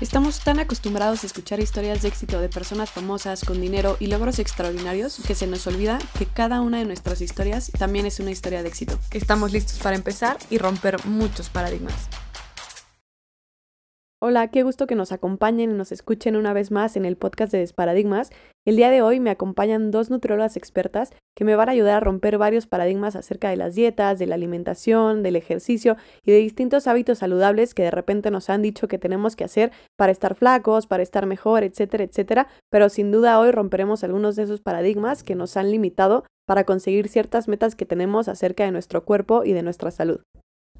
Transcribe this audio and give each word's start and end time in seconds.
Estamos 0.00 0.40
tan 0.40 0.58
acostumbrados 0.60 1.22
a 1.22 1.26
escuchar 1.26 1.60
historias 1.60 2.00
de 2.00 2.08
éxito 2.08 2.40
de 2.40 2.48
personas 2.48 2.88
famosas 2.90 3.44
con 3.44 3.60
dinero 3.60 3.98
y 4.00 4.06
logros 4.06 4.38
extraordinarios 4.38 5.20
que 5.26 5.34
se 5.34 5.46
nos 5.46 5.66
olvida 5.66 5.98
que 6.18 6.24
cada 6.24 6.62
una 6.62 6.78
de 6.78 6.86
nuestras 6.86 7.20
historias 7.20 7.70
también 7.78 8.06
es 8.06 8.18
una 8.18 8.30
historia 8.30 8.62
de 8.62 8.68
éxito. 8.68 8.98
Estamos 9.10 9.52
listos 9.52 9.78
para 9.78 9.96
empezar 9.96 10.38
y 10.48 10.56
romper 10.56 11.04
muchos 11.04 11.50
paradigmas. 11.50 12.08
Hola, 14.22 14.48
qué 14.48 14.64
gusto 14.64 14.86
que 14.86 14.96
nos 14.96 15.12
acompañen 15.12 15.70
y 15.70 15.72
nos 15.72 15.92
escuchen 15.92 16.36
una 16.36 16.52
vez 16.52 16.70
más 16.70 16.94
en 16.94 17.06
el 17.06 17.16
podcast 17.16 17.50
de 17.52 17.60
Desparadigmas. 17.60 18.28
El 18.66 18.76
día 18.76 18.90
de 18.90 19.00
hoy 19.00 19.18
me 19.18 19.30
acompañan 19.30 19.90
dos 19.90 20.10
nutriólogas 20.10 20.58
expertas 20.58 21.10
que 21.34 21.46
me 21.46 21.56
van 21.56 21.70
a 21.70 21.72
ayudar 21.72 21.96
a 21.96 22.00
romper 22.00 22.36
varios 22.36 22.66
paradigmas 22.66 23.16
acerca 23.16 23.48
de 23.48 23.56
las 23.56 23.74
dietas, 23.74 24.18
de 24.18 24.26
la 24.26 24.34
alimentación, 24.34 25.22
del 25.22 25.36
ejercicio 25.36 25.96
y 26.22 26.32
de 26.32 26.36
distintos 26.36 26.86
hábitos 26.86 27.16
saludables 27.16 27.72
que 27.72 27.84
de 27.84 27.90
repente 27.90 28.30
nos 28.30 28.50
han 28.50 28.60
dicho 28.60 28.88
que 28.88 28.98
tenemos 28.98 29.36
que 29.36 29.44
hacer 29.44 29.72
para 29.96 30.12
estar 30.12 30.34
flacos, 30.34 30.86
para 30.86 31.02
estar 31.02 31.24
mejor, 31.24 31.64
etcétera, 31.64 32.04
etcétera. 32.04 32.46
Pero 32.68 32.90
sin 32.90 33.12
duda 33.12 33.40
hoy 33.40 33.52
romperemos 33.52 34.04
algunos 34.04 34.36
de 34.36 34.42
esos 34.42 34.60
paradigmas 34.60 35.22
que 35.22 35.34
nos 35.34 35.56
han 35.56 35.70
limitado 35.70 36.24
para 36.46 36.64
conseguir 36.64 37.08
ciertas 37.08 37.48
metas 37.48 37.74
que 37.74 37.86
tenemos 37.86 38.28
acerca 38.28 38.64
de 38.64 38.70
nuestro 38.70 39.02
cuerpo 39.02 39.44
y 39.46 39.54
de 39.54 39.62
nuestra 39.62 39.90
salud. 39.90 40.20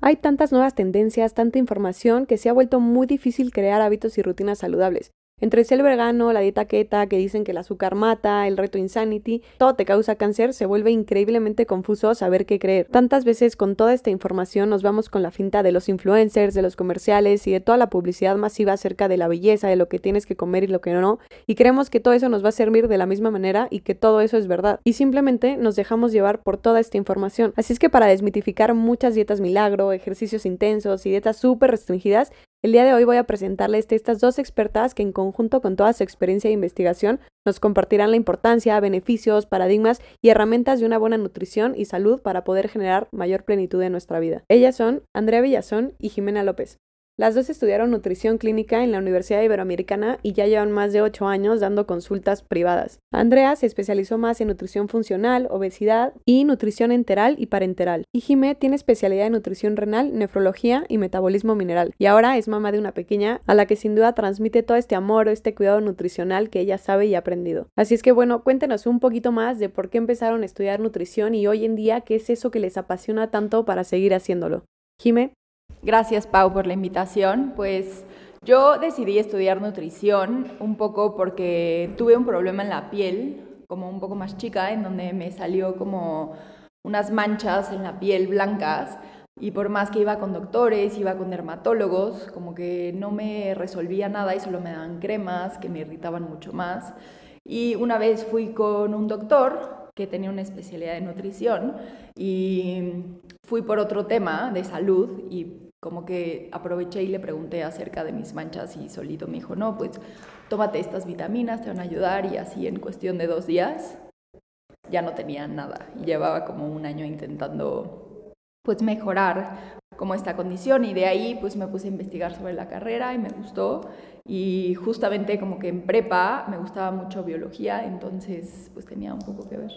Hay 0.03 0.17
tantas 0.17 0.51
nuevas 0.51 0.75
tendencias, 0.75 1.35
tanta 1.35 1.59
información 1.59 2.25
que 2.25 2.39
se 2.39 2.49
ha 2.49 2.55
vuelto 2.55 2.81
muy 2.81 3.07
difícil 3.07 3.53
crear 3.53 3.83
hábitos 3.83 4.17
y 4.17 4.23
rutinas 4.23 4.59
saludables. 4.59 5.13
Entre 5.41 5.63
el 5.71 5.83
vegano, 5.83 6.33
la 6.33 6.41
dieta 6.41 6.67
keto, 6.67 6.91
que 7.09 7.17
dicen 7.17 7.45
que 7.45 7.53
el 7.53 7.59
azúcar 7.59 7.95
mata, 7.95 8.47
el 8.47 8.57
reto 8.57 8.79
Insanity, 8.79 9.43
todo 9.59 9.75
te 9.75 9.85
causa 9.85 10.17
cáncer, 10.17 10.53
se 10.53 10.67
vuelve 10.67 10.91
increíblemente 10.91 11.67
confuso 11.67 12.15
saber 12.15 12.47
qué 12.47 12.59
creer. 12.59 12.89
Tantas 12.91 13.25
veces 13.25 13.57
con 13.57 13.77
toda 13.77 13.95
esta 13.95 14.11
información 14.11 14.69
nos 14.71 14.83
vamos 14.83 15.09
con 15.09 15.23
la 15.23 15.31
finta 15.31 15.63
de 15.63 15.73
los 15.73 15.89
influencers, 15.89 16.55
de 16.55 16.63
los 16.63 16.77
comerciales 16.77 17.47
y 17.47 17.53
de 17.53 17.61
toda 17.61 17.79
la 17.79 17.89
publicidad 17.91 18.37
masiva 18.37 18.73
acerca 18.73 19.09
de 19.09 19.17
la 19.17 19.29
belleza, 19.29 19.69
de 19.69 19.77
lo 19.77 19.89
que 19.89 19.99
tienes 19.99 20.27
que 20.27 20.37
comer 20.37 20.65
y 20.65 20.69
lo 20.69 20.81
que 20.81 20.93
no, 20.93 21.19
y 21.47 21.55
creemos 21.55 21.91
que 21.91 22.01
todo 22.01 22.15
eso 22.15 22.29
nos 22.29 22.45
va 22.45 22.49
a 22.51 22.53
servir 22.53 22.89
de 22.89 22.99
la 22.99 23.07
misma 23.07 23.31
manera 23.31 23.69
y 23.71 23.81
que 23.81 23.95
todo 23.95 24.21
eso 24.21 24.37
es 24.37 24.47
verdad. 24.47 24.81
Y 24.85 24.95
simplemente 24.95 25.57
nos 25.57 25.77
dejamos 25.77 26.13
llevar 26.13 26.43
por 26.43 26.57
toda 26.57 26.81
esta 26.81 26.97
información. 26.97 27.53
Así 27.57 27.73
es 27.73 27.79
que 27.79 27.91
para 27.91 28.07
desmitificar 28.07 28.75
muchas 28.75 29.15
dietas 29.15 29.41
milagro, 29.41 29.93
ejercicios 29.93 30.47
intensos 30.47 31.07
y 31.07 31.11
dietas 31.11 31.37
súper 31.37 31.71
restringidas, 31.71 32.33
el 32.63 32.73
día 32.73 32.85
de 32.85 32.93
hoy 32.93 33.05
voy 33.05 33.17
a 33.17 33.25
presentarles 33.25 33.87
estas 33.91 34.21
dos 34.21 34.39
expertas 34.39 34.95
que 34.95 35.03
en 35.03 35.13
conjunto 35.13 35.63
con 35.63 35.77
toda 35.77 35.95
su 35.95 36.03
experiencia 36.03 36.49
de 36.49 36.55
investigación 36.55 37.19
nos 37.47 37.59
compartirán 37.59 38.11
la 38.11 38.17
importancia, 38.17 38.79
beneficios, 38.81 39.47
paradigmas 39.47 40.03
y 40.21 40.29
herramientas 40.29 40.79
de 40.79 40.87
una 40.87 40.99
buena 40.99 41.17
nutrición 41.17 41.73
y 41.75 41.87
salud 41.87 42.21
para 42.21 42.45
poder 42.45 42.69
generar 42.69 43.09
mayor 43.13 43.45
plenitud 43.45 43.81
en 43.83 43.93
nuestra 43.93 44.21
vida. 44.21 44.45
Ellas 44.51 44.77
son 44.77 45.03
Andrea 45.15 45.41
Villazón 45.41 45.95
y 45.99 46.11
Jimena 46.11 46.43
López. 46.43 46.79
Las 47.21 47.35
dos 47.35 47.51
estudiaron 47.51 47.91
nutrición 47.91 48.39
clínica 48.39 48.83
en 48.83 48.93
la 48.93 48.99
Universidad 48.99 49.43
Iberoamericana 49.43 50.19
y 50.23 50.33
ya 50.33 50.47
llevan 50.47 50.73
más 50.73 50.95
de 50.95 51.03
ocho 51.03 51.27
años 51.27 51.61
dando 51.61 51.87
consultas 51.87 52.43
privadas. 52.43 52.99
Andrea 53.13 53.55
se 53.57 53.67
especializó 53.67 54.17
más 54.17 54.41
en 54.41 54.49
nutrición 54.49 54.89
funcional, 54.89 55.47
obesidad 55.51 56.15
y 56.25 56.45
nutrición 56.45 56.93
enteral 56.93 57.35
y 57.39 57.49
parenteral. 57.49 58.07
Y 58.11 58.23
Jimé 58.23 58.55
tiene 58.55 58.77
especialidad 58.77 59.27
en 59.27 59.35
nutrición 59.35 59.77
renal, 59.77 60.17
nefrología 60.17 60.87
y 60.89 60.97
metabolismo 60.97 61.55
mineral. 61.55 61.93
Y 61.99 62.07
ahora 62.07 62.39
es 62.39 62.49
mamá 62.49 62.73
de 62.73 62.79
una 62.79 62.95
pequeña 62.95 63.43
a 63.47 63.55
la 63.55 63.67
que 63.67 63.77
sin 63.77 63.95
duda 63.95 64.15
transmite 64.15 64.63
todo 64.63 64.79
este 64.79 64.95
amor 64.95 65.29
o 65.29 65.31
este 65.31 65.55
cuidado 65.55 65.83
nutricional 65.83 66.49
que 66.49 66.61
ella 66.61 66.79
sabe 66.79 67.05
y 67.05 67.17
ha 67.17 67.19
aprendido. 67.19 67.67
Así 67.77 67.93
es 67.93 68.03
que 68.03 68.13
bueno, 68.13 68.43
cuéntenos 68.43 68.87
un 68.87 68.99
poquito 68.99 69.31
más 69.31 69.59
de 69.59 69.69
por 69.69 69.91
qué 69.91 69.99
empezaron 69.99 70.41
a 70.41 70.47
estudiar 70.47 70.81
nutrición 70.81 71.35
y 71.35 71.47
hoy 71.47 71.67
en 71.67 71.77
día 71.77 72.01
qué 72.01 72.15
es 72.15 72.31
eso 72.31 72.51
que 72.51 72.61
les 72.61 72.79
apasiona 72.79 73.31
tanto 73.31 73.67
para 73.67 73.85
seguir 73.85 74.15
haciéndolo. 74.15 74.65
Jime. 74.99 75.35
Gracias, 75.83 76.27
Pau, 76.27 76.53
por 76.53 76.67
la 76.67 76.75
invitación. 76.75 77.55
Pues 77.57 78.05
yo 78.45 78.79
decidí 78.79 79.19
estudiar 79.19 79.63
nutrición 79.63 80.53
un 80.61 80.77
poco 80.77 81.17
porque 81.17 81.95
tuve 81.97 82.19
un 82.19 82.27
problema 82.27 82.63
en 82.63 82.69
la 82.69 82.91
piel, 82.91 83.63
como 83.67 83.89
un 83.89 83.99
poco 83.99 84.15
más 84.15 84.37
chica, 84.37 84.73
en 84.73 84.83
donde 84.83 85.15
me 85.15 85.31
salió 85.31 85.77
como 85.77 86.35
unas 86.85 87.11
manchas 87.11 87.73
en 87.73 87.83
la 87.83 87.99
piel 87.99 88.29
blancas. 88.29 88.99
Y 89.41 89.53
por 89.53 89.71
más 89.71 89.91
que 89.91 90.01
iba 90.01 90.19
con 90.19 90.35
doctores, 90.35 90.99
iba 90.99 91.15
con 91.17 91.31
dermatólogos, 91.31 92.31
como 92.35 92.55
que 92.55 92.93
no 92.95 93.11
me 93.11 93.55
resolvía 93.55 94.11
nada 94.11 94.35
y 94.35 94.41
solo 94.41 94.61
me 94.61 94.73
daban 94.73 94.99
cremas 94.99 95.57
que 95.57 95.71
me 95.71 95.79
irritaban 95.79 96.25
mucho 96.25 96.53
más. 96.53 96.93
Y 97.43 97.75
una 97.77 97.97
vez 97.97 98.27
fui 98.27 98.49
con 98.49 98.93
un 98.93 99.09
doctor 99.09 99.89
que 99.95 100.07
tenía 100.07 100.29
una 100.29 100.43
especialidad 100.43 100.93
de 100.93 101.01
nutrición 101.01 101.77
y 102.15 103.05
fui 103.47 103.63
por 103.63 103.79
otro 103.79 104.07
tema 104.07 104.51
de 104.53 104.63
salud 104.65 105.25
y 105.31 105.70
como 105.81 106.05
que 106.05 106.51
aproveché 106.53 107.03
y 107.03 107.09
le 107.09 107.21
pregunté 107.21 107.65
acerca 107.65 108.05
de 108.05 108.13
mis 108.13 108.35
manchas 108.35 108.77
y 108.77 108.89
solito 108.89 109.27
me 109.27 109.35
dijo, 109.35 109.57
no, 109.57 109.79
pues 109.79 109.93
tómate 110.49 110.79
estas 110.79 111.07
vitaminas, 111.07 111.63
te 111.63 111.69
van 111.69 111.81
a 111.81 111.83
ayudar 111.83 112.27
y 112.27 112.37
así 112.37 112.67
en 112.67 112.79
cuestión 112.79 113.17
de 113.17 113.27
dos 113.27 113.47
días 113.47 113.99
ya 114.91 115.03
no 115.03 115.15
tenía 115.15 115.49
nada 115.49 115.87
y 116.01 116.05
llevaba 116.05 116.45
como 116.45 116.69
un 116.69 116.85
año 116.85 117.05
intentando 117.05 118.33
pues 118.63 118.83
mejorar 118.83 119.79
como 119.97 120.15
esta 120.15 120.37
condición 120.37 120.85
y 120.85 120.93
de 120.93 121.07
ahí 121.07 121.39
pues 121.41 121.57
me 121.57 121.67
puse 121.67 121.87
a 121.87 121.91
investigar 121.91 122.35
sobre 122.35 122.53
la 122.53 122.69
carrera 122.69 123.15
y 123.15 123.19
me 123.19 123.31
gustó 123.31 123.89
y 124.27 124.75
justamente 124.75 125.39
como 125.39 125.59
que 125.59 125.69
en 125.69 125.87
prepa 125.87 126.47
me 126.49 126.59
gustaba 126.59 126.91
mucho 126.91 127.25
biología 127.25 127.85
entonces 127.85 128.71
pues 128.75 128.85
tenía 128.85 129.15
un 129.15 129.21
poco 129.21 129.49
que 129.49 129.57
ver. 129.57 129.71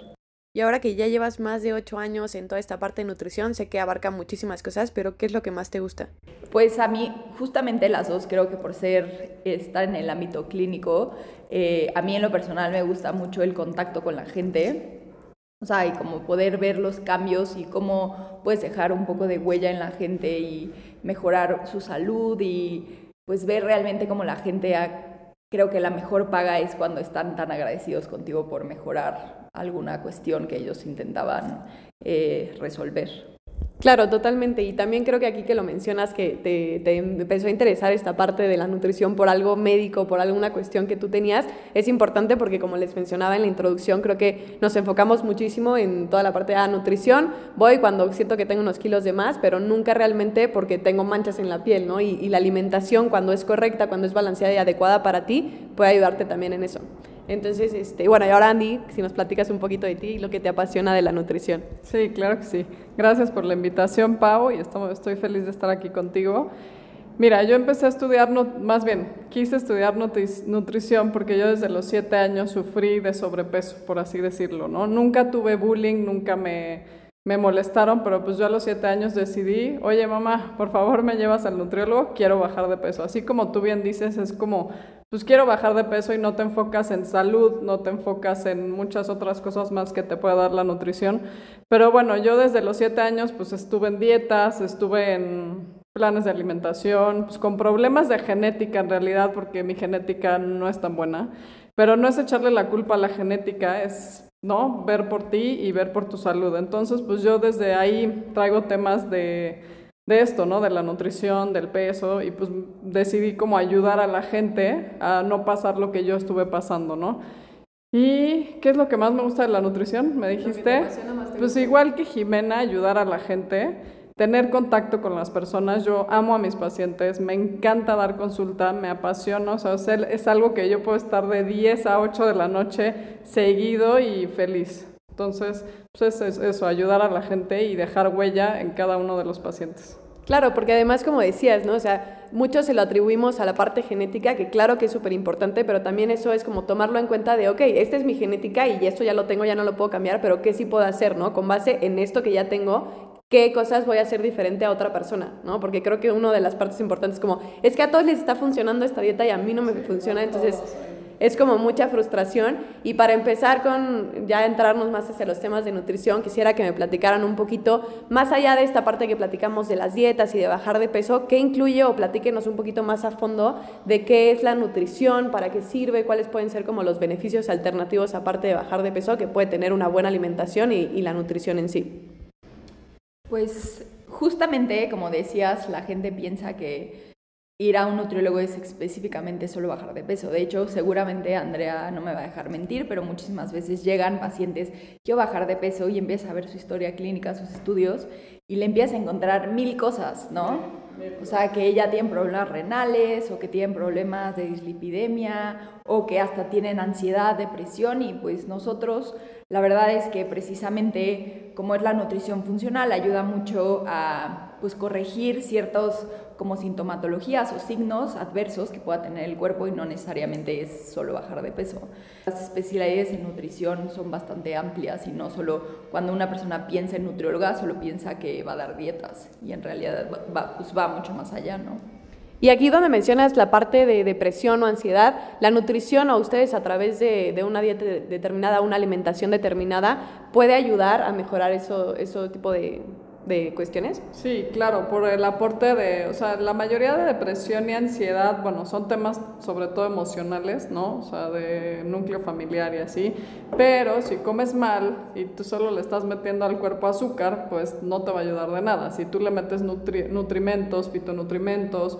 Y 0.55 0.61
ahora 0.61 0.79
que 0.79 0.93
ya 0.93 1.07
llevas 1.07 1.39
más 1.39 1.63
de 1.63 1.73
ocho 1.73 1.97
años 1.97 2.35
en 2.35 2.47
toda 2.47 2.59
esta 2.59 2.77
parte 2.77 3.01
de 3.01 3.07
nutrición, 3.07 3.55
sé 3.55 3.69
que 3.69 3.79
abarca 3.79 4.11
muchísimas 4.11 4.61
cosas, 4.61 4.91
pero 4.91 5.17
¿qué 5.17 5.25
es 5.25 5.33
lo 5.33 5.41
que 5.41 5.49
más 5.49 5.71
te 5.71 5.79
gusta? 5.79 6.09
Pues 6.51 6.77
a 6.77 6.87
mí, 6.87 7.11
justamente 7.39 7.89
las 7.89 8.07
dos, 8.07 8.27
creo 8.27 8.49
que 8.51 8.57
por 8.57 8.75
ser, 8.75 9.41
estar 9.45 9.83
en 9.83 9.95
el 9.95 10.11
ámbito 10.11 10.47
clínico, 10.47 11.15
eh, 11.49 11.91
a 11.95 12.03
mí 12.03 12.15
en 12.15 12.21
lo 12.21 12.31
personal 12.31 12.71
me 12.71 12.83
gusta 12.83 13.13
mucho 13.13 13.41
el 13.41 13.55
contacto 13.55 14.03
con 14.03 14.15
la 14.15 14.25
gente. 14.25 15.01
O 15.59 15.65
sea, 15.65 15.87
y 15.87 15.93
como 15.93 16.23
poder 16.27 16.59
ver 16.59 16.77
los 16.77 16.99
cambios 16.99 17.57
y 17.57 17.63
cómo 17.63 18.41
puedes 18.43 18.61
dejar 18.61 18.91
un 18.91 19.07
poco 19.07 19.25
de 19.25 19.39
huella 19.39 19.71
en 19.71 19.79
la 19.79 19.89
gente 19.89 20.37
y 20.37 20.71
mejorar 21.01 21.65
su 21.65 21.81
salud 21.81 22.39
y 22.41 23.09
pues 23.25 23.47
ver 23.47 23.63
realmente 23.63 24.07
cómo 24.07 24.23
la 24.23 24.35
gente 24.35 24.77
creo 25.51 25.71
que 25.71 25.79
la 25.79 25.89
mejor 25.89 26.29
paga 26.29 26.59
es 26.59 26.75
cuando 26.75 27.01
están 27.01 27.35
tan 27.35 27.51
agradecidos 27.51 28.07
contigo 28.07 28.47
por 28.49 28.65
mejorar 28.65 29.42
alguna 29.53 30.01
cuestión 30.01 30.47
que 30.47 30.57
ellos 30.57 30.85
intentaban 30.85 31.65
eh, 32.03 32.55
resolver. 32.59 33.33
Claro, 33.83 34.07
totalmente. 34.07 34.63
Y 34.63 34.71
también 34.71 35.03
creo 35.03 35.19
que 35.19 35.25
aquí 35.25 35.43
que 35.43 35.55
lo 35.55 35.63
mencionas, 35.63 36.13
que 36.13 36.39
te, 36.41 36.97
empezó 36.97 37.47
a 37.47 37.49
interesar 37.49 37.91
esta 37.91 38.15
parte 38.15 38.43
de 38.43 38.55
la 38.55 38.65
nutrición 38.65 39.15
por 39.15 39.27
algo 39.27 39.57
médico, 39.57 40.07
por 40.07 40.21
alguna 40.21 40.53
cuestión 40.53 40.87
que 40.87 40.95
tú 40.95 41.09
tenías, 41.09 41.45
es 41.73 41.89
importante 41.89 42.37
porque 42.37 42.59
como 42.59 42.77
les 42.77 42.95
mencionaba 42.95 43.35
en 43.35 43.41
la 43.41 43.49
introducción, 43.49 44.01
creo 44.01 44.17
que 44.17 44.57
nos 44.61 44.77
enfocamos 44.77 45.25
muchísimo 45.25 45.75
en 45.75 46.07
toda 46.07 46.23
la 46.23 46.31
parte 46.31 46.53
de 46.53 46.59
la 46.59 46.67
nutrición. 46.69 47.33
Voy 47.57 47.79
cuando 47.79 48.13
siento 48.13 48.37
que 48.37 48.45
tengo 48.45 48.61
unos 48.61 48.79
kilos 48.79 49.03
de 49.03 49.11
más, 49.11 49.37
pero 49.37 49.59
nunca 49.59 49.93
realmente 49.93 50.47
porque 50.47 50.77
tengo 50.77 51.03
manchas 51.03 51.37
en 51.37 51.49
la 51.49 51.65
piel, 51.65 51.85
¿no? 51.85 51.99
Y 51.99 52.29
la 52.29 52.37
alimentación 52.37 53.09
cuando 53.09 53.33
es 53.33 53.43
correcta, 53.43 53.87
cuando 53.87 54.07
es 54.07 54.13
balanceada 54.13 54.53
y 54.53 54.57
adecuada 54.57 55.03
para 55.03 55.25
ti, 55.25 55.67
puede 55.75 55.91
ayudarte 55.91 56.23
también 56.23 56.53
en 56.53 56.63
eso. 56.63 56.79
Entonces, 57.27 57.73
este, 57.73 58.07
bueno, 58.07 58.25
y 58.25 58.29
ahora 58.29 58.49
Andy, 58.49 58.79
si 58.89 59.01
nos 59.01 59.13
platicas 59.13 59.49
un 59.49 59.59
poquito 59.59 59.87
de 59.87 59.95
ti 59.95 60.07
y 60.07 60.19
lo 60.19 60.29
que 60.29 60.39
te 60.39 60.49
apasiona 60.49 60.93
de 60.93 61.01
la 61.01 61.11
nutrición. 61.11 61.63
Sí, 61.81 62.09
claro 62.09 62.37
que 62.39 62.43
sí. 62.43 62.65
Gracias 62.97 63.31
por 63.31 63.45
la 63.45 63.53
invitación, 63.53 64.17
Pau, 64.17 64.51
y 64.51 64.59
estoy 64.59 65.15
feliz 65.15 65.45
de 65.45 65.51
estar 65.51 65.69
aquí 65.69 65.89
contigo. 65.89 66.51
Mira, 67.17 67.43
yo 67.43 67.55
empecé 67.55 67.85
a 67.85 67.89
estudiar, 67.89 68.29
más 68.31 68.83
bien, 68.83 69.07
quise 69.29 69.55
estudiar 69.55 69.95
nutrición 69.95 71.11
porque 71.11 71.37
yo 71.37 71.47
desde 71.47 71.69
los 71.69 71.85
siete 71.85 72.15
años 72.15 72.49
sufrí 72.49 72.99
de 72.99 73.13
sobrepeso, 73.13 73.85
por 73.85 73.99
así 73.99 74.17
decirlo, 74.17 74.67
¿no? 74.67 74.87
Nunca 74.87 75.29
tuve 75.29 75.55
bullying, 75.55 76.05
nunca 76.05 76.35
me, 76.35 76.85
me 77.25 77.37
molestaron, 77.37 78.03
pero 78.03 78.23
pues 78.23 78.37
yo 78.37 78.45
a 78.45 78.49
los 78.49 78.63
siete 78.63 78.87
años 78.87 79.15
decidí, 79.15 79.79
oye 79.81 80.05
mamá, 80.07 80.55
por 80.57 80.71
favor 80.71 81.03
me 81.03 81.15
llevas 81.15 81.45
al 81.45 81.57
nutriólogo, 81.57 82.13
quiero 82.13 82.39
bajar 82.39 82.67
de 82.67 82.77
peso. 82.77 83.03
Así 83.03 83.21
como 83.23 83.51
tú 83.51 83.61
bien 83.61 83.81
dices, 83.81 84.17
es 84.17 84.33
como 84.33 84.71
pues 85.09 85.23
quiero 85.23 85.45
bajar 85.45 85.75
de 85.75 85.83
peso 85.83 86.13
y 86.13 86.17
no 86.17 86.33
te 86.33 86.41
enfocas 86.41 86.89
en 86.89 87.05
salud, 87.05 87.61
no 87.61 87.81
te 87.81 87.91
enfocas 87.91 88.47
en 88.47 88.71
muchas 88.71 89.09
otras 89.09 89.41
cosas 89.41 89.71
más 89.71 89.93
que 89.93 90.01
te 90.01 90.17
pueda 90.17 90.35
dar 90.35 90.51
la 90.51 90.63
nutrición. 90.63 91.21
Pero 91.69 91.91
bueno, 91.91 92.17
yo 92.17 92.35
desde 92.35 92.61
los 92.61 92.77
siete 92.77 93.01
años 93.01 93.31
pues 93.31 93.53
estuve 93.53 93.89
en 93.89 93.99
dietas, 93.99 94.59
estuve 94.59 95.13
en 95.13 95.81
planes 95.93 96.23
de 96.25 96.31
alimentación, 96.31 97.25
pues 97.25 97.37
con 97.37 97.57
problemas 97.57 98.09
de 98.09 98.17
genética 98.19 98.79
en 98.79 98.89
realidad, 98.89 99.31
porque 99.33 99.63
mi 99.63 99.75
genética 99.75 100.39
no 100.39 100.67
es 100.67 100.81
tan 100.81 100.95
buena. 100.95 101.31
Pero 101.75 101.95
no 101.95 102.07
es 102.07 102.17
echarle 102.17 102.51
la 102.51 102.69
culpa 102.69 102.95
a 102.95 102.97
la 102.97 103.09
genética, 103.09 103.83
es 103.83 104.32
¿no? 104.43 104.83
Ver 104.85 105.09
por 105.09 105.23
ti 105.31 105.57
y 105.61 105.71
ver 105.71 105.91
por 105.91 106.07
tu 106.07 106.17
salud. 106.17 106.55
Entonces, 106.55 107.01
pues 107.01 107.23
yo 107.23 107.39
desde 107.39 107.73
ahí 107.73 108.29
traigo 108.33 108.63
temas 108.63 109.09
de, 109.09 109.63
de 110.05 110.19
esto, 110.19 110.45
¿no? 110.45 110.61
De 110.61 110.69
la 110.69 110.83
nutrición, 110.83 111.53
del 111.53 111.69
peso, 111.69 112.21
y 112.21 112.29
pues 112.29 112.51
decidí 112.83 113.35
como 113.35 113.57
ayudar 113.57 113.99
a 113.99 114.05
la 114.05 114.21
gente 114.21 114.91
a 114.99 115.23
no 115.23 115.45
pasar 115.45 115.77
lo 115.77 115.91
que 115.91 116.03
yo 116.03 116.15
estuve 116.15 116.45
pasando, 116.45 116.95
¿no? 116.95 117.21
¿Y 117.95 118.59
qué 118.59 118.71
es 118.71 118.77
lo 118.77 118.89
que 118.89 118.97
más 118.97 119.13
me 119.13 119.21
gusta 119.21 119.43
de 119.43 119.49
la 119.49 119.61
nutrición? 119.61 120.17
Me 120.17 120.27
dijiste. 120.29 120.87
Pues 121.37 121.55
igual 121.57 121.95
que 121.95 122.05
Jimena, 122.05 122.59
ayudar 122.59 122.97
a 122.97 123.05
la 123.05 123.19
gente, 123.19 123.77
tener 124.15 124.49
contacto 124.49 125.01
con 125.01 125.15
las 125.15 125.31
personas. 125.31 125.85
Yo 125.85 126.07
amo 126.09 126.35
a 126.35 126.39
mis 126.39 126.55
pacientes, 126.55 127.19
me 127.19 127.33
encanta 127.33 127.95
dar 127.95 128.17
consulta, 128.17 128.73
me 128.73 128.89
apasiona, 128.89 129.53
o 129.53 129.57
sea, 129.57 129.73
es 129.73 130.27
algo 130.27 130.53
que 130.53 130.69
yo 130.69 130.83
puedo 130.83 130.97
estar 130.97 131.27
de 131.27 131.43
10 131.43 131.85
a 131.85 131.99
8 131.99 132.25
de 132.25 132.35
la 132.35 132.47
noche 132.47 132.93
seguido 133.23 133.99
y 133.99 134.27
feliz. 134.27 134.87
Entonces, 135.09 135.63
pues 135.97 136.21
es 136.21 136.39
eso, 136.39 136.65
ayudar 136.65 137.01
a 137.03 137.09
la 137.09 137.21
gente 137.21 137.63
y 137.63 137.75
dejar 137.75 138.15
huella 138.15 138.59
en 138.59 138.71
cada 138.71 138.97
uno 138.97 139.17
de 139.17 139.25
los 139.25 139.39
pacientes. 139.39 139.99
Claro, 140.25 140.53
porque 140.53 140.71
además, 140.71 141.03
como 141.03 141.19
decías, 141.19 141.65
¿no? 141.65 141.73
O 141.73 141.79
sea, 141.79 142.27
muchos 142.31 142.65
se 142.65 142.73
lo 142.73 142.81
atribuimos 142.81 143.39
a 143.41 143.45
la 143.45 143.53
parte 143.53 143.83
genética, 143.83 144.35
que 144.35 144.49
claro 144.49 144.77
que 144.77 144.85
es 144.85 144.91
súper 144.91 145.11
importante, 145.11 145.65
pero 145.65 145.81
también 145.81 146.11
eso 146.11 146.31
es 146.31 146.45
como 146.45 146.63
tomarlo 146.63 146.97
en 146.97 147.07
cuenta 147.07 147.35
de, 147.35 147.49
ok, 147.49 147.59
esta 147.59 147.97
es 147.97 148.05
mi 148.05 148.15
genética 148.15 148.67
y 148.67 148.87
esto 148.87 149.03
ya 149.03 149.13
lo 149.13 149.25
tengo, 149.25 149.43
ya 149.43 149.55
no 149.55 149.65
lo 149.65 149.75
puedo 149.75 149.89
cambiar, 149.89 150.21
pero 150.21 150.41
¿qué 150.41 150.53
sí 150.53 150.65
puedo 150.65 150.85
hacer, 150.85 151.17
¿no? 151.17 151.33
Con 151.33 151.47
base 151.47 151.79
en 151.81 151.99
esto 151.99 152.23
que 152.23 152.31
ya 152.31 152.47
tengo, 152.47 153.12
¿qué 153.33 153.51
cosas 153.51 153.87
voy 153.87 153.97
a 153.97 154.03
hacer 154.03 154.21
diferente 154.21 154.63
a 154.63 154.69
otra 154.69 154.93
persona, 154.93 155.31
¿no? 155.43 155.59
Porque 155.59 155.81
creo 155.81 155.99
que 155.99 156.11
una 156.11 156.31
de 156.31 156.39
las 156.39 156.53
partes 156.53 156.79
importantes 156.79 157.15
es 157.15 157.19
como, 157.19 157.41
es 157.63 157.75
que 157.75 157.81
a 157.81 157.89
todos 157.89 158.05
les 158.05 158.19
está 158.19 158.35
funcionando 158.35 158.85
esta 158.85 159.01
dieta 159.01 159.25
y 159.25 159.31
a 159.31 159.37
mí 159.39 159.55
no 159.55 159.63
me 159.63 159.73
funciona, 159.73 160.21
entonces 160.21 160.61
es 161.19 161.35
como 161.35 161.57
mucha 161.57 161.87
frustración. 161.87 162.57
Y 162.83 162.93
para 162.93 163.13
empezar 163.13 163.63
con 163.63 164.27
ya 164.27 164.45
entrarnos 164.45 164.91
más 164.91 165.09
hacia 165.09 165.25
los 165.25 165.39
temas 165.39 165.65
de 165.65 165.71
nutrición, 165.71 166.21
quisiera 166.21 166.53
que 166.53 166.61
me 166.61 166.73
platicaran 166.73 167.23
un 167.23 167.35
poquito, 167.35 168.05
más 168.07 168.31
allá 168.31 168.55
de 168.55 168.65
esta 168.65 168.85
parte 168.85 169.07
que 169.07 169.15
platicamos 169.15 169.67
de 169.67 169.77
las 169.77 169.95
dietas 169.95 170.35
y 170.35 170.37
de 170.37 170.47
bajar 170.47 170.77
de 170.77 170.87
peso, 170.87 171.27
¿qué 171.27 171.39
incluye 171.39 171.83
o 171.85 171.95
platíquenos 171.95 172.45
un 172.45 172.55
poquito 172.55 172.83
más 172.83 173.03
a 173.03 173.09
fondo 173.09 173.59
de 173.85 174.05
qué 174.05 174.29
es 174.29 174.43
la 174.43 174.53
nutrición, 174.53 175.31
para 175.31 175.51
qué 175.51 175.63
sirve, 175.63 176.05
cuáles 176.05 176.27
pueden 176.27 176.51
ser 176.51 176.65
como 176.65 176.83
los 176.83 176.99
beneficios 176.99 177.49
alternativos 177.49 178.13
aparte 178.13 178.45
de 178.45 178.53
bajar 178.53 178.83
de 178.83 178.91
peso 178.91 179.17
que 179.17 179.27
puede 179.27 179.47
tener 179.47 179.73
una 179.73 179.87
buena 179.87 180.09
alimentación 180.09 180.71
y, 180.71 180.81
y 180.81 181.01
la 181.01 181.13
nutrición 181.13 181.57
en 181.57 181.69
sí? 181.69 182.13
Pues 183.29 183.85
justamente, 184.07 184.89
como 184.89 185.09
decías, 185.09 185.69
la 185.69 185.81
gente 185.81 186.11
piensa 186.11 186.55
que 186.55 187.13
ir 187.59 187.77
a 187.77 187.87
un 187.87 187.97
nutriólogo 187.97 188.39
es 188.39 188.57
específicamente 188.57 189.47
solo 189.47 189.69
bajar 189.69 189.93
de 189.93 190.03
peso. 190.03 190.29
De 190.29 190.41
hecho, 190.41 190.67
seguramente 190.67 191.35
Andrea 191.35 191.91
no 191.91 192.01
me 192.01 192.13
va 192.13 192.19
a 192.19 192.27
dejar 192.27 192.49
mentir, 192.49 192.87
pero 192.87 193.03
muchísimas 193.03 193.53
veces 193.53 193.83
llegan 193.83 194.19
pacientes, 194.19 194.71
quiero 195.03 195.17
bajar 195.17 195.47
de 195.47 195.55
peso 195.55 195.87
y 195.87 195.97
empieza 195.97 196.29
a 196.29 196.33
ver 196.33 196.47
su 196.49 196.57
historia 196.57 196.95
clínica, 196.95 197.35
sus 197.35 197.49
estudios, 197.51 198.07
y 198.47 198.57
le 198.57 198.65
empieza 198.65 198.95
a 198.95 198.99
encontrar 198.99 199.51
mil 199.51 199.77
cosas, 199.77 200.31
¿no? 200.31 200.83
O 201.21 201.25
sea, 201.25 201.51
que 201.51 201.65
ella 201.65 201.89
tiene 201.89 202.09
problemas 202.09 202.49
renales 202.49 203.31
o 203.31 203.39
que 203.39 203.47
tienen 203.47 203.73
problemas 203.73 204.35
de 204.35 204.45
dislipidemia 204.45 205.79
o 205.85 206.05
que 206.05 206.19
hasta 206.19 206.49
tienen 206.49 206.79
ansiedad, 206.79 207.35
depresión 207.35 208.01
y 208.01 208.13
pues 208.13 208.47
nosotros 208.47 209.15
la 209.53 209.61
verdad 209.61 209.91
es 209.91 210.07
que 210.07 210.25
precisamente 210.25 211.51
como 211.55 211.75
es 211.75 211.83
la 211.83 211.93
nutrición 211.93 212.43
funcional 212.43 212.91
ayuda 212.91 213.21
mucho 213.21 213.83
a 213.85 214.57
pues 214.59 214.73
corregir 214.73 215.43
ciertos 215.43 216.07
como 216.37 216.57
sintomatologías 216.57 217.53
o 217.53 217.59
signos 217.59 218.15
adversos 218.15 218.71
que 218.71 218.79
pueda 218.79 219.03
tener 219.03 219.29
el 219.29 219.37
cuerpo 219.37 219.67
y 219.67 219.71
no 219.71 219.85
necesariamente 219.85 220.59
es 220.59 220.91
solo 220.91 221.13
bajar 221.13 221.43
de 221.43 221.51
peso. 221.51 221.87
Las 222.25 222.41
especialidades 222.41 223.11
en 223.11 223.21
nutrición 223.21 223.91
son 223.91 224.09
bastante 224.09 224.55
amplias 224.55 225.05
y 225.05 225.11
no 225.11 225.29
solo 225.29 225.61
cuando 225.91 226.13
una 226.13 226.31
persona 226.31 226.65
piensa 226.65 226.95
en 226.95 227.05
nutrióloga 227.05 227.55
solo 227.55 227.79
piensa 227.79 228.17
que 228.17 228.41
va 228.41 228.53
a 228.53 228.55
dar 228.55 228.75
dietas 228.75 229.29
y 229.45 229.51
en 229.53 229.61
realidad 229.61 230.09
va, 230.35 230.57
pues 230.57 230.73
mucho 230.73 231.13
más 231.13 231.31
allá, 231.31 231.59
¿no? 231.59 231.92
Y 232.43 232.49
aquí 232.49 232.69
donde 232.69 232.89
mencionas 232.89 233.37
la 233.37 233.49
parte 233.49 233.85
de 233.85 234.03
depresión 234.03 234.61
o 234.63 234.65
ansiedad, 234.65 235.15
la 235.39 235.49
nutrición 235.49 236.09
o 236.09 236.17
ustedes 236.17 236.53
a 236.53 236.61
través 236.61 236.99
de, 236.99 237.41
una 237.47 237.61
dieta 237.61 237.85
determinada, 237.85 238.59
una 238.59 238.75
alimentación 238.75 239.31
determinada, 239.31 240.27
puede 240.33 240.53
ayudar 240.53 241.03
a 241.03 241.13
mejorar 241.13 241.53
eso, 241.53 241.95
eso 241.95 242.29
tipo 242.31 242.51
de, 242.51 242.81
cuestiones? 243.55 244.01
Sí, 244.11 244.47
claro, 244.51 244.89
por 244.89 245.07
el 245.07 245.23
aporte 245.23 245.73
de, 245.73 246.07
o 246.07 246.13
sea, 246.13 246.35
la 246.35 246.53
mayoría 246.53 246.97
de 246.97 247.05
depresión 247.05 247.69
y 247.69 247.73
ansiedad, 247.73 248.43
bueno, 248.43 248.65
son 248.65 248.89
temas 248.89 249.21
sobre 249.39 249.67
todo 249.67 249.85
emocionales, 249.85 250.69
¿no? 250.69 250.97
O 250.97 251.03
sea, 251.03 251.29
de 251.29 251.85
núcleo 251.85 252.19
familiar 252.19 252.75
y 252.75 252.79
así, 252.79 253.13
pero 253.55 254.01
si 254.01 254.17
comes 254.17 254.53
mal 254.53 255.11
y 255.15 255.23
tú 255.23 255.45
solo 255.45 255.71
le 255.71 255.79
estás 255.79 256.03
metiendo 256.03 256.43
al 256.43 256.59
cuerpo 256.59 256.87
azúcar, 256.87 257.47
pues 257.49 257.81
no 257.81 258.01
te 258.01 258.11
va 258.11 258.19
a 258.19 258.23
ayudar 258.23 258.51
de 258.51 258.61
nada. 258.61 258.91
Si 258.91 259.05
tú 259.05 259.21
le 259.21 259.31
metes 259.31 259.61
nutrimentos, 259.61 260.89
fitonutrimentos, 260.89 261.99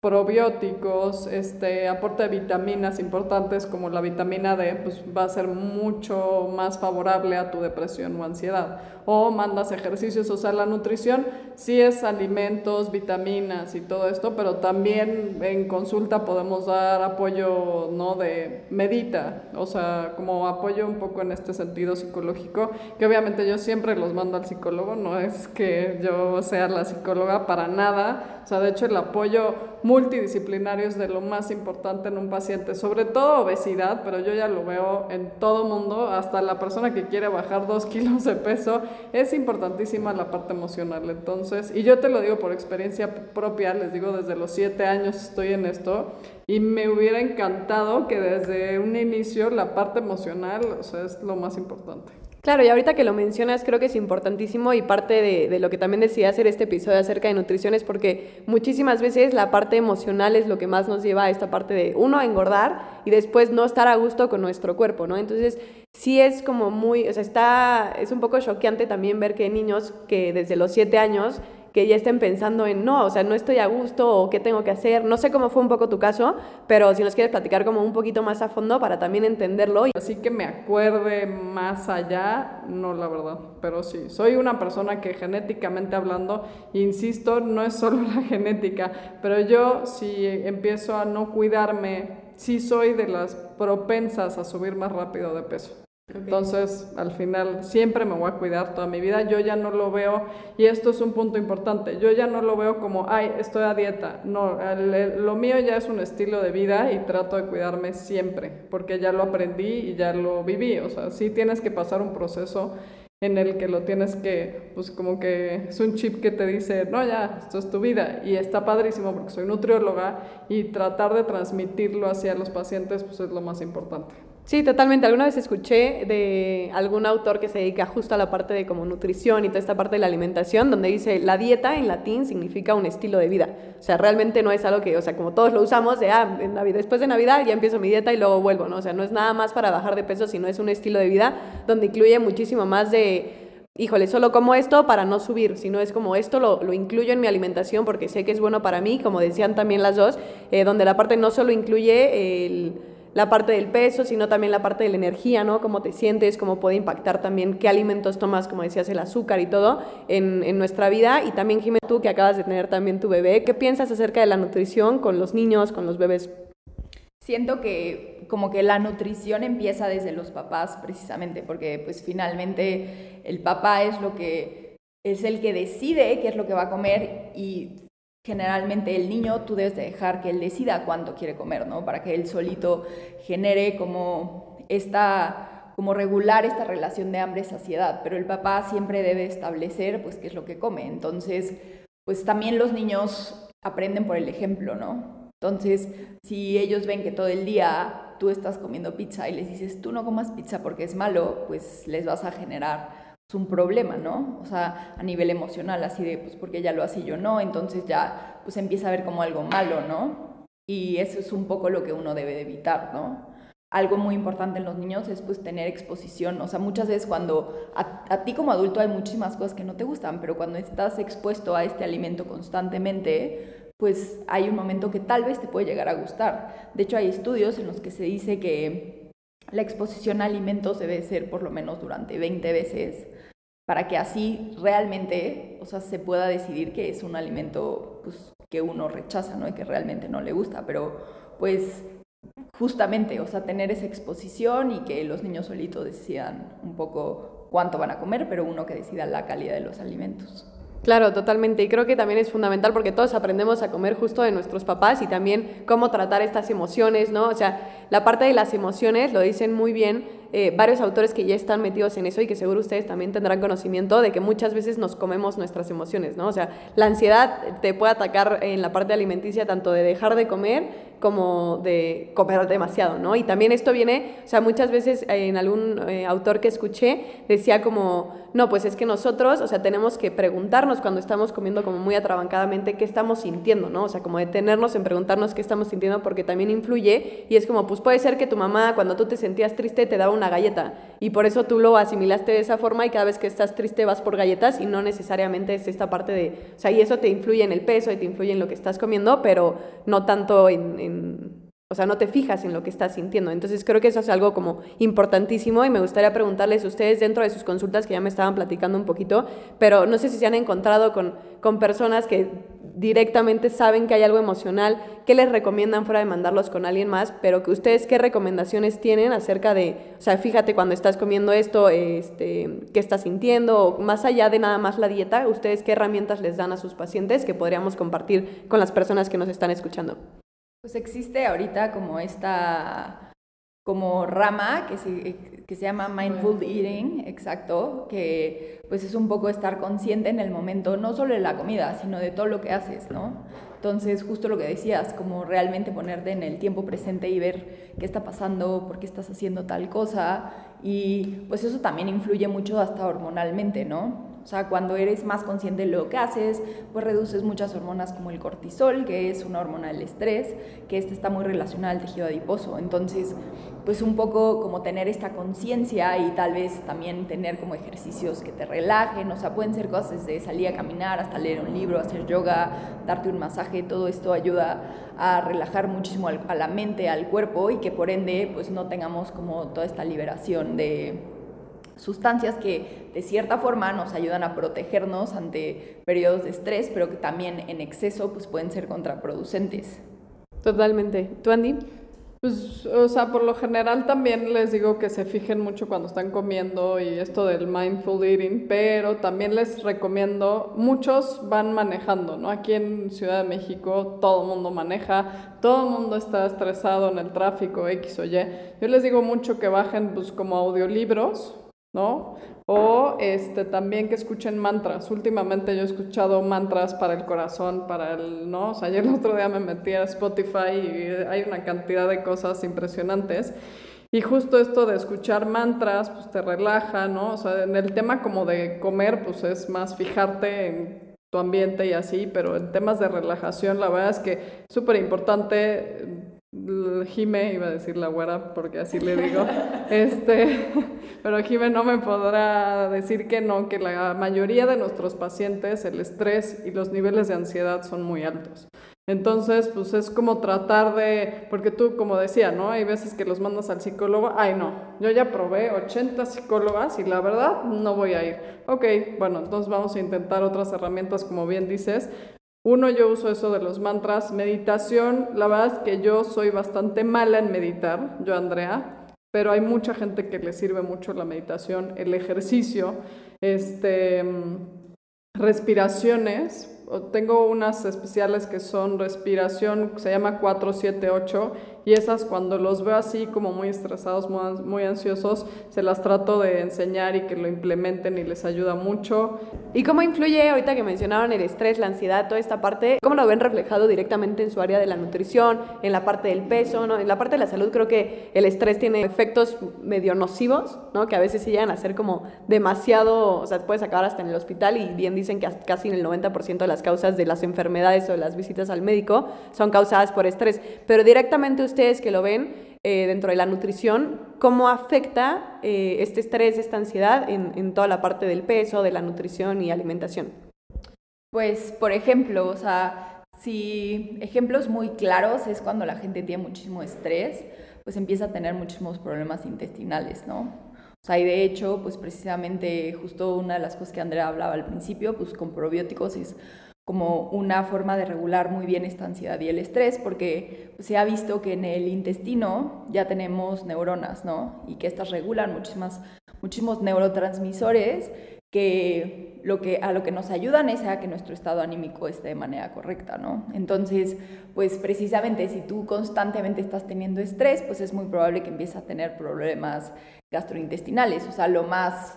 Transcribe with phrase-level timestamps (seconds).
[0.00, 6.48] probióticos, este aporte de vitaminas importantes como la vitamina D, pues va a ser mucho
[6.54, 8.80] más favorable a tu depresión o ansiedad.
[9.08, 14.56] O mandas ejercicios, o sea, la nutrición sí es alimentos, vitaminas y todo esto, pero
[14.56, 18.16] también en consulta podemos dar apoyo, ¿no?
[18.16, 23.58] De medita, o sea, como apoyo un poco en este sentido psicológico, que obviamente yo
[23.58, 28.48] siempre los mando al psicólogo, no es que yo sea la psicóloga para nada, o
[28.48, 33.04] sea, de hecho el apoyo multidisciplinario es de lo más importante en un paciente, sobre
[33.04, 37.28] todo obesidad, pero yo ya lo veo en todo mundo, hasta la persona que quiere
[37.28, 38.82] bajar dos kilos de peso,
[39.12, 41.08] es importantísima la parte emocional.
[41.10, 45.16] Entonces, y yo te lo digo por experiencia propia, les digo, desde los siete años
[45.16, 46.12] estoy en esto
[46.46, 51.36] y me hubiera encantado que desde un inicio la parte emocional, o sea, es lo
[51.36, 52.12] más importante.
[52.46, 55.78] Claro, y ahorita que lo mencionas, creo que es importantísimo y parte de, lo que
[55.78, 60.36] también decía hacer este episodio acerca de nutrición es porque muchísimas veces la parte emocional
[60.36, 63.50] es lo que más nos lleva a esta parte de, uno, a engordar y después
[63.50, 65.16] no estar a gusto con nuestro cuerpo, ¿no?
[65.16, 65.58] Entonces,
[65.92, 69.92] sí es como muy, o sea, está, es un poco choqueante también ver que niños
[70.06, 71.40] que desde los siete años
[71.76, 74.64] que ya estén pensando en, no, o sea, no estoy a gusto o qué tengo
[74.64, 75.04] que hacer.
[75.04, 77.92] No sé cómo fue un poco tu caso, pero si nos quieres platicar como un
[77.92, 79.84] poquito más a fondo para también entenderlo.
[79.94, 85.12] Así que me acuerde más allá, no, la verdad, pero sí, soy una persona que
[85.12, 92.32] genéticamente hablando, insisto, no es solo la genética, pero yo si empiezo a no cuidarme,
[92.36, 95.85] sí soy de las propensas a subir más rápido de peso.
[96.14, 99.22] Entonces, al final, siempre me voy a cuidar toda mi vida.
[99.22, 102.56] Yo ya no lo veo, y esto es un punto importante, yo ya no lo
[102.56, 104.20] veo como, ay, estoy a dieta.
[104.24, 104.56] No,
[105.16, 109.10] lo mío ya es un estilo de vida y trato de cuidarme siempre, porque ya
[109.12, 110.78] lo aprendí y ya lo viví.
[110.78, 112.76] O sea, sí tienes que pasar un proceso
[113.20, 116.84] en el que lo tienes que, pues como que es un chip que te dice,
[116.84, 118.22] no, ya, esto es tu vida.
[118.24, 123.30] Y está padrísimo porque soy nutrióloga y tratar de transmitirlo hacia los pacientes, pues es
[123.30, 124.14] lo más importante.
[124.46, 125.06] Sí, totalmente.
[125.06, 128.84] Alguna vez escuché de algún autor que se dedica justo a la parte de como
[128.84, 132.76] nutrición y toda esta parte de la alimentación, donde dice la dieta en latín significa
[132.76, 133.48] un estilo de vida.
[133.80, 136.38] O sea, realmente no es algo que, o sea, como todos lo usamos, de, ah,
[136.40, 138.76] en Navidad, después de Navidad ya empiezo mi dieta y luego vuelvo, ¿no?
[138.76, 141.08] O sea, no es nada más para bajar de peso, sino es un estilo de
[141.08, 141.34] vida
[141.66, 143.42] donde incluye muchísimo más de
[143.76, 147.20] híjole, solo como esto para no subir, sino es como esto lo, lo, incluyo en
[147.20, 150.18] mi alimentación porque sé que es bueno para mí, como decían también las dos,
[150.52, 152.74] eh, donde la parte no solo incluye el
[153.16, 155.62] la parte del peso, sino también la parte de la energía, ¿no?
[155.62, 159.46] Cómo te sientes, cómo puede impactar también qué alimentos tomas, como decías, el azúcar y
[159.46, 161.24] todo en, en nuestra vida.
[161.24, 164.26] Y también, Jimé, tú que acabas de tener también tu bebé, ¿qué piensas acerca de
[164.26, 166.28] la nutrición con los niños, con los bebés?
[167.24, 173.38] Siento que como que la nutrición empieza desde los papás precisamente, porque pues finalmente el
[173.38, 177.30] papá es lo que es el que decide qué es lo que va a comer
[177.34, 177.85] y
[178.26, 181.84] generalmente el niño tú debes de dejar que él decida cuánto quiere comer, ¿no?
[181.84, 182.84] Para que él solito
[183.20, 190.02] genere como esta, como regular esta relación de hambre-saciedad, pero el papá siempre debe establecer
[190.02, 190.88] pues qué es lo que come.
[190.88, 191.54] Entonces,
[192.04, 195.30] pues también los niños aprenden por el ejemplo, ¿no?
[195.40, 195.88] Entonces,
[196.24, 199.92] si ellos ven que todo el día tú estás comiendo pizza y les dices, tú
[199.92, 204.38] no comas pizza porque es malo, pues les vas a generar es un problema, ¿no?
[204.40, 207.84] O sea, a nivel emocional, así de, pues porque ella lo hace yo no, entonces
[207.86, 210.46] ya pues empieza a ver como algo malo, ¿no?
[210.68, 213.34] Y eso es un poco lo que uno debe de evitar, ¿no?
[213.72, 217.70] Algo muy importante en los niños es pues tener exposición, o sea, muchas veces cuando
[217.74, 221.00] a, a ti como adulto hay muchísimas cosas que no te gustan, pero cuando estás
[221.00, 225.88] expuesto a este alimento constantemente, pues hay un momento que tal vez te puede llegar
[225.88, 226.70] a gustar.
[226.74, 229.05] De hecho, hay estudios en los que se dice que
[229.52, 233.06] la exposición a alimentos debe ser por lo menos durante 20 veces
[233.66, 238.62] para que así realmente, o sea, se pueda decidir que es un alimento pues, que
[238.62, 239.48] uno rechaza, ¿no?
[239.48, 240.98] Y que realmente no le gusta, pero
[241.38, 241.82] pues
[242.58, 247.76] justamente, o sea, tener esa exposición y que los niños solitos decidan un poco cuánto
[247.76, 250.46] van a comer, pero uno que decida la calidad de los alimentos.
[250.86, 251.64] Claro, totalmente.
[251.64, 255.02] Y creo que también es fundamental porque todos aprendemos a comer justo de nuestros papás
[255.02, 257.26] y también cómo tratar estas emociones, ¿no?
[257.26, 260.04] O sea, la parte de las emociones lo dicen muy bien
[260.38, 263.40] eh, varios autores que ya están metidos en eso y que seguro ustedes también tendrán
[263.40, 266.28] conocimiento de que muchas veces nos comemos nuestras emociones, ¿no?
[266.28, 270.28] O sea, la ansiedad te puede atacar en la parte alimenticia tanto de dejar de
[270.28, 270.64] comer
[271.00, 273.16] como de comer demasiado, ¿no?
[273.16, 277.62] Y también esto viene, o sea, muchas veces en algún eh, autor que escuché decía
[277.62, 281.78] como, no, pues es que nosotros, o sea, tenemos que preguntarnos cuando estamos comiendo como
[281.78, 283.84] muy atrabancadamente qué estamos sintiendo, ¿no?
[283.84, 287.66] O sea, como detenernos en preguntarnos qué estamos sintiendo porque también influye y es como,
[287.66, 290.74] pues puede ser que tu mamá cuando tú te sentías triste te daba una galleta.
[291.00, 293.84] Y por eso tú lo asimilaste de esa forma y cada vez que estás triste
[293.84, 297.08] vas por galletas y no necesariamente es esta parte de, o sea, y eso te
[297.08, 300.48] influye en el peso y te influye en lo que estás comiendo, pero no tanto
[300.48, 303.32] en o sea, no te fijas en lo que estás sintiendo.
[303.32, 307.24] Entonces creo que eso es algo como importantísimo y me gustaría preguntarles a ustedes dentro
[307.24, 309.26] de sus consultas que ya me estaban platicando un poquito,
[309.58, 312.30] pero no sé si se han encontrado con, con personas que
[312.76, 317.12] directamente saben que hay algo emocional, ¿qué les recomiendan fuera de mandarlos con alguien más?
[317.20, 321.68] Pero que ustedes qué recomendaciones tienen acerca de, o sea, fíjate cuando estás comiendo esto,
[321.68, 326.36] este, qué estás sintiendo, más allá de nada más la dieta, ustedes qué herramientas les
[326.36, 329.96] dan a sus pacientes que podríamos compartir con las personas que nos están escuchando.
[330.66, 333.12] Pues existe ahorita como esta
[333.62, 339.28] como rama que se, que se llama mindful eating, exacto, que pues es un poco
[339.28, 342.50] estar consciente en el momento, no solo de la comida, sino de todo lo que
[342.50, 343.12] haces, ¿no?
[343.54, 347.86] Entonces, justo lo que decías, como realmente ponerte en el tiempo presente y ver qué
[347.86, 350.32] está pasando, por qué estás haciendo tal cosa,
[350.64, 354.05] y pues eso también influye mucho hasta hormonalmente, ¿no?
[354.26, 356.42] O sea, cuando eres más consciente de lo que haces,
[356.72, 360.34] pues reduces muchas hormonas como el cortisol, que es una hormona del estrés,
[360.68, 362.58] que este está muy relacionada al tejido adiposo.
[362.58, 363.14] Entonces,
[363.64, 368.32] pues un poco como tener esta conciencia y tal vez también tener como ejercicios que
[368.32, 371.78] te relajen, o sea, pueden ser cosas desde salir a caminar hasta leer un libro,
[371.78, 372.50] hacer yoga,
[372.84, 377.58] darte un masaje, todo esto ayuda a relajar muchísimo a la mente, al cuerpo y
[377.58, 381.14] que por ende pues no tengamos como toda esta liberación de
[381.76, 386.96] sustancias que de cierta forma nos ayudan a protegernos ante periodos de estrés, pero que
[386.96, 389.80] también en exceso pues, pueden ser contraproducentes.
[390.42, 391.10] Totalmente.
[391.22, 391.56] ¿Tú, Andy?
[392.20, 396.10] Pues, o sea, por lo general también les digo que se fijen mucho cuando están
[396.10, 402.30] comiendo y esto del mindful eating, pero también les recomiendo, muchos van manejando, ¿no?
[402.30, 406.98] Aquí en Ciudad de México todo el mundo maneja, todo el mundo está estresado en
[406.98, 408.18] el tráfico X o Y.
[408.60, 411.34] Yo les digo mucho que bajen pues como audiolibros,
[411.76, 412.16] ¿no?
[412.46, 414.90] O este, también que escuchen mantras.
[414.90, 418.52] Últimamente yo he escuchado mantras para el corazón, para el, ¿no?
[418.52, 422.42] O ayer el otro día me metí a Spotify y hay una cantidad de cosas
[422.44, 423.34] impresionantes.
[423.92, 427.12] Y justo esto de escuchar mantras, pues te relaja, ¿no?
[427.12, 431.66] O sea, en el tema como de comer, pues es más fijarte en tu ambiente
[431.66, 436.15] y así, pero en temas de relajación, la verdad es que súper importante
[436.86, 439.24] Jime, iba a decir la güera porque así le digo,
[439.70, 440.52] este,
[441.02, 445.80] pero Jime no me podrá decir que no, que la mayoría de nuestros pacientes el
[445.80, 448.48] estrés y los niveles de ansiedad son muy altos.
[448.88, 452.50] Entonces, pues es como tratar de, porque tú, como decía, ¿no?
[452.50, 456.84] Hay veces que los mandas al psicólogo, ay no, yo ya probé 80 psicólogas y
[456.84, 458.16] la verdad no voy a ir.
[458.46, 458.64] Ok,
[458.98, 461.90] bueno, entonces vamos a intentar otras herramientas, como bien dices,
[462.46, 464.12] uno, yo uso eso de los mantras.
[464.12, 469.40] Meditación, la verdad es que yo soy bastante mala en meditar, yo Andrea, pero hay
[469.40, 472.76] mucha gente que le sirve mucho la meditación, el ejercicio,
[473.20, 474.04] este,
[475.18, 476.64] respiraciones.
[476.92, 481.32] Tengo unas especiales que son respiración, se llama 478
[481.66, 486.40] y esas cuando los veo así como muy estresados, muy, ansiosos, se las trato de
[486.40, 489.18] enseñar y que lo implementen y les ayuda mucho.
[489.52, 492.78] ¿Y cómo influye ahorita que mencionaron el estrés, la ansiedad, toda esta parte?
[492.80, 496.22] ¿Cómo lo ven reflejado directamente en su área de la nutrición, en la parte del
[496.22, 496.78] peso, ¿no?
[496.78, 500.86] En la parte de la salud creo que el estrés tiene efectos medio nocivos, ¿no?
[500.86, 504.08] Que a veces sí llegan a ser como demasiado, o sea, puedes acabar hasta en
[504.08, 507.24] el hospital y bien dicen que casi en el 90% de las causas de las
[507.24, 511.80] enfermedades o de las visitas al médico son causadas por estrés, pero directamente usted ustedes
[511.80, 517.08] que lo ven eh, dentro de la nutrición, cómo afecta eh, este estrés, esta ansiedad
[517.08, 520.12] en, toda la parte del peso, de la nutrición y alimentación.
[521.10, 526.62] Pues, por ejemplo, o sea, si ejemplos muy claros es cuando la gente tiene muchísimo
[526.62, 527.24] estrés,
[527.64, 530.20] pues empieza a tener muchísimos problemas intestinales, ¿no?
[530.20, 534.34] O sea, y de hecho, pues precisamente justo una de las cosas que Andrea hablaba
[534.34, 536.16] al principio, pues con probióticos es
[536.66, 540.84] como una forma de regular muy bien esta ansiedad y el estrés, porque se ha
[540.84, 544.42] visto que en el intestino ya tenemos neuronas, ¿no?
[544.48, 545.80] Y que estas regulan muchísimas,
[546.22, 547.92] muchísimos neurotransmisores
[548.32, 552.08] que, lo que a lo que nos ayudan es a que nuestro estado anímico esté
[552.08, 553.24] de manera correcta, ¿no?
[553.32, 553.96] Entonces,
[554.34, 558.66] pues precisamente si tú constantemente estás teniendo estrés, pues es muy probable que empieces a
[558.66, 559.72] tener problemas
[560.12, 561.96] gastrointestinales, o sea, lo más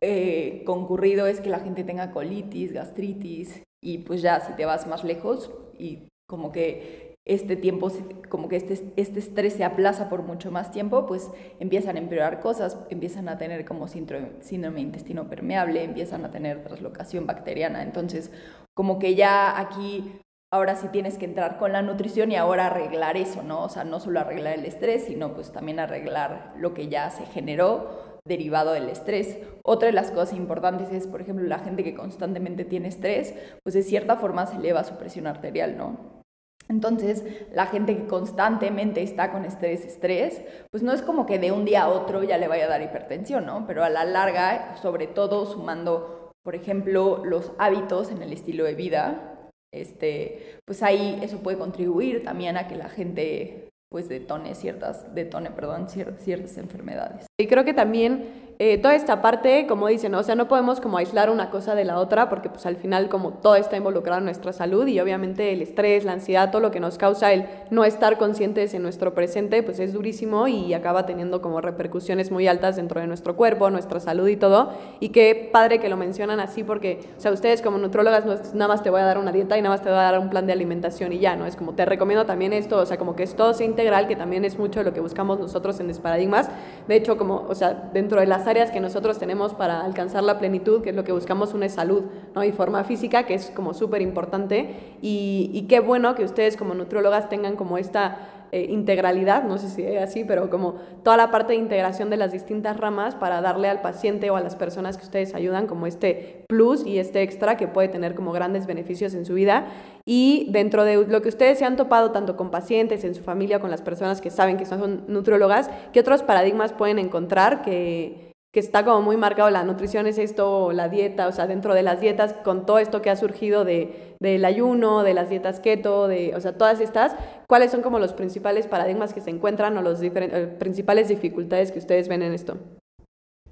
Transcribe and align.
eh, 0.00 0.64
concurrido 0.66 1.28
es 1.28 1.40
que 1.40 1.48
la 1.48 1.60
gente 1.60 1.84
tenga 1.84 2.10
colitis, 2.10 2.72
gastritis, 2.72 3.62
y 3.82 3.98
pues 3.98 4.22
ya 4.22 4.40
si 4.40 4.52
te 4.54 4.64
vas 4.64 4.86
más 4.86 5.04
lejos 5.04 5.50
y 5.78 6.08
como 6.28 6.52
que 6.52 7.10
este 7.26 7.54
tiempo, 7.56 7.92
como 8.28 8.48
que 8.48 8.56
este, 8.56 8.92
este 8.96 9.18
estrés 9.18 9.54
se 9.54 9.64
aplaza 9.64 10.08
por 10.08 10.22
mucho 10.22 10.50
más 10.50 10.70
tiempo, 10.70 11.06
pues 11.06 11.30
empiezan 11.58 11.96
a 11.96 12.00
empeorar 12.00 12.40
cosas, 12.40 12.78
empiezan 12.88 13.28
a 13.28 13.38
tener 13.38 13.64
como 13.64 13.88
síndrome, 13.88 14.30
síndrome 14.40 14.80
intestino 14.80 15.28
permeable, 15.28 15.84
empiezan 15.84 16.24
a 16.24 16.30
tener 16.30 16.62
traslocación 16.62 17.26
bacteriana. 17.26 17.82
Entonces, 17.82 18.32
como 18.74 18.98
que 18.98 19.14
ya 19.14 19.58
aquí 19.58 20.20
ahora 20.52 20.74
sí 20.74 20.88
tienes 20.88 21.18
que 21.18 21.26
entrar 21.26 21.58
con 21.58 21.72
la 21.72 21.82
nutrición 21.82 22.32
y 22.32 22.36
ahora 22.36 22.66
arreglar 22.66 23.16
eso, 23.16 23.42
¿no? 23.42 23.62
O 23.62 23.68
sea, 23.68 23.84
no 23.84 24.00
solo 24.00 24.20
arreglar 24.20 24.58
el 24.58 24.64
estrés, 24.64 25.04
sino 25.04 25.34
pues 25.34 25.52
también 25.52 25.78
arreglar 25.78 26.54
lo 26.56 26.74
que 26.74 26.88
ya 26.88 27.10
se 27.10 27.24
generó 27.26 28.09
derivado 28.30 28.72
del 28.72 28.88
estrés. 28.88 29.38
Otra 29.62 29.86
de 29.88 29.92
las 29.92 30.10
cosas 30.12 30.34
importantes 30.34 30.90
es, 30.92 31.06
por 31.06 31.20
ejemplo, 31.20 31.46
la 31.46 31.58
gente 31.58 31.84
que 31.84 31.94
constantemente 31.94 32.64
tiene 32.64 32.88
estrés, 32.88 33.34
pues 33.62 33.74
de 33.74 33.82
cierta 33.82 34.16
forma 34.16 34.46
se 34.46 34.56
eleva 34.56 34.84
su 34.84 34.94
presión 34.94 35.26
arterial, 35.26 35.76
¿no? 35.76 36.22
Entonces, 36.68 37.24
la 37.52 37.66
gente 37.66 37.96
que 37.96 38.06
constantemente 38.06 39.02
está 39.02 39.32
con 39.32 39.44
estrés, 39.44 39.84
estrés, 39.84 40.40
pues 40.70 40.84
no 40.84 40.92
es 40.92 41.02
como 41.02 41.26
que 41.26 41.40
de 41.40 41.50
un 41.50 41.64
día 41.64 41.82
a 41.82 41.88
otro 41.88 42.22
ya 42.22 42.38
le 42.38 42.46
vaya 42.46 42.66
a 42.66 42.68
dar 42.68 42.82
hipertensión, 42.82 43.44
¿no? 43.44 43.66
Pero 43.66 43.82
a 43.82 43.90
la 43.90 44.04
larga, 44.04 44.76
sobre 44.76 45.08
todo 45.08 45.46
sumando, 45.46 46.30
por 46.44 46.54
ejemplo, 46.54 47.22
los 47.24 47.50
hábitos 47.58 48.12
en 48.12 48.22
el 48.22 48.32
estilo 48.32 48.62
de 48.64 48.76
vida, 48.76 49.50
este, 49.74 50.60
pues 50.64 50.84
ahí 50.84 51.18
eso 51.22 51.38
puede 51.38 51.58
contribuir 51.58 52.22
también 52.22 52.56
a 52.56 52.68
que 52.68 52.76
la 52.76 52.88
gente 52.88 53.69
pues 53.90 54.08
detone 54.08 54.54
ciertas, 54.54 55.12
detone, 55.14 55.50
perdón, 55.50 55.88
ciertas 55.88 56.56
enfermedades. 56.58 57.26
Y 57.38 57.48
creo 57.48 57.64
que 57.64 57.74
también 57.74 58.49
eh, 58.62 58.76
toda 58.76 58.94
esta 58.94 59.22
parte, 59.22 59.66
como 59.66 59.88
dicen, 59.88 60.14
o 60.14 60.22
sea, 60.22 60.34
no 60.34 60.46
podemos 60.46 60.82
como 60.82 60.98
aislar 60.98 61.30
una 61.30 61.48
cosa 61.48 61.74
de 61.74 61.86
la 61.86 61.98
otra 61.98 62.28
porque 62.28 62.50
pues 62.50 62.66
al 62.66 62.76
final 62.76 63.08
como 63.08 63.30
todo 63.30 63.54
está 63.56 63.78
involucrado 63.78 64.18
en 64.18 64.26
nuestra 64.26 64.52
salud 64.52 64.86
y 64.86 65.00
obviamente 65.00 65.54
el 65.54 65.62
estrés, 65.62 66.04
la 66.04 66.12
ansiedad, 66.12 66.50
todo 66.50 66.60
lo 66.60 66.70
que 66.70 66.78
nos 66.78 66.98
causa 66.98 67.32
el 67.32 67.46
no 67.70 67.86
estar 67.86 68.18
conscientes 68.18 68.74
en 68.74 68.82
nuestro 68.82 69.14
presente, 69.14 69.62
pues 69.62 69.78
es 69.78 69.94
durísimo 69.94 70.46
y 70.46 70.74
acaba 70.74 71.06
teniendo 71.06 71.40
como 71.40 71.62
repercusiones 71.62 72.30
muy 72.30 72.48
altas 72.48 72.76
dentro 72.76 73.00
de 73.00 73.06
nuestro 73.06 73.34
cuerpo, 73.34 73.70
nuestra 73.70 73.98
salud 73.98 74.28
y 74.28 74.36
todo. 74.36 74.74
Y 75.00 75.08
qué 75.08 75.48
padre 75.50 75.78
que 75.78 75.88
lo 75.88 75.96
mencionan 75.96 76.38
así 76.38 76.62
porque, 76.62 77.00
o 77.16 77.20
sea, 77.20 77.32
ustedes 77.32 77.62
como 77.62 77.78
nutrólogas 77.78 78.26
no 78.26 78.34
nada 78.52 78.68
más 78.68 78.82
te 78.82 78.90
voy 78.90 79.00
a 79.00 79.06
dar 79.06 79.16
una 79.16 79.32
dieta 79.32 79.56
y 79.56 79.62
nada 79.62 79.74
más 79.74 79.82
te 79.82 79.88
voy 79.88 79.98
a 79.98 80.02
dar 80.02 80.18
un 80.18 80.28
plan 80.28 80.46
de 80.46 80.52
alimentación 80.52 81.14
y 81.14 81.18
ya, 81.18 81.34
¿no? 81.34 81.46
Es 81.46 81.56
como 81.56 81.72
te 81.72 81.86
recomiendo 81.86 82.26
también 82.26 82.52
esto, 82.52 82.76
o 82.76 82.84
sea, 82.84 82.98
como 82.98 83.16
que 83.16 83.22
es 83.22 83.34
todo 83.34 83.54
sea 83.54 83.64
integral, 83.64 84.06
que 84.06 84.16
también 84.16 84.44
es 84.44 84.58
mucho 84.58 84.82
lo 84.82 84.92
que 84.92 85.00
buscamos 85.00 85.40
nosotros 85.40 85.80
en 85.80 85.86
Desparadigmas. 85.86 86.50
De 86.86 86.96
hecho, 86.96 87.16
como, 87.16 87.46
o 87.48 87.54
sea, 87.54 87.88
dentro 87.94 88.20
de 88.20 88.26
las 88.26 88.49
áreas 88.50 88.70
que 88.70 88.80
nosotros 88.80 89.18
tenemos 89.18 89.54
para 89.54 89.80
alcanzar 89.84 90.22
la 90.22 90.38
plenitud, 90.38 90.82
que 90.82 90.90
es 90.90 90.96
lo 90.96 91.04
que 91.04 91.12
buscamos, 91.12 91.54
una 91.54 91.66
es 91.66 91.72
salud 91.72 92.04
¿no? 92.34 92.44
y 92.44 92.52
forma 92.52 92.84
física, 92.84 93.24
que 93.24 93.34
es 93.34 93.50
como 93.50 93.72
súper 93.72 94.02
importante. 94.02 94.96
Y, 95.00 95.50
y 95.54 95.62
qué 95.62 95.80
bueno 95.80 96.14
que 96.14 96.24
ustedes 96.24 96.56
como 96.56 96.74
nutriólogas 96.74 97.28
tengan 97.28 97.56
como 97.56 97.78
esta 97.78 98.40
eh, 98.52 98.66
integralidad, 98.68 99.44
no 99.44 99.58
sé 99.58 99.68
si 99.68 99.84
es 99.84 100.02
así, 100.02 100.24
pero 100.24 100.50
como 100.50 100.74
toda 101.04 101.16
la 101.16 101.30
parte 101.30 101.52
de 101.52 101.60
integración 101.60 102.10
de 102.10 102.16
las 102.16 102.32
distintas 102.32 102.76
ramas 102.76 103.14
para 103.14 103.40
darle 103.40 103.68
al 103.68 103.80
paciente 103.80 104.28
o 104.28 104.34
a 104.34 104.40
las 104.40 104.56
personas 104.56 104.96
que 104.96 105.04
ustedes 105.04 105.36
ayudan 105.36 105.68
como 105.68 105.86
este 105.86 106.46
plus 106.48 106.84
y 106.84 106.98
este 106.98 107.22
extra 107.22 107.56
que 107.56 107.68
puede 107.68 107.86
tener 107.86 108.16
como 108.16 108.32
grandes 108.32 108.66
beneficios 108.66 109.14
en 109.14 109.24
su 109.24 109.34
vida. 109.34 109.66
Y 110.04 110.48
dentro 110.50 110.82
de 110.82 111.06
lo 111.06 111.22
que 111.22 111.28
ustedes 111.28 111.60
se 111.60 111.64
han 111.64 111.76
topado 111.76 112.10
tanto 112.10 112.36
con 112.36 112.50
pacientes, 112.50 113.04
en 113.04 113.14
su 113.14 113.22
familia, 113.22 113.60
con 113.60 113.70
las 113.70 113.82
personas 113.82 114.20
que 114.20 114.30
saben 114.30 114.56
que 114.56 114.66
son 114.66 115.04
nutriólogas, 115.06 115.70
¿qué 115.92 116.00
otros 116.00 116.24
paradigmas 116.24 116.72
pueden 116.72 116.98
encontrar 116.98 117.62
que 117.62 118.29
que 118.52 118.60
está 118.60 118.84
como 118.84 119.00
muy 119.00 119.16
marcado, 119.16 119.48
la 119.50 119.62
nutrición 119.62 120.06
es 120.06 120.18
esto, 120.18 120.72
la 120.72 120.88
dieta, 120.88 121.28
o 121.28 121.32
sea, 121.32 121.46
dentro 121.46 121.72
de 121.74 121.84
las 121.84 122.00
dietas, 122.00 122.32
con 122.44 122.66
todo 122.66 122.80
esto 122.80 123.00
que 123.00 123.10
ha 123.10 123.16
surgido 123.16 123.64
de, 123.64 124.16
del 124.18 124.44
ayuno, 124.44 125.04
de 125.04 125.14
las 125.14 125.30
dietas 125.30 125.60
keto, 125.60 126.08
de, 126.08 126.34
o 126.34 126.40
sea, 126.40 126.58
todas 126.58 126.80
estas, 126.80 127.14
¿cuáles 127.48 127.70
son 127.70 127.82
como 127.82 128.00
los 128.00 128.12
principales 128.12 128.66
paradigmas 128.66 129.14
que 129.14 129.20
se 129.20 129.30
encuentran 129.30 129.76
o 129.76 129.82
las 129.82 130.02
eh, 130.02 130.56
principales 130.58 131.08
dificultades 131.08 131.70
que 131.70 131.78
ustedes 131.78 132.08
ven 132.08 132.22
en 132.22 132.32
esto? 132.32 132.56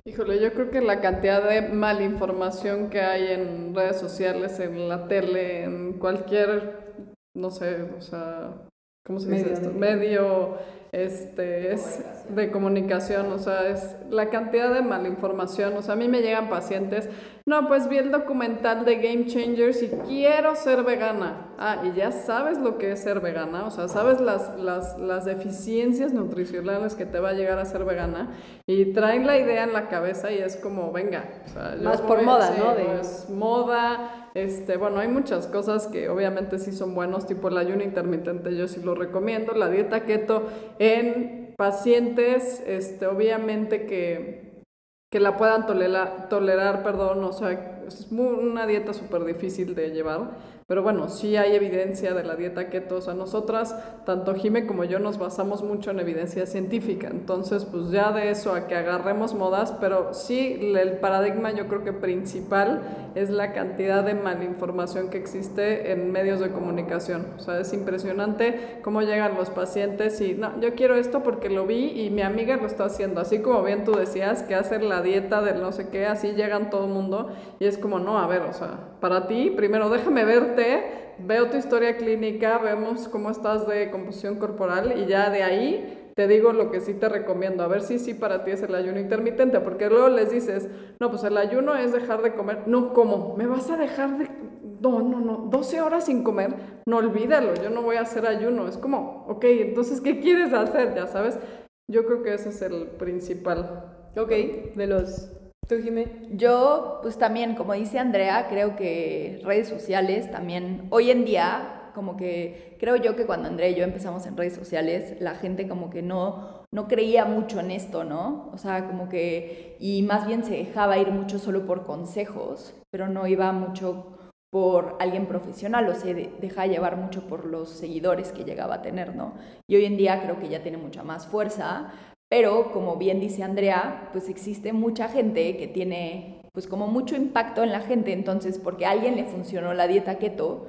Híjole, 0.04 0.40
yo 0.40 0.52
creo 0.52 0.70
que 0.70 0.80
la 0.80 1.00
cantidad 1.00 1.48
de 1.48 1.68
malinformación 1.68 2.88
que 2.88 3.00
hay 3.00 3.28
en 3.28 3.74
redes 3.74 4.00
sociales, 4.00 4.58
en 4.58 4.88
la 4.88 5.06
tele, 5.06 5.64
en 5.64 5.92
cualquier, 5.98 6.96
no 7.36 7.50
sé, 7.50 7.82
o 7.96 8.00
sea, 8.00 8.54
¿cómo 9.06 9.20
se 9.20 9.30
dice 9.30 9.52
esto? 9.52 9.70
Medio 9.70 10.56
este, 10.92 11.72
es 11.72 12.04
de 12.28 12.50
comunicación, 12.50 13.32
o 13.32 13.38
sea, 13.38 13.68
es 13.68 13.96
la 14.10 14.30
cantidad 14.30 14.72
de 14.72 14.82
malinformación, 14.82 15.76
o 15.76 15.82
sea, 15.82 15.94
a 15.94 15.96
mí 15.96 16.08
me 16.08 16.20
llegan 16.20 16.48
pacientes, 16.48 17.08
No, 17.48 17.66
pues 17.66 17.88
vi 17.88 17.96
el 17.96 18.10
documental 18.10 18.84
de 18.84 18.96
Game 18.96 19.24
Changers 19.24 19.82
y 19.82 19.88
quiero 20.06 20.54
ser 20.54 20.82
vegana. 20.82 21.46
Ah, 21.58 21.82
y 21.82 21.96
ya 21.96 22.12
sabes 22.12 22.58
lo 22.58 22.76
que 22.76 22.92
es 22.92 23.00
ser 23.00 23.20
vegana, 23.20 23.64
o 23.64 23.70
sea, 23.70 23.88
sabes 23.88 24.20
las, 24.20 24.54
las, 24.60 24.98
las 24.98 25.24
deficiencias 25.24 26.12
nutricionales 26.12 26.94
que 26.94 27.06
te 27.06 27.18
va 27.20 27.30
a 27.30 27.32
llegar 27.32 27.58
a 27.58 27.64
ser 27.64 27.86
vegana 27.86 28.34
y 28.66 28.92
traen 28.92 29.26
la 29.26 29.38
idea 29.38 29.64
en 29.64 29.72
la 29.72 29.88
cabeza 29.88 30.30
y 30.30 30.36
es 30.36 30.56
como, 30.58 30.92
venga. 30.92 31.24
O 31.46 31.48
sea, 31.48 31.74
yo 31.74 31.84
Más 31.84 32.02
por 32.02 32.22
moda, 32.22 32.54
¿no? 32.58 32.74
De- 32.74 32.84
pues, 32.84 33.30
moda, 33.30 34.30
este, 34.34 34.76
bueno, 34.76 35.00
hay 35.00 35.08
muchas 35.08 35.46
cosas 35.46 35.86
que 35.86 36.10
obviamente 36.10 36.58
sí 36.58 36.72
son 36.72 36.94
buenos, 36.94 37.26
tipo 37.26 37.48
el 37.48 37.56
ayuno 37.56 37.82
intermitente, 37.82 38.54
yo 38.54 38.68
sí 38.68 38.82
lo 38.84 38.94
recomiendo, 38.94 39.54
la 39.54 39.70
dieta 39.70 40.04
keto 40.04 40.42
en 40.78 41.54
pacientes, 41.56 42.62
este, 42.66 43.06
obviamente 43.06 43.86
que 43.86 44.47
que 45.10 45.20
la 45.20 45.36
puedan 45.36 45.66
tolerar, 45.66 46.82
perdón, 46.82 47.24
o 47.24 47.32
sea, 47.32 47.82
es 47.86 48.08
una 48.10 48.66
dieta 48.66 48.92
súper 48.92 49.24
difícil 49.24 49.74
de 49.74 49.90
llevar, 49.90 50.30
pero 50.68 50.82
bueno, 50.82 51.08
sí 51.08 51.34
hay 51.38 51.56
evidencia 51.56 52.12
de 52.12 52.22
la 52.24 52.36
dieta 52.36 52.68
keto, 52.68 52.96
o 52.96 53.00
sea, 53.00 53.14
nosotras, 53.14 53.74
tanto 54.04 54.34
Jime 54.34 54.66
como 54.66 54.84
yo, 54.84 54.98
nos 54.98 55.18
basamos 55.18 55.62
mucho 55.62 55.92
en 55.92 55.98
evidencia 55.98 56.44
científica, 56.44 57.08
entonces, 57.10 57.64
pues 57.64 57.90
ya 57.90 58.12
de 58.12 58.30
eso 58.30 58.52
a 58.52 58.66
que 58.66 58.74
agarremos 58.74 59.32
modas, 59.32 59.72
pero 59.80 60.12
sí 60.12 60.74
el 60.76 60.98
paradigma 60.98 61.52
yo 61.52 61.68
creo 61.68 61.84
que 61.84 61.94
principal 61.94 62.82
es 63.14 63.30
la 63.30 63.54
cantidad 63.54 64.04
de 64.04 64.12
malinformación 64.12 65.08
que 65.08 65.16
existe 65.16 65.90
en 65.90 66.12
medios 66.12 66.38
de 66.38 66.50
comunicación, 66.50 67.26
o 67.38 67.40
sea, 67.40 67.58
es 67.60 67.72
impresionante 67.72 68.80
cómo 68.82 69.00
llegan 69.00 69.36
los 69.36 69.48
pacientes 69.48 70.20
y, 70.20 70.34
no, 70.34 70.60
yo 70.60 70.74
quiero 70.74 70.96
esto 70.96 71.22
porque 71.22 71.48
lo 71.48 71.66
vi 71.66 71.98
y 71.98 72.10
mi 72.10 72.20
amiga 72.20 72.56
lo 72.56 72.66
está 72.66 72.84
haciendo, 72.84 73.22
así 73.22 73.38
como 73.38 73.62
bien 73.62 73.84
tú 73.84 73.92
decías, 73.92 74.42
que 74.42 74.54
hacen 74.54 74.90
la 74.90 75.00
dieta 75.00 75.40
del 75.40 75.62
no 75.62 75.72
sé 75.72 75.88
qué, 75.88 76.04
así 76.04 76.32
llegan 76.32 76.68
todo 76.68 76.84
el 76.84 76.92
mundo 76.92 77.30
y 77.58 77.64
es 77.64 77.78
como, 77.78 77.98
no, 77.98 78.18
a 78.18 78.26
ver, 78.26 78.42
o 78.42 78.52
sea, 78.52 78.80
para 79.00 79.26
ti, 79.28 79.50
primero 79.56 79.88
déjame 79.88 80.26
verte, 80.26 80.57
veo 81.18 81.50
tu 81.50 81.56
historia 81.56 81.96
clínica, 81.96 82.58
vemos 82.58 83.08
cómo 83.08 83.30
estás 83.30 83.66
de 83.66 83.90
composición 83.90 84.36
corporal 84.36 84.94
y 84.98 85.06
ya 85.06 85.30
de 85.30 85.42
ahí 85.42 86.12
te 86.14 86.26
digo 86.26 86.52
lo 86.52 86.72
que 86.72 86.80
sí 86.80 86.94
te 86.94 87.08
recomiendo, 87.08 87.62
a 87.62 87.68
ver 87.68 87.80
si 87.80 88.00
sí 88.00 88.12
para 88.12 88.42
ti 88.42 88.50
es 88.50 88.62
el 88.62 88.74
ayuno 88.74 88.98
intermitente, 88.98 89.60
porque 89.60 89.88
luego 89.88 90.08
les 90.08 90.32
dices, 90.32 90.68
no, 90.98 91.10
pues 91.10 91.22
el 91.22 91.36
ayuno 91.36 91.76
es 91.76 91.92
dejar 91.92 92.22
de 92.22 92.34
comer, 92.34 92.64
no, 92.66 92.92
¿cómo? 92.92 93.36
¿Me 93.36 93.46
vas 93.46 93.70
a 93.70 93.76
dejar 93.76 94.18
de...? 94.18 94.28
No, 94.80 95.00
no, 95.00 95.20
no, 95.20 95.48
12 95.48 95.80
horas 95.80 96.06
sin 96.06 96.24
comer, 96.24 96.54
no 96.86 96.96
olvídalo, 96.96 97.54
yo 97.54 97.70
no 97.70 97.82
voy 97.82 97.96
a 97.96 98.00
hacer 98.00 98.26
ayuno, 98.26 98.66
es 98.66 98.76
como, 98.76 99.26
ok, 99.28 99.44
entonces, 99.44 100.00
¿qué 100.00 100.18
quieres 100.18 100.52
hacer? 100.52 100.94
Ya 100.94 101.06
sabes, 101.06 101.38
yo 101.88 102.04
creo 102.04 102.22
que 102.22 102.34
ese 102.34 102.48
es 102.48 102.62
el 102.62 102.86
principal. 102.98 103.94
Ok, 104.16 104.30
de 104.74 104.86
los... 104.88 105.30
Yo, 106.30 107.00
pues 107.02 107.18
también, 107.18 107.54
como 107.54 107.74
dice 107.74 107.98
Andrea, 107.98 108.46
creo 108.48 108.74
que 108.74 109.40
redes 109.44 109.68
sociales 109.68 110.30
también, 110.30 110.86
hoy 110.90 111.10
en 111.10 111.24
día, 111.26 111.90
como 111.94 112.16
que 112.16 112.76
creo 112.80 112.96
yo 112.96 113.16
que 113.16 113.26
cuando 113.26 113.48
Andrea 113.48 113.68
y 113.68 113.74
yo 113.74 113.84
empezamos 113.84 114.24
en 114.26 114.36
redes 114.36 114.54
sociales, 114.54 115.16
la 115.20 115.34
gente 115.34 115.68
como 115.68 115.90
que 115.90 116.00
no, 116.00 116.64
no 116.72 116.88
creía 116.88 117.26
mucho 117.26 117.60
en 117.60 117.70
esto, 117.70 118.04
¿no? 118.04 118.50
O 118.54 118.56
sea, 118.58 118.86
como 118.86 119.08
que, 119.10 119.76
y 119.78 120.02
más 120.02 120.26
bien 120.26 120.42
se 120.42 120.56
dejaba 120.56 120.96
ir 120.98 121.10
mucho 121.10 121.38
solo 121.38 121.66
por 121.66 121.84
consejos, 121.84 122.74
pero 122.90 123.08
no 123.08 123.26
iba 123.26 123.52
mucho 123.52 124.14
por 124.50 124.96
alguien 125.00 125.26
profesional 125.26 125.86
o 125.88 125.94
se 125.94 126.14
de- 126.14 126.32
deja 126.40 126.66
llevar 126.66 126.96
mucho 126.96 127.26
por 127.26 127.44
los 127.44 127.68
seguidores 127.68 128.32
que 128.32 128.44
llegaba 128.44 128.76
a 128.76 128.82
tener, 128.82 129.14
¿no? 129.14 129.34
Y 129.68 129.76
hoy 129.76 129.84
en 129.84 129.98
día 129.98 130.22
creo 130.22 130.38
que 130.40 130.48
ya 130.48 130.62
tiene 130.62 130.78
mucha 130.78 131.02
más 131.02 131.26
fuerza, 131.26 131.92
pero 132.28 132.72
como 132.72 132.96
bien 132.96 133.20
dice 133.20 133.42
Andrea, 133.42 134.10
pues 134.12 134.28
existe 134.28 134.72
mucha 134.72 135.08
gente 135.08 135.56
que 135.56 135.66
tiene 135.66 136.42
pues 136.52 136.66
como 136.66 136.86
mucho 136.88 137.14
impacto 137.14 137.62
en 137.62 137.72
la 137.72 137.80
gente, 137.80 138.12
entonces 138.12 138.58
porque 138.58 138.84
a 138.86 138.90
alguien 138.90 139.16
le 139.16 139.24
funcionó 139.24 139.74
la 139.74 139.86
dieta 139.86 140.18
keto, 140.18 140.66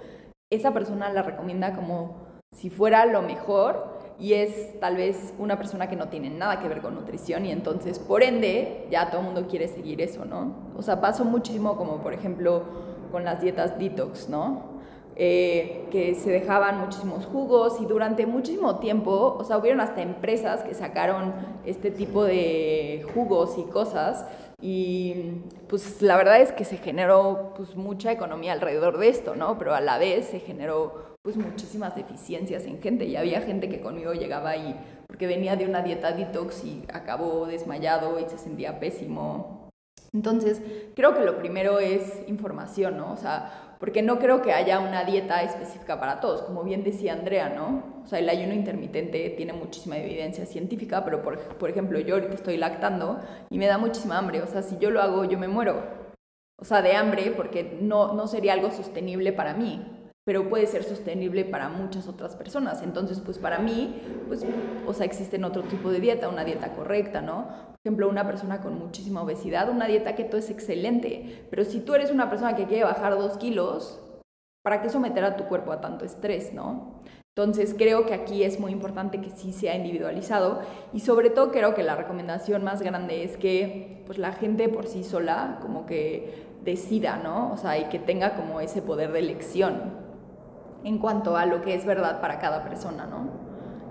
esa 0.52 0.74
persona 0.74 1.12
la 1.12 1.24
recomienda 1.24 1.76
como 1.76 2.28
si 2.56 2.70
fuera 2.70 3.06
lo 3.06 3.22
mejor 3.22 4.00
y 4.20 4.34
es 4.34 4.80
tal 4.80 4.98
vez 4.98 5.34
una 5.40 5.58
persona 5.58 5.88
que 5.88 5.96
no 5.96 6.10
tiene 6.10 6.30
nada 6.30 6.60
que 6.60 6.68
ver 6.68 6.82
con 6.82 6.96
nutrición 6.96 7.46
y 7.46 7.52
entonces 7.52 8.00
por 8.00 8.24
ende 8.24 8.88
ya 8.92 9.10
todo 9.10 9.22
el 9.22 9.26
mundo 9.28 9.48
quiere 9.48 9.68
seguir 9.68 10.02
eso, 10.02 10.26
¿no? 10.26 10.72
O 10.76 10.82
sea, 10.82 11.00
pasó 11.00 11.24
muchísimo 11.26 11.78
como 11.78 12.02
por 12.02 12.14
ejemplo 12.14 12.64
con 13.12 13.24
las 13.24 13.42
dietas 13.42 13.80
detox, 13.80 14.30
¿no? 14.30 14.79
Eh, 15.22 15.86
que 15.92 16.16
se 16.16 16.32
dejaban 16.32 16.80
muchísimos 16.80 17.26
jugos 17.26 17.82
y 17.82 17.86
durante 17.86 18.26
muchísimo 18.26 18.80
tiempo, 18.80 19.36
o 19.38 19.44
sea, 19.44 19.58
hubieron 19.58 19.82
hasta 19.82 20.02
empresas 20.02 20.64
que 20.64 20.74
sacaron 20.74 21.34
este 21.66 21.92
tipo 21.92 22.24
de 22.24 23.06
jugos 23.14 23.58
y 23.58 23.64
cosas 23.64 24.26
y 24.62 25.42
pues 25.68 26.02
la 26.02 26.16
verdad 26.16 26.40
es 26.40 26.54
que 26.54 26.64
se 26.64 26.78
generó 26.78 27.54
pues 27.58 27.76
mucha 27.76 28.14
economía 28.14 28.54
alrededor 28.54 28.98
de 28.98 29.10
esto, 29.10 29.36
¿no? 29.36 29.58
Pero 29.58 29.76
a 29.76 29.82
la 29.82 29.98
vez 29.98 30.28
se 30.28 30.40
generó 30.40 31.18
pues 31.22 31.36
muchísimas 31.36 31.98
deficiencias 31.98 32.64
en 32.64 32.82
gente 32.82 33.04
y 33.04 33.18
había 33.18 33.42
gente 33.42 33.68
que 33.68 33.82
conmigo 33.82 34.14
llegaba 34.14 34.52
ahí 34.52 34.74
porque 35.06 35.28
venía 35.28 35.58
de 35.58 35.66
una 35.66 35.82
dieta 35.82 36.14
detox 36.14 36.64
y 36.64 36.86
acabó 36.94 37.46
desmayado 37.46 38.22
y 38.22 38.30
se 38.30 38.38
sentía 38.38 38.80
pésimo. 38.80 39.70
Entonces, 40.14 40.62
creo 40.96 41.14
que 41.14 41.26
lo 41.26 41.38
primero 41.38 41.80
es 41.80 42.24
información, 42.28 42.96
¿no? 42.96 43.12
O 43.12 43.18
sea, 43.18 43.69
porque 43.80 44.02
no 44.02 44.20
creo 44.20 44.42
que 44.42 44.54
haya 44.54 44.80
una 44.80 45.06
dieta 45.06 45.42
específica 45.42 46.00
para 46.00 46.20
todos, 46.20 46.42
como 46.42 46.64
bien 46.64 46.84
decía 46.84 47.14
Andrea, 47.14 47.50
¿no? 47.50 48.02
O 48.04 48.06
sea, 48.06 48.20
el 48.20 48.28
ayuno 48.28 48.54
intermitente 48.54 49.30
tiene 49.32 49.54
muchísima 49.54 49.98
evidencia 49.98 50.46
científica, 50.46 51.06
pero 51.06 51.24
por, 51.24 51.40
por 51.58 51.70
ejemplo, 51.70 51.98
yo 52.00 52.16
ahorita 52.16 52.34
estoy 52.34 52.58
lactando 52.58 53.20
y 53.50 53.58
me 53.58 53.68
da 53.68 53.78
muchísima 53.78 54.18
hambre, 54.18 54.42
o 54.42 54.48
sea, 54.48 54.64
si 54.64 54.78
yo 54.80 54.92
lo 54.92 55.02
hago, 55.02 55.24
yo 55.24 55.40
me 55.40 55.48
muero. 55.48 55.82
O 56.58 56.66
sea, 56.66 56.82
de 56.82 56.94
hambre, 56.94 57.32
porque 57.32 57.78
no, 57.82 58.14
no 58.14 58.28
sería 58.28 58.52
algo 58.52 58.70
sostenible 58.70 59.32
para 59.32 59.54
mí, 59.54 59.99
pero 60.30 60.48
puede 60.48 60.68
ser 60.68 60.84
sostenible 60.84 61.44
para 61.44 61.70
muchas 61.70 62.08
otras 62.08 62.36
personas. 62.36 62.84
Entonces, 62.84 63.20
pues 63.20 63.40
para 63.40 63.58
mí, 63.58 64.00
pues, 64.28 64.46
o 64.86 64.94
sea, 64.94 65.08
existen 65.08 65.44
otro 65.44 65.64
tipo 65.64 65.90
de 65.90 66.00
dieta, 66.00 66.30
una 66.30 66.46
dieta 66.46 66.74
correcta, 66.74 67.20
¿no? 67.20 67.48
Por 67.48 67.80
ejemplo, 67.84 68.08
una 68.08 68.28
persona 68.28 68.62
con 68.62 68.78
muchísima 68.78 69.24
obesidad, 69.24 69.72
una 69.72 69.88
dieta 69.88 70.14
keto 70.14 70.38
es 70.38 70.52
excelente, 70.52 71.48
pero 71.50 71.66
si 71.66 71.80
tú 71.80 71.96
eres 71.96 72.12
una 72.12 72.30
persona 72.30 72.56
que 72.56 72.68
quiere 72.68 72.84
bajar 72.84 73.18
dos 73.18 73.38
kilos, 73.38 74.00
¿para 74.64 74.84
qué 74.84 74.92
someter 74.92 75.24
a 75.24 75.36
tu 75.36 75.46
cuerpo 75.46 75.72
a 75.72 75.82
tanto 75.82 76.06
estrés, 76.06 76.54
no? 76.54 77.02
Entonces 77.36 77.74
creo 77.76 78.06
que 78.06 78.14
aquí 78.14 78.44
es 78.44 78.60
muy 78.60 78.72
importante 78.72 79.22
que 79.22 79.32
sí 79.32 79.52
sea 79.52 79.76
individualizado 79.76 80.62
y 80.94 81.00
sobre 81.00 81.32
todo 81.32 81.50
creo 81.50 81.74
que 81.74 81.82
la 81.82 81.96
recomendación 81.96 82.64
más 82.64 82.84
grande 82.84 83.24
es 83.24 83.36
que 83.36 84.04
pues 84.06 84.20
la 84.20 84.34
gente 84.34 84.70
por 84.70 84.86
sí 84.86 85.04
sola 85.04 85.58
como 85.60 85.88
que 85.88 86.46
decida, 86.64 87.18
¿no? 87.18 87.52
O 87.52 87.58
sea, 87.58 87.80
y 87.80 87.86
que 87.86 87.98
tenga 87.98 88.36
como 88.36 88.62
ese 88.62 88.84
poder 88.84 89.12
de 89.12 89.20
elección 89.22 90.08
en 90.84 90.98
cuanto 90.98 91.38
a 91.38 91.46
lo 91.46 91.62
que 91.62 91.76
es 91.76 91.86
verdad 91.86 92.22
para 92.22 92.40
cada 92.40 92.64
persona, 92.64 93.06
¿no? 93.06 93.28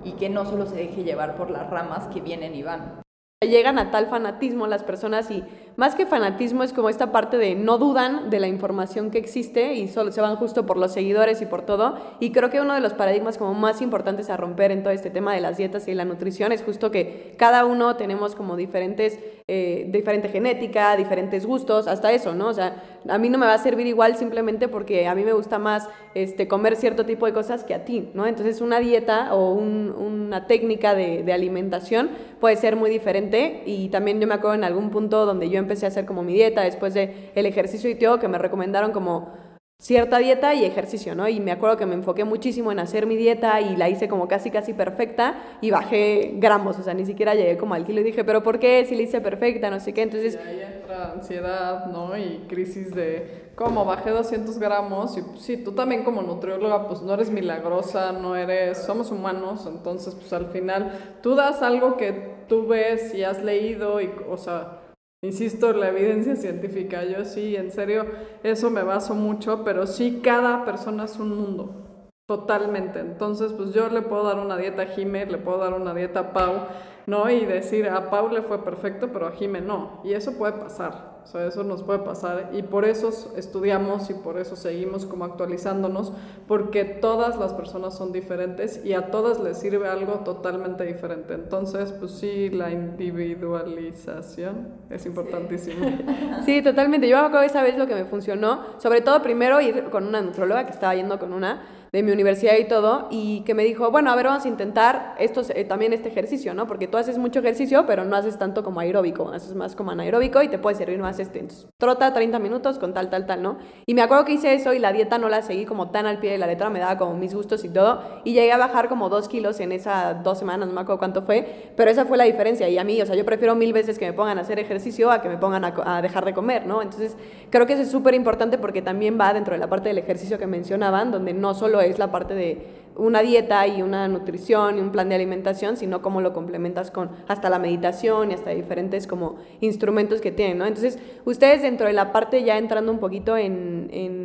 Y 0.04 0.12
que 0.12 0.28
no 0.28 0.44
solo 0.44 0.66
se 0.66 0.76
deje 0.76 1.04
llevar 1.04 1.36
por 1.36 1.50
las 1.50 1.68
ramas 1.68 2.08
que 2.08 2.20
vienen 2.20 2.54
y 2.54 2.62
van. 2.62 3.02
Llegan 3.40 3.78
a 3.78 3.90
tal 3.90 4.06
fanatismo 4.06 4.66
las 4.66 4.82
personas 4.82 5.30
y 5.30 5.44
más 5.78 5.94
que 5.94 6.06
fanatismo 6.06 6.64
es 6.64 6.72
como 6.72 6.88
esta 6.88 7.12
parte 7.12 7.38
de 7.38 7.54
no 7.54 7.78
dudan 7.78 8.30
de 8.30 8.40
la 8.40 8.48
información 8.48 9.10
que 9.12 9.18
existe 9.18 9.74
y 9.74 9.86
solo 9.86 10.10
se 10.10 10.20
van 10.20 10.34
justo 10.34 10.66
por 10.66 10.76
los 10.76 10.92
seguidores 10.92 11.40
y 11.40 11.46
por 11.46 11.62
todo. 11.62 11.96
Y 12.18 12.32
creo 12.32 12.50
que 12.50 12.60
uno 12.60 12.74
de 12.74 12.80
los 12.80 12.94
paradigmas 12.94 13.38
como 13.38 13.54
más 13.54 13.80
importantes 13.80 14.28
a 14.28 14.36
romper 14.36 14.72
en 14.72 14.82
todo 14.82 14.92
este 14.92 15.08
tema 15.10 15.32
de 15.32 15.40
las 15.40 15.56
dietas 15.56 15.86
y 15.86 15.94
la 15.94 16.04
nutrición 16.04 16.50
es 16.50 16.64
justo 16.64 16.90
que 16.90 17.34
cada 17.38 17.64
uno 17.64 17.94
tenemos 17.96 18.34
como 18.34 18.56
diferentes, 18.56 19.20
eh, 19.46 19.86
diferente 19.90 20.28
genética, 20.28 20.96
diferentes 20.96 21.46
gustos, 21.46 21.86
hasta 21.86 22.10
eso, 22.10 22.34
¿no? 22.34 22.48
O 22.48 22.54
sea, 22.54 22.82
a 23.08 23.16
mí 23.18 23.28
no 23.30 23.38
me 23.38 23.46
va 23.46 23.54
a 23.54 23.58
servir 23.58 23.86
igual 23.86 24.16
simplemente 24.16 24.66
porque 24.66 25.06
a 25.06 25.14
mí 25.14 25.24
me 25.24 25.32
gusta 25.32 25.60
más 25.60 25.88
este, 26.14 26.48
comer 26.48 26.74
cierto 26.74 27.06
tipo 27.06 27.24
de 27.24 27.32
cosas 27.32 27.62
que 27.62 27.74
a 27.74 27.84
ti, 27.84 28.10
¿no? 28.14 28.26
Entonces 28.26 28.60
una 28.60 28.80
dieta 28.80 29.32
o 29.32 29.52
un- 29.52 29.94
una 29.96 30.48
técnica 30.48 30.96
de, 30.96 31.22
de 31.22 31.32
alimentación 31.32 32.10
puede 32.40 32.56
ser 32.56 32.74
muy 32.74 32.90
diferente 32.90 33.62
y 33.64 33.88
también 33.90 34.20
yo 34.20 34.26
me 34.26 34.34
acuerdo 34.34 34.54
en 34.56 34.64
algún 34.64 34.90
punto 34.90 35.24
donde 35.24 35.48
yo 35.48 35.58
empecé 35.58 35.67
a 35.68 35.88
hacer 35.88 36.06
como 36.06 36.22
mi 36.22 36.34
dieta 36.34 36.62
después 36.62 36.94
de 36.94 37.30
el 37.34 37.46
ejercicio 37.46 37.88
y 37.90 37.94
todo 37.94 38.18
que 38.18 38.28
me 38.28 38.38
recomendaron 38.38 38.92
como 38.92 39.32
cierta 39.80 40.18
dieta 40.18 40.54
y 40.54 40.64
ejercicio, 40.64 41.14
¿no? 41.14 41.28
Y 41.28 41.38
me 41.38 41.52
acuerdo 41.52 41.76
que 41.76 41.86
me 41.86 41.94
enfoqué 41.94 42.24
muchísimo 42.24 42.72
en 42.72 42.80
hacer 42.80 43.06
mi 43.06 43.14
dieta 43.14 43.60
y 43.60 43.76
la 43.76 43.88
hice 43.88 44.08
como 44.08 44.26
casi 44.26 44.50
casi 44.50 44.72
perfecta 44.72 45.36
y 45.60 45.70
bajé 45.70 46.32
gramos, 46.34 46.80
o 46.80 46.82
sea, 46.82 46.94
ni 46.94 47.06
siquiera 47.06 47.34
llegué 47.36 47.56
como 47.56 47.74
al 47.74 47.84
kilo 47.84 48.00
y 48.00 48.04
dije, 48.04 48.24
pero 48.24 48.42
¿por 48.42 48.58
qué? 48.58 48.84
Si 48.86 48.96
la 48.96 49.02
hice 49.02 49.20
perfecta, 49.20 49.70
no 49.70 49.78
sé 49.78 49.94
qué, 49.94 50.02
entonces... 50.02 50.34
Y 50.34 50.48
ahí 50.48 50.62
entra 50.62 51.12
ansiedad, 51.12 51.86
¿no? 51.86 52.18
Y 52.18 52.46
crisis 52.48 52.92
de, 52.92 53.52
¿cómo? 53.54 53.84
Bajé 53.84 54.10
200 54.10 54.58
gramos 54.58 55.16
y 55.16 55.22
pues, 55.22 55.42
sí, 55.42 55.58
tú 55.58 55.70
también 55.70 56.02
como 56.02 56.22
nutrióloga, 56.22 56.88
pues 56.88 57.02
no 57.02 57.14
eres 57.14 57.30
milagrosa, 57.30 58.10
no 58.10 58.34
eres, 58.34 58.78
somos 58.78 59.12
humanos, 59.12 59.64
entonces 59.68 60.16
pues 60.16 60.32
al 60.32 60.46
final 60.46 60.90
tú 61.22 61.36
das 61.36 61.62
algo 61.62 61.96
que 61.96 62.38
tú 62.48 62.66
ves 62.66 63.14
y 63.14 63.22
has 63.22 63.44
leído 63.44 64.00
y, 64.00 64.10
o 64.28 64.36
sea, 64.36 64.77
insisto, 65.22 65.72
la 65.72 65.88
evidencia 65.88 66.36
científica, 66.36 67.04
yo 67.04 67.24
sí, 67.24 67.56
en 67.56 67.70
serio, 67.70 68.06
eso 68.42 68.70
me 68.70 68.82
baso 68.82 69.14
mucho, 69.14 69.64
pero 69.64 69.86
sí, 69.86 70.20
cada 70.22 70.64
persona 70.64 71.04
es 71.04 71.18
un 71.18 71.36
mundo. 71.36 71.88
Totalmente. 72.28 73.00
Entonces, 73.00 73.54
pues 73.54 73.72
yo 73.72 73.88
le 73.88 74.02
puedo 74.02 74.24
dar 74.24 74.38
una 74.38 74.58
dieta 74.58 74.82
a 74.82 74.86
Jime, 74.86 75.24
le 75.24 75.38
puedo 75.38 75.58
dar 75.58 75.72
una 75.72 75.94
dieta 75.94 76.20
a 76.20 76.32
Pau, 76.34 76.66
¿no? 77.06 77.30
Y 77.30 77.46
decir, 77.46 77.88
a 77.88 78.10
Pau 78.10 78.28
le 78.28 78.42
fue 78.42 78.62
perfecto, 78.62 79.08
pero 79.10 79.26
a 79.28 79.32
Jime 79.32 79.62
no. 79.62 80.02
Y 80.04 80.12
eso 80.12 80.36
puede 80.36 80.52
pasar. 80.52 81.07
O 81.28 81.30
sea, 81.30 81.46
eso 81.46 81.62
nos 81.62 81.82
puede 81.82 81.98
pasar 81.98 82.52
y 82.54 82.62
por 82.62 82.86
eso 82.86 83.10
estudiamos 83.36 84.08
y 84.08 84.14
por 84.14 84.38
eso 84.38 84.56
seguimos 84.56 85.04
como 85.04 85.26
actualizándonos, 85.26 86.14
porque 86.46 86.86
todas 86.86 87.38
las 87.38 87.52
personas 87.52 87.94
son 87.98 88.12
diferentes 88.12 88.82
y 88.82 88.94
a 88.94 89.10
todas 89.10 89.38
les 89.38 89.58
sirve 89.58 89.88
algo 89.88 90.20
totalmente 90.20 90.84
diferente. 90.84 91.34
Entonces, 91.34 91.92
pues 91.92 92.12
sí, 92.12 92.48
la 92.48 92.70
individualización 92.70 94.68
es 94.88 95.04
importantísima. 95.04 95.86
Sí, 96.46 96.62
totalmente. 96.62 97.06
Yo 97.08 97.20
me 97.20 97.26
acuerdo 97.26 97.44
esa 97.44 97.62
vez 97.62 97.76
lo 97.76 97.86
que 97.86 97.94
me 97.94 98.06
funcionó, 98.06 98.60
sobre 98.78 99.02
todo 99.02 99.22
primero 99.22 99.60
ir 99.60 99.90
con 99.90 100.06
una 100.06 100.22
nutróloga 100.22 100.64
que 100.64 100.72
estaba 100.72 100.94
yendo 100.94 101.18
con 101.18 101.34
una 101.34 101.62
de 101.92 102.02
mi 102.02 102.12
universidad 102.12 102.56
y 102.56 102.64
todo, 102.64 103.08
y 103.10 103.40
que 103.40 103.54
me 103.54 103.64
dijo, 103.64 103.90
bueno, 103.90 104.10
a 104.10 104.16
ver, 104.16 104.26
vamos 104.26 104.44
a 104.44 104.48
intentar 104.48 105.14
estos, 105.18 105.50
eh, 105.50 105.64
también 105.64 105.92
este 105.92 106.08
ejercicio, 106.08 106.54
¿no? 106.54 106.66
Porque 106.66 106.86
tú 106.86 106.98
haces 106.98 107.18
mucho 107.18 107.40
ejercicio, 107.40 107.84
pero 107.86 108.04
no 108.04 108.16
haces 108.16 108.36
tanto 108.36 108.62
como 108.62 108.80
aeróbico, 108.80 109.30
haces 109.30 109.54
más 109.54 109.74
como 109.74 109.90
anaeróbico 109.90 110.42
y 110.42 110.48
te 110.48 110.58
puede 110.58 110.76
servir 110.76 110.98
más 110.98 111.18
este. 111.18 111.38
Entonces, 111.38 111.68
trota 111.78 112.12
30 112.12 112.38
minutos 112.38 112.78
con 112.78 112.92
tal, 112.92 113.08
tal, 113.08 113.26
tal, 113.26 113.42
¿no? 113.42 113.58
Y 113.86 113.94
me 113.94 114.02
acuerdo 114.02 114.24
que 114.24 114.32
hice 114.32 114.54
eso 114.54 114.72
y 114.74 114.78
la 114.78 114.92
dieta 114.92 115.18
no 115.18 115.28
la 115.28 115.42
seguí 115.42 115.64
como 115.64 115.90
tan 115.90 116.06
al 116.06 116.18
pie 116.18 116.32
de 116.32 116.38
la 116.38 116.46
letra, 116.46 116.68
me 116.68 116.78
daba 116.78 116.98
como 116.98 117.14
mis 117.14 117.34
gustos 117.34 117.64
y 117.64 117.70
todo, 117.70 118.02
y 118.24 118.34
llegué 118.34 118.52
a 118.52 118.58
bajar 118.58 118.88
como 118.88 119.08
dos 119.08 119.28
kilos 119.28 119.60
en 119.60 119.72
esas 119.72 120.22
dos 120.22 120.38
semanas, 120.38 120.68
no 120.68 120.74
me 120.74 120.82
acuerdo 120.82 120.98
cuánto 120.98 121.22
fue, 121.22 121.72
pero 121.76 121.90
esa 121.90 122.04
fue 122.04 122.18
la 122.18 122.24
diferencia. 122.24 122.68
Y 122.68 122.76
a 122.76 122.84
mí, 122.84 123.00
o 123.00 123.06
sea, 123.06 123.16
yo 123.16 123.24
prefiero 123.24 123.54
mil 123.54 123.72
veces 123.72 123.98
que 123.98 124.06
me 124.06 124.12
pongan 124.12 124.38
a 124.38 124.42
hacer 124.42 124.58
ejercicio 124.58 125.10
a 125.10 125.22
que 125.22 125.28
me 125.28 125.38
pongan 125.38 125.64
a, 125.64 125.96
a 125.96 126.02
dejar 126.02 126.24
de 126.24 126.34
comer, 126.34 126.66
¿no? 126.66 126.82
Entonces, 126.82 127.16
creo 127.50 127.66
que 127.66 127.72
eso 127.72 127.82
es 127.82 127.90
súper 127.90 128.14
importante 128.14 128.58
porque 128.58 128.82
también 128.82 129.18
va 129.18 129.32
dentro 129.32 129.54
de 129.54 129.58
la 129.58 129.68
parte 129.68 129.88
del 129.88 129.98
ejercicio 129.98 130.38
que 130.38 130.46
mencionaban, 130.46 131.10
donde 131.10 131.32
no 131.32 131.54
solo 131.54 131.77
es 131.80 131.98
la 131.98 132.10
parte 132.10 132.34
de 132.34 132.78
una 132.98 133.22
dieta 133.22 133.66
y 133.66 133.80
una 133.80 134.08
nutrición 134.08 134.76
y 134.76 134.80
un 134.80 134.90
plan 134.90 135.08
de 135.08 135.14
alimentación, 135.14 135.76
sino 135.76 136.02
cómo 136.02 136.20
lo 136.20 136.32
complementas 136.32 136.90
con 136.90 137.10
hasta 137.28 137.48
la 137.48 137.60
meditación 137.60 138.30
y 138.30 138.34
hasta 138.34 138.50
diferentes 138.50 139.06
como 139.06 139.36
instrumentos 139.60 140.20
que 140.20 140.32
tienen, 140.32 140.58
¿no? 140.58 140.66
Entonces, 140.66 140.98
ustedes 141.24 141.62
dentro 141.62 141.86
de 141.86 141.92
la 141.92 142.12
parte 142.12 142.42
ya 142.42 142.58
entrando 142.58 142.90
un 142.90 142.98
poquito 142.98 143.36
en, 143.36 143.78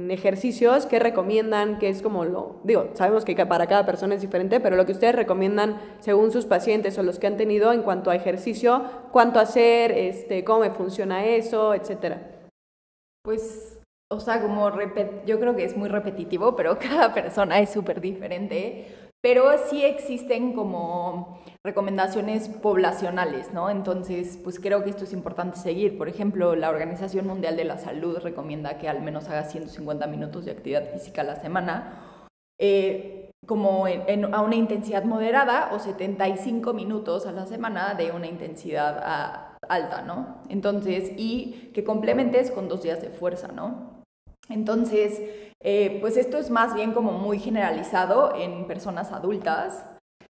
ejercicios, 0.10 0.86
¿qué 0.86 1.00
recomiendan? 1.00 1.80
¿Qué 1.80 1.90
es 1.90 2.04
como 2.04 2.24
lo, 2.26 2.58
digo, 2.64 2.90
sabemos 2.94 3.26
que 3.26 3.36
para 3.46 3.66
cada 3.66 3.86
persona 3.86 4.14
es 4.14 4.22
diferente, 4.22 4.60
pero 4.60 4.76
lo 4.76 4.86
que 4.86 4.92
ustedes 4.92 5.16
recomiendan 5.16 5.80
según 6.00 6.32
sus 6.32 6.46
pacientes 6.46 6.98
o 7.00 7.04
los 7.04 7.18
que 7.18 7.26
han 7.26 7.38
tenido 7.38 7.74
en 7.74 7.82
cuanto 7.82 8.12
a 8.12 8.16
ejercicio, 8.16 8.84
cuánto 9.12 9.40
hacer, 9.40 9.92
este, 9.92 10.44
cómo 10.44 10.60
me 10.60 10.70
funciona 10.70 11.26
eso, 11.26 11.74
etcétera. 11.74 12.22
Pues 13.24 13.80
o 14.14 14.20
sea, 14.20 14.42
como 14.42 14.72
yo 15.26 15.40
creo 15.40 15.56
que 15.56 15.64
es 15.64 15.76
muy 15.76 15.90
repetitivo, 15.90 16.56
pero 16.56 16.78
cada 16.90 17.14
persona 17.14 17.60
es 17.60 17.70
súper 17.72 18.02
diferente. 18.02 19.04
Pero 19.22 19.46
sí 19.70 19.86
existen 19.86 20.52
como 20.52 21.40
recomendaciones 21.66 22.50
poblacionales, 22.50 23.54
¿no? 23.54 23.70
Entonces, 23.70 24.38
pues 24.44 24.60
creo 24.60 24.84
que 24.84 24.90
esto 24.90 25.06
es 25.06 25.14
importante 25.14 25.56
seguir. 25.58 25.98
Por 25.98 26.10
ejemplo, 26.10 26.58
la 26.58 26.70
Organización 26.70 27.28
Mundial 27.28 27.56
de 27.56 27.64
la 27.64 27.78
Salud 27.78 28.18
recomienda 28.18 28.78
que 28.78 28.90
al 28.90 29.02
menos 29.02 29.30
haga 29.30 29.46
150 29.46 30.08
minutos 30.08 30.44
de 30.44 30.52
actividad 30.52 30.92
física 30.92 31.22
a 31.22 31.24
la 31.24 31.36
semana, 31.38 32.26
eh, 32.60 33.32
como 33.48 33.86
a 33.86 34.42
una 34.42 34.56
intensidad 34.56 35.06
moderada 35.06 35.70
o 35.74 35.80
75 35.80 36.74
minutos 36.74 37.26
a 37.26 37.32
la 37.32 37.46
semana 37.46 37.94
de 37.94 38.12
una 38.12 38.28
intensidad 38.28 39.02
ah, 39.06 39.58
alta, 39.70 40.02
¿no? 40.02 40.42
Entonces, 40.50 41.14
y 41.16 41.72
que 41.74 41.86
complementes 41.86 42.52
con 42.52 42.68
dos 42.68 42.84
días 42.84 43.02
de 43.02 43.10
fuerza, 43.10 43.48
¿no? 43.48 43.93
Entonces, 44.50 45.22
eh, 45.62 45.98
pues 46.02 46.18
esto 46.18 46.38
es 46.38 46.50
más 46.50 46.74
bien 46.74 46.92
como 46.92 47.14
muy 47.14 47.40
generalizado 47.40 48.36
en 48.36 48.68
personas 48.68 49.12
adultas 49.12 49.86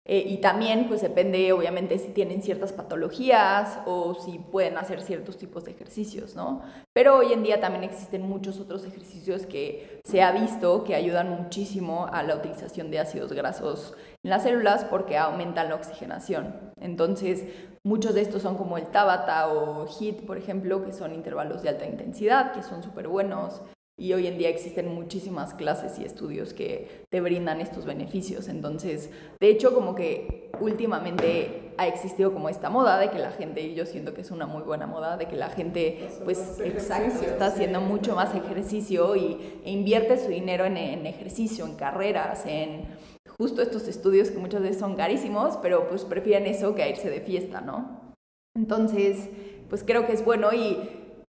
eh, 0.04 0.24
y 0.28 0.38
también 0.38 0.88
pues 0.88 1.02
depende 1.02 1.54
obviamente 1.54 2.00
si 2.00 2.10
tienen 2.10 2.42
ciertas 2.42 2.74
patologías 2.74 3.80
o 3.86 4.16
si 4.16 4.40
pueden 4.40 4.78
hacer 4.78 5.02
ciertos 5.02 5.38
tipos 5.38 5.64
de 5.64 5.72
ejercicios, 5.72 6.36
¿no? 6.36 6.64
Pero 6.92 7.18
hoy 7.18 7.34
en 7.34 7.44
día 7.44 7.62
también 7.62 7.84
existen 7.84 8.24
muchos 8.24 8.60
otros 8.60 8.84
ejercicios 8.84 9.46
que 9.46 10.02
se 10.04 10.24
ha 10.24 10.32
visto 10.32 10.84
que 10.84 10.96
ayudan 10.96 11.30
muchísimo 11.30 12.08
a 12.12 12.24
la 12.24 12.36
utilización 12.36 12.90
de 12.90 13.00
ácidos 13.00 13.32
grasos 13.32 13.94
en 14.24 14.32
las 14.32 14.44
células 14.44 14.86
porque 14.86 15.18
aumentan 15.18 15.70
la 15.70 15.76
oxigenación. 15.76 16.56
Entonces, 16.80 17.46
muchos 17.84 18.16
de 18.16 18.22
estos 18.22 18.42
son 18.42 18.58
como 18.58 18.78
el 18.78 18.88
Tabata 18.88 19.50
o 19.50 19.86
HIT, 19.88 20.26
por 20.26 20.38
ejemplo, 20.38 20.84
que 20.84 20.94
son 20.94 21.14
intervalos 21.14 21.62
de 21.62 21.70
alta 21.70 21.86
intensidad, 21.86 22.54
que 22.54 22.64
son 22.64 22.82
súper 22.82 23.08
buenos 23.08 23.62
y 24.02 24.14
hoy 24.14 24.26
en 24.26 24.40
día 24.40 24.50
existen 24.50 24.88
muchísimas 24.88 25.54
clases 25.54 26.00
y 26.00 26.04
estudios 26.04 26.56
que 26.56 27.06
te 27.12 27.22
brindan 27.22 27.62
estos 27.62 27.86
beneficios. 27.86 28.48
Entonces, 28.48 29.12
de 29.40 29.48
hecho, 29.48 29.76
como 29.76 29.94
que 29.94 30.50
últimamente 30.60 31.74
ha 31.78 31.86
existido 31.86 32.34
como 32.34 32.50
esta 32.50 32.72
moda 32.72 32.98
de 32.98 33.12
que 33.12 33.20
la 33.20 33.30
gente, 33.30 33.62
y 33.62 33.76
yo 33.76 33.86
siento 33.86 34.16
que 34.16 34.22
es 34.22 34.32
una 34.32 34.48
muy 34.48 34.64
buena 34.64 34.88
moda, 34.88 35.18
de 35.18 35.28
que 35.28 35.36
la 35.36 35.50
gente, 35.50 36.10
pues, 36.24 36.60
exacto, 36.66 37.24
está 37.24 37.46
haciendo 37.46 37.80
mucho 37.80 38.16
más 38.16 38.34
ejercicio 38.34 39.16
y, 39.16 39.62
e 39.64 39.70
invierte 39.70 40.18
su 40.18 40.30
dinero 40.30 40.66
en, 40.66 40.78
en 40.78 41.06
ejercicio, 41.06 41.68
en 41.68 41.76
carreras, 41.76 42.48
en 42.48 42.88
justo 43.38 43.62
estos 43.62 43.88
estudios 43.88 44.32
que 44.32 44.40
muchas 44.40 44.64
veces 44.64 44.80
son 44.80 44.96
carísimos, 44.96 45.58
pero 45.62 45.88
pues 45.88 46.06
prefieren 46.06 46.48
eso 46.48 46.74
que 46.74 46.82
a 46.82 46.90
irse 46.90 47.12
de 47.12 47.22
fiesta, 47.22 47.62
¿no? 47.62 48.16
Entonces, 48.56 49.30
pues 49.70 49.84
creo 49.84 50.08
que 50.08 50.14
es 50.14 50.26
bueno 50.26 50.52
y 50.54 50.90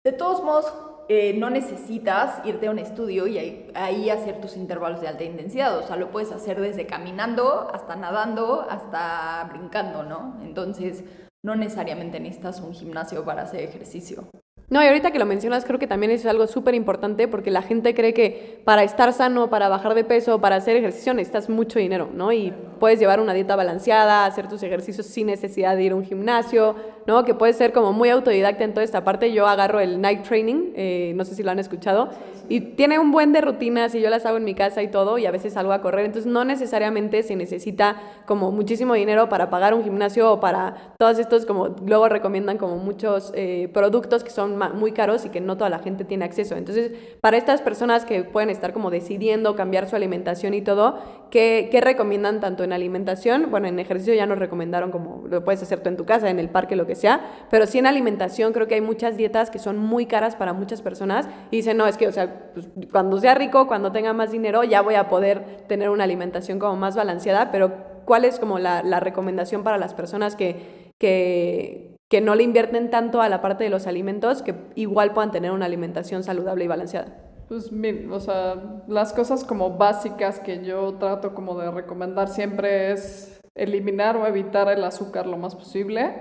de 0.03 0.11
todos 0.11 0.43
modos 0.43 0.73
eh, 1.07 1.35
no 1.37 1.49
necesitas 1.49 2.45
irte 2.45 2.67
a 2.67 2.71
un 2.71 2.79
estudio 2.79 3.27
y 3.27 3.37
ahí, 3.75 4.09
hacer 4.09 4.41
tus 4.41 4.57
intervalos 4.57 5.01
de 5.01 5.07
alta 5.07 5.23
intensidad. 5.23 5.77
O 5.77 5.83
sea, 5.83 5.95
lo 5.95 6.11
puedes 6.11 6.31
hacer 6.31 6.59
desde 6.59 6.85
caminando 6.85 7.69
hasta 7.73 7.95
nadando 7.95 8.65
hasta 8.69 9.47
brincando, 9.51 10.03
¿no? 10.03 10.39
Entonces, 10.41 11.03
no 11.43 11.55
necesariamente 11.55 12.19
necesitas 12.19 12.59
un 12.61 12.73
gimnasio 12.73 13.23
para 13.23 13.43
hacer 13.43 13.61
ejercicio. 13.61 14.27
No, 14.67 14.81
y 14.81 14.87
ahorita 14.87 15.11
que 15.11 15.19
lo 15.19 15.27
mencionas, 15.27 15.63
creo 15.63 15.77
que 15.77 15.85
también 15.85 16.11
es 16.11 16.25
algo 16.25 16.47
súper 16.47 16.73
importante 16.73 17.27
porque 17.27 17.51
la 17.51 17.61
gente 17.61 17.93
cree 17.93 18.15
que 18.15 18.61
para 18.65 18.81
estar 18.83 19.13
sano, 19.13 19.47
para 19.47 19.69
bajar 19.69 19.93
de 19.93 20.03
peso, 20.03 20.41
para 20.41 20.55
hacer 20.55 20.75
ejercicio 20.75 21.13
necesitas 21.13 21.49
mucho 21.49 21.77
dinero, 21.77 22.09
¿no? 22.11 22.33
Y 22.33 22.51
puedes 22.79 22.99
llevar 22.99 23.19
una 23.19 23.35
dieta 23.35 23.55
balanceada, 23.55 24.25
hacer 24.25 24.47
tus 24.47 24.63
ejercicios 24.63 25.05
sin 25.05 25.27
necesidad 25.27 25.75
de 25.75 25.83
ir 25.83 25.91
a 25.91 25.95
un 25.95 26.03
gimnasio, 26.03 26.75
¿no? 27.05 27.23
Que 27.25 27.35
puedes 27.35 27.57
ser 27.57 27.73
como 27.73 27.93
muy 27.93 28.09
autodidacta 28.09 28.63
en 28.63 28.73
toda 28.73 28.83
esta 28.83 29.03
parte. 29.03 29.31
Yo 29.31 29.45
agarro 29.45 29.79
el 29.79 30.01
night 30.01 30.23
training, 30.23 30.71
eh, 30.75 31.13
no 31.15 31.25
sé 31.25 31.35
si 31.35 31.43
lo 31.43 31.51
han 31.51 31.59
escuchado, 31.59 32.09
y 32.49 32.61
tiene 32.61 32.99
un 32.99 33.11
buen 33.11 33.33
de 33.33 33.41
rutinas 33.41 33.93
y 33.95 34.01
yo 34.01 34.09
las 34.09 34.25
hago 34.25 34.37
en 34.37 34.43
mi 34.43 34.55
casa 34.55 34.83
y 34.83 34.89
todo, 34.89 35.17
y 35.17 35.25
a 35.25 35.31
veces 35.31 35.53
salgo 35.53 35.73
a 35.73 35.81
correr. 35.81 36.05
Entonces, 36.05 36.31
no 36.31 36.45
necesariamente 36.45 37.23
se 37.23 37.35
necesita 37.35 38.01
como 38.25 38.51
muchísimo 38.51 38.93
dinero 38.93 39.29
para 39.29 39.49
pagar 39.49 39.73
un 39.73 39.83
gimnasio 39.83 40.31
o 40.31 40.39
para 40.39 40.93
todos 40.97 41.19
estos, 41.19 41.45
como 41.45 41.69
luego 41.85 42.09
recomiendan 42.09 42.57
como 42.57 42.77
muchos 42.77 43.31
eh, 43.35 43.69
productos 43.73 44.23
que 44.23 44.29
son 44.29 44.57
muy 44.75 44.91
caros 44.91 45.25
y 45.25 45.29
que 45.29 45.41
no 45.41 45.57
toda 45.57 45.69
la 45.69 45.79
gente 45.79 46.05
tiene 46.05 46.25
acceso. 46.25 46.55
Entonces, 46.55 46.91
para 47.21 47.37
estas 47.37 47.61
personas 47.61 48.05
que 48.05 48.23
pueden 48.23 48.49
estar 48.49 48.73
como 48.73 48.91
decidiendo 48.91 49.55
cambiar 49.55 49.89
su 49.89 49.95
alimentación 49.95 50.53
y 50.53 50.61
todo, 50.61 50.99
¿qué, 51.29 51.69
qué 51.71 51.81
recomiendan 51.81 52.39
tanto 52.39 52.63
en 52.63 52.73
alimentación? 52.73 53.51
Bueno, 53.51 53.67
en 53.67 53.79
ejercicio 53.79 54.13
ya 54.13 54.25
nos 54.25 54.39
recomendaron 54.39 54.91
como 54.91 55.23
lo 55.27 55.43
puedes 55.43 55.61
hacer 55.61 55.81
tú 55.81 55.89
en 55.89 55.97
tu 55.97 56.05
casa, 56.05 56.29
en 56.29 56.39
el 56.39 56.49
parque, 56.49 56.75
lo 56.75 56.85
que 56.85 56.95
sea, 56.95 57.21
pero 57.49 57.65
sí 57.65 57.79
en 57.79 57.87
alimentación 57.87 58.53
creo 58.53 58.67
que 58.67 58.75
hay 58.75 58.81
muchas 58.81 59.17
dietas 59.17 59.49
que 59.49 59.59
son 59.59 59.77
muy 59.77 60.05
caras 60.05 60.35
para 60.35 60.53
muchas 60.53 60.81
personas 60.81 61.27
y 61.51 61.57
dicen, 61.57 61.77
no, 61.77 61.87
es 61.87 61.97
que, 61.97 62.07
o 62.07 62.11
sea, 62.11 62.34
pues, 62.53 62.67
cuando 62.91 63.17
sea 63.17 63.35
rico, 63.35 63.67
cuando 63.67 63.91
tenga 63.91 64.13
más 64.13 64.31
dinero, 64.31 64.63
ya 64.63 64.81
voy 64.81 64.95
a 64.95 65.09
poder 65.09 65.63
tener 65.67 65.89
una 65.89 66.03
alimentación 66.03 66.59
como 66.59 66.75
más 66.75 66.95
balanceada, 66.95 67.51
pero 67.51 67.73
¿cuál 68.05 68.25
es 68.25 68.39
como 68.39 68.59
la, 68.59 68.83
la 68.83 68.99
recomendación 68.99 69.63
para 69.63 69.77
las 69.77 69.93
personas 69.93 70.35
que, 70.35 70.93
que, 70.97 71.95
que 72.09 72.21
no 72.21 72.35
le 72.35 72.43
invierten 72.43 72.89
tanto 72.89 73.21
a 73.21 73.29
la 73.29 73.41
parte 73.41 73.63
de 73.63 73.69
los 73.69 73.87
alimentos, 73.87 74.41
que 74.41 74.55
igual 74.75 75.13
puedan 75.13 75.31
tener 75.31 75.51
una 75.51 75.65
alimentación 75.65 76.23
saludable 76.23 76.65
y 76.65 76.67
balanceada? 76.67 77.17
Pues, 77.47 77.71
o 78.11 78.19
sea, 78.19 78.81
las 78.87 79.13
cosas 79.13 79.43
como 79.43 79.77
básicas 79.77 80.39
que 80.39 80.63
yo 80.63 80.95
trato 80.95 81.35
como 81.35 81.59
de 81.59 81.69
recomendar 81.69 82.27
siempre 82.27 82.91
es 82.91 83.39
eliminar 83.53 84.17
o 84.17 84.25
evitar 84.25 84.67
el 84.69 84.83
azúcar 84.83 85.27
lo 85.27 85.37
más 85.37 85.55
posible 85.55 86.13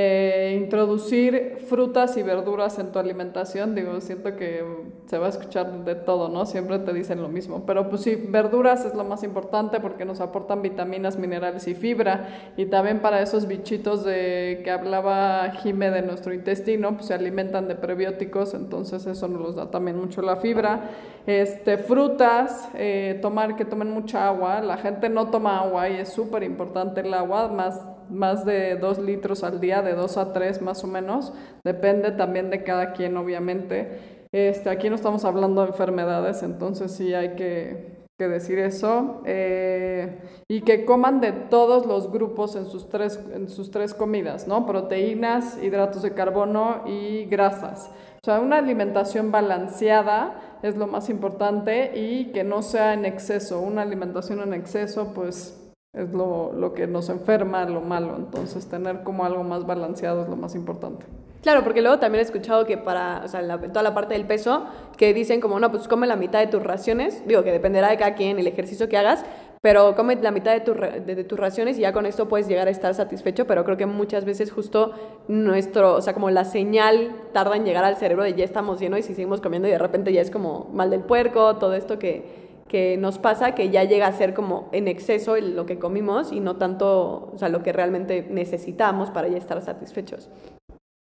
eh, 0.00 0.56
introducir 0.62 1.56
frutas 1.66 2.16
y 2.16 2.22
verduras 2.22 2.78
en 2.78 2.92
tu 2.92 3.00
alimentación, 3.00 3.74
digo, 3.74 4.00
siento 4.00 4.36
que 4.36 4.62
se 5.06 5.18
va 5.18 5.26
a 5.26 5.30
escuchar 5.30 5.84
de 5.84 5.96
todo, 5.96 6.28
¿no? 6.28 6.46
Siempre 6.46 6.78
te 6.78 6.92
dicen 6.92 7.20
lo 7.20 7.28
mismo, 7.28 7.64
pero 7.66 7.88
pues 7.88 8.02
sí, 8.02 8.14
verduras 8.14 8.84
es 8.84 8.94
lo 8.94 9.02
más 9.02 9.24
importante 9.24 9.80
porque 9.80 10.04
nos 10.04 10.20
aportan 10.20 10.62
vitaminas, 10.62 11.18
minerales 11.18 11.66
y 11.66 11.74
fibra, 11.74 12.52
y 12.56 12.66
también 12.66 13.00
para 13.00 13.20
esos 13.20 13.48
bichitos 13.48 14.04
de 14.04 14.60
que 14.62 14.70
hablaba 14.70 15.50
Jime 15.62 15.90
de 15.90 16.02
nuestro 16.02 16.32
intestino, 16.32 16.94
pues 16.94 17.06
se 17.06 17.14
alimentan 17.14 17.66
de 17.66 17.74
prebióticos, 17.74 18.54
entonces 18.54 19.04
eso 19.04 19.26
nos 19.26 19.56
da 19.56 19.68
también 19.68 19.98
mucho 19.98 20.22
la 20.22 20.36
fibra. 20.36 20.90
Este, 21.26 21.76
frutas, 21.76 22.68
eh, 22.74 23.18
tomar, 23.20 23.56
que 23.56 23.64
tomen 23.64 23.90
mucha 23.90 24.28
agua, 24.28 24.60
la 24.60 24.76
gente 24.76 25.08
no 25.08 25.28
toma 25.28 25.58
agua 25.58 25.88
y 25.88 25.96
es 25.96 26.10
súper 26.10 26.44
importante 26.44 27.00
el 27.00 27.12
agua, 27.12 27.48
más 27.48 27.80
más 28.10 28.44
de 28.44 28.76
dos 28.76 28.98
litros 28.98 29.44
al 29.44 29.60
día, 29.60 29.82
de 29.82 29.94
dos 29.94 30.16
a 30.16 30.32
tres 30.32 30.60
más 30.62 30.84
o 30.84 30.86
menos. 30.86 31.32
Depende 31.64 32.12
también 32.12 32.50
de 32.50 32.62
cada 32.62 32.92
quien, 32.92 33.16
obviamente. 33.16 34.18
Este, 34.32 34.68
aquí 34.68 34.90
no 34.90 34.96
estamos 34.96 35.24
hablando 35.24 35.62
de 35.62 35.68
enfermedades, 35.68 36.42
entonces 36.42 36.92
sí 36.92 37.14
hay 37.14 37.30
que, 37.30 37.98
decir 38.18 38.58
eso. 38.58 39.22
Eh, 39.24 40.18
y 40.48 40.62
que 40.62 40.84
coman 40.84 41.20
de 41.20 41.32
todos 41.32 41.86
los 41.86 42.10
grupos 42.10 42.56
en 42.56 42.66
sus, 42.66 42.88
tres, 42.88 43.20
en 43.32 43.48
sus 43.48 43.70
tres 43.70 43.94
comidas, 43.94 44.48
¿no? 44.48 44.66
Proteínas, 44.66 45.58
hidratos 45.62 46.02
de 46.02 46.12
carbono 46.12 46.82
y 46.86 47.26
grasas. 47.26 47.90
O 48.20 48.24
sea, 48.24 48.40
una 48.40 48.56
alimentación 48.56 49.30
balanceada 49.30 50.58
es 50.62 50.76
lo 50.76 50.88
más 50.88 51.08
importante 51.08 51.92
y 51.94 52.32
que 52.32 52.42
no 52.42 52.62
sea 52.62 52.92
en 52.92 53.04
exceso. 53.04 53.60
Una 53.60 53.82
alimentación 53.82 54.40
en 54.40 54.54
exceso, 54.54 55.12
pues 55.14 55.57
es 55.92 56.10
lo, 56.12 56.52
lo 56.52 56.74
que 56.74 56.86
nos 56.86 57.08
enferma, 57.08 57.64
lo 57.64 57.80
malo. 57.80 58.14
Entonces, 58.16 58.66
tener 58.66 59.02
como 59.02 59.24
algo 59.24 59.42
más 59.42 59.66
balanceado 59.66 60.22
es 60.22 60.28
lo 60.28 60.36
más 60.36 60.54
importante. 60.54 61.06
Claro, 61.42 61.62
porque 61.62 61.80
luego 61.82 61.98
también 61.98 62.20
he 62.20 62.24
escuchado 62.24 62.66
que 62.66 62.76
para, 62.76 63.22
o 63.24 63.28
sea, 63.28 63.40
la- 63.42 63.58
toda 63.60 63.82
la 63.82 63.94
parte 63.94 64.14
del 64.14 64.26
peso, 64.26 64.66
que 64.96 65.14
dicen 65.14 65.40
como, 65.40 65.58
no, 65.60 65.70
pues 65.70 65.86
come 65.88 66.06
la 66.06 66.16
mitad 66.16 66.40
de 66.40 66.48
tus 66.48 66.62
raciones, 66.62 67.26
digo 67.26 67.42
que 67.44 67.52
dependerá 67.52 67.88
de 67.90 67.96
cada 67.96 68.14
quien 68.14 68.38
el 68.38 68.46
ejercicio 68.46 68.88
que 68.88 68.96
hagas, 68.96 69.24
pero 69.62 69.94
come 69.96 70.16
la 70.16 70.30
mitad 70.30 70.52
de, 70.52 70.60
tu 70.60 70.74
de 70.74 71.24
tus 71.24 71.38
raciones 71.38 71.78
y 71.78 71.82
ya 71.82 71.92
con 71.92 72.06
esto 72.06 72.28
puedes 72.28 72.48
llegar 72.48 72.68
a 72.68 72.70
estar 72.70 72.92
satisfecho, 72.94 73.46
pero 73.46 73.64
creo 73.64 73.76
que 73.76 73.86
muchas 73.86 74.24
veces 74.24 74.52
justo 74.52 74.92
nuestro, 75.28 75.94
o 75.94 76.00
sea, 76.02 76.12
como 76.12 76.30
la 76.30 76.44
señal 76.44 77.12
tarda 77.32 77.56
en 77.56 77.64
llegar 77.64 77.84
al 77.84 77.96
cerebro 77.96 78.24
de 78.24 78.34
ya 78.34 78.44
estamos 78.44 78.78
llenos 78.80 79.00
y 79.00 79.02
si 79.04 79.14
seguimos 79.14 79.40
comiendo 79.40 79.66
y 79.68 79.72
de 79.72 79.78
repente 79.78 80.12
ya 80.12 80.20
es 80.20 80.30
como 80.30 80.68
mal 80.72 80.90
del 80.90 81.00
puerco, 81.00 81.56
todo 81.56 81.74
esto 81.74 81.98
que, 81.98 82.47
que 82.68 82.96
nos 82.96 83.18
pasa, 83.18 83.54
que 83.54 83.70
ya 83.70 83.84
llega 83.84 84.06
a 84.06 84.12
ser 84.12 84.34
como 84.34 84.68
en 84.72 84.86
exceso 84.88 85.36
lo 85.36 85.66
que 85.66 85.78
comimos 85.78 86.32
y 86.32 86.40
no 86.40 86.56
tanto, 86.56 87.30
o 87.32 87.38
sea, 87.38 87.48
lo 87.48 87.62
que 87.62 87.72
realmente 87.72 88.26
necesitamos 88.30 89.10
para 89.10 89.28
ya 89.28 89.38
estar 89.38 89.60
satisfechos. 89.62 90.30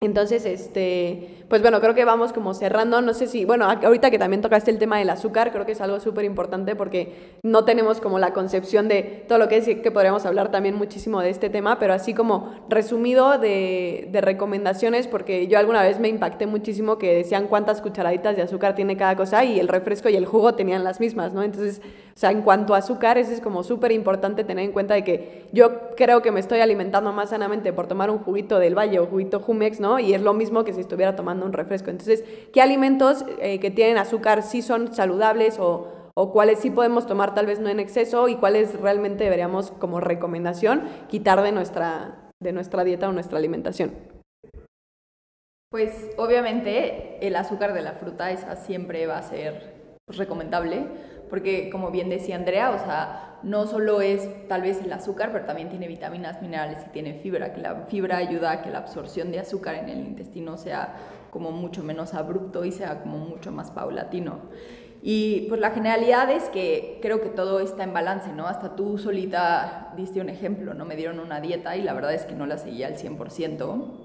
Entonces, 0.07 0.45
este, 0.47 1.45
pues 1.49 1.63
bueno, 1.63 1.81
creo 1.81 1.95
que 1.95 2.05
vamos 2.05 2.33
como 2.33 2.55
cerrando. 2.55 3.01
No 3.01 3.15
sé 3.15 3.27
si, 3.27 3.45
bueno, 3.45 3.67
ahorita 3.67 4.11
que 4.11 4.19
también 4.19 4.43
tocaste 4.43 4.71
el 4.71 4.79
tema 4.79 4.99
del 4.99 5.11
azúcar, 5.11 5.53
creo 5.53 5.67
que 5.67 5.73
es 5.73 5.81
algo 5.81 6.01
súper 6.01 6.25
importante 6.25 6.75
porque 6.77 7.37
no 7.43 7.65
tenemos 7.65 8.01
como 8.01 8.19
la 8.19 8.33
concepción 8.33 8.89
de 8.89 9.25
todo 9.29 9.39
lo 9.39 9.49
que 9.49 9.59
es, 9.59 9.65
que 9.65 9.91
podríamos 9.91 10.27
hablar 10.27 10.51
también 10.51 10.75
muchísimo 10.75 11.21
de 11.21 11.31
este 11.31 11.51
tema, 11.51 11.79
pero 11.79 11.93
así 11.95 12.15
como 12.15 12.55
resumido 12.69 13.39
de, 13.39 14.09
de 14.11 14.21
recomendaciones, 14.21 15.07
porque 15.07 15.47
yo 15.47 15.59
alguna 15.59 15.83
vez 15.83 16.01
me 16.01 16.09
impacté 16.09 16.47
muchísimo 16.47 16.99
que 16.99 17.15
decían 17.15 17.47
cuántas 17.47 17.81
cucharaditas 17.81 18.37
de 18.37 18.43
azúcar 18.43 18.75
tiene 18.75 18.97
cada 18.97 19.17
cosa 19.17 19.45
y 19.45 19.61
el 19.61 19.69
refresco 19.69 20.09
y 20.09 20.17
el 20.17 20.27
jugo 20.27 20.55
tenían 20.55 20.85
las 20.85 21.01
mismas, 21.01 21.33
¿no? 21.33 21.43
Entonces, 21.43 21.81
o 22.15 22.17
sea, 22.17 22.31
en 22.31 22.43
cuanto 22.43 22.75
a 22.75 22.79
azúcar, 22.79 23.19
eso 23.19 23.33
es 23.33 23.41
como 23.41 23.65
súper 23.65 23.91
importante 23.91 24.45
tener 24.45 24.65
en 24.65 24.71
cuenta 24.71 24.95
de 24.95 25.03
que 25.03 25.47
yo 25.53 25.91
creo 25.97 26.23
que 26.23 26.31
me 26.31 26.39
estoy 26.39 26.61
alimentando 26.61 27.13
más 27.13 27.31
sanamente 27.31 27.73
por 27.73 27.89
tomar 27.89 28.09
un 28.09 28.19
juguito 28.19 28.61
del 28.61 28.79
Valle 28.79 29.01
o 29.01 29.07
juguito 29.07 29.41
Jumex, 29.41 29.81
¿no? 29.81 29.94
Y 29.99 30.15
es 30.15 30.23
lo 30.23 30.35
mismo 30.35 30.65
que 30.65 30.73
si 30.73 30.81
estuviera 30.81 31.17
tomando 31.17 31.47
un 31.47 31.53
refresco. 31.53 31.91
Entonces, 31.91 32.25
¿qué 32.53 32.61
alimentos 32.63 33.25
eh, 33.41 33.61
que 33.61 33.71
tienen 33.71 33.99
azúcar 33.99 34.43
sí 34.43 34.63
son 34.63 34.95
saludables 34.95 35.59
o, 35.59 35.89
o 36.15 36.33
cuáles 36.33 36.61
sí 36.61 36.71
podemos 36.71 37.07
tomar 37.07 37.35
tal 37.35 37.47
vez 37.47 37.61
no 37.61 37.69
en 37.69 37.81
exceso 37.81 38.29
y 38.29 38.37
cuáles 38.37 38.81
realmente 38.81 39.25
deberíamos 39.25 39.73
como 39.73 40.01
recomendación 40.01 40.83
quitar 41.09 41.43
de 41.43 41.53
nuestra, 41.53 42.31
de 42.41 42.53
nuestra 42.53 42.85
dieta 42.85 43.09
o 43.09 43.13
nuestra 43.13 43.39
alimentación? 43.39 43.93
Pues 45.71 46.11
obviamente 46.19 47.19
el 47.27 47.35
azúcar 47.35 47.75
de 47.75 47.83
la 47.83 47.95
fruta 47.95 48.31
esa 48.31 48.55
siempre 48.55 49.09
va 49.09 49.19
a 49.19 49.23
ser 49.23 49.75
pues, 50.07 50.19
recomendable, 50.19 50.87
porque 51.29 51.69
como 51.69 51.91
bien 51.91 52.09
decía 52.09 52.37
Andrea, 52.37 52.71
o 52.71 52.79
sea, 52.79 53.34
no 53.45 53.67
solo 53.67 54.01
es 54.01 54.29
tal 54.49 54.63
vez 54.63 54.81
el 54.83 54.93
azúcar, 54.93 55.31
pero 55.33 55.45
también 55.45 55.69
tiene 55.69 55.87
vitaminas, 55.87 56.41
minerales 56.43 56.79
y 56.87 56.91
tiene 56.91 57.15
fibra, 57.15 57.53
que 57.53 57.61
la 57.61 57.87
fibra 57.89 58.17
ayuda 58.17 58.51
a 58.51 58.63
que 58.63 58.71
la 58.71 58.79
absorción 58.79 59.31
de 59.31 59.41
azúcar 59.41 59.75
en 59.77 59.89
el 59.89 60.01
intestino 60.01 60.57
sea 60.57 60.95
como 61.31 61.51
mucho 61.51 61.83
menos 61.83 62.15
abrupto 62.15 62.65
y 62.65 62.73
sea 62.73 63.01
como 63.01 63.19
mucho 63.19 63.53
más 63.53 63.71
paulatino. 63.71 64.41
Y 65.03 65.47
pues 65.49 65.61
la 65.61 65.73
generalidad 65.73 66.31
es 66.31 66.45
que 66.45 66.99
creo 67.03 67.21
que 67.21 67.29
todo 67.29 67.61
está 67.61 67.85
en 67.85 67.93
balance, 67.93 68.33
¿no? 68.33 68.47
Hasta 68.47 68.75
tú 68.75 68.97
solita 68.97 69.93
diste 69.97 70.21
un 70.23 70.31
ejemplo, 70.31 70.73
¿no? 70.73 70.87
Me 70.87 70.97
dieron 70.97 71.21
una 71.21 71.41
dieta 71.41 71.77
y 71.77 71.83
la 71.83 71.93
verdad 71.93 72.15
es 72.15 72.25
que 72.25 72.35
no 72.35 72.47
la 72.47 72.57
seguía 72.57 72.87
al 72.87 72.97
100% 72.97 74.04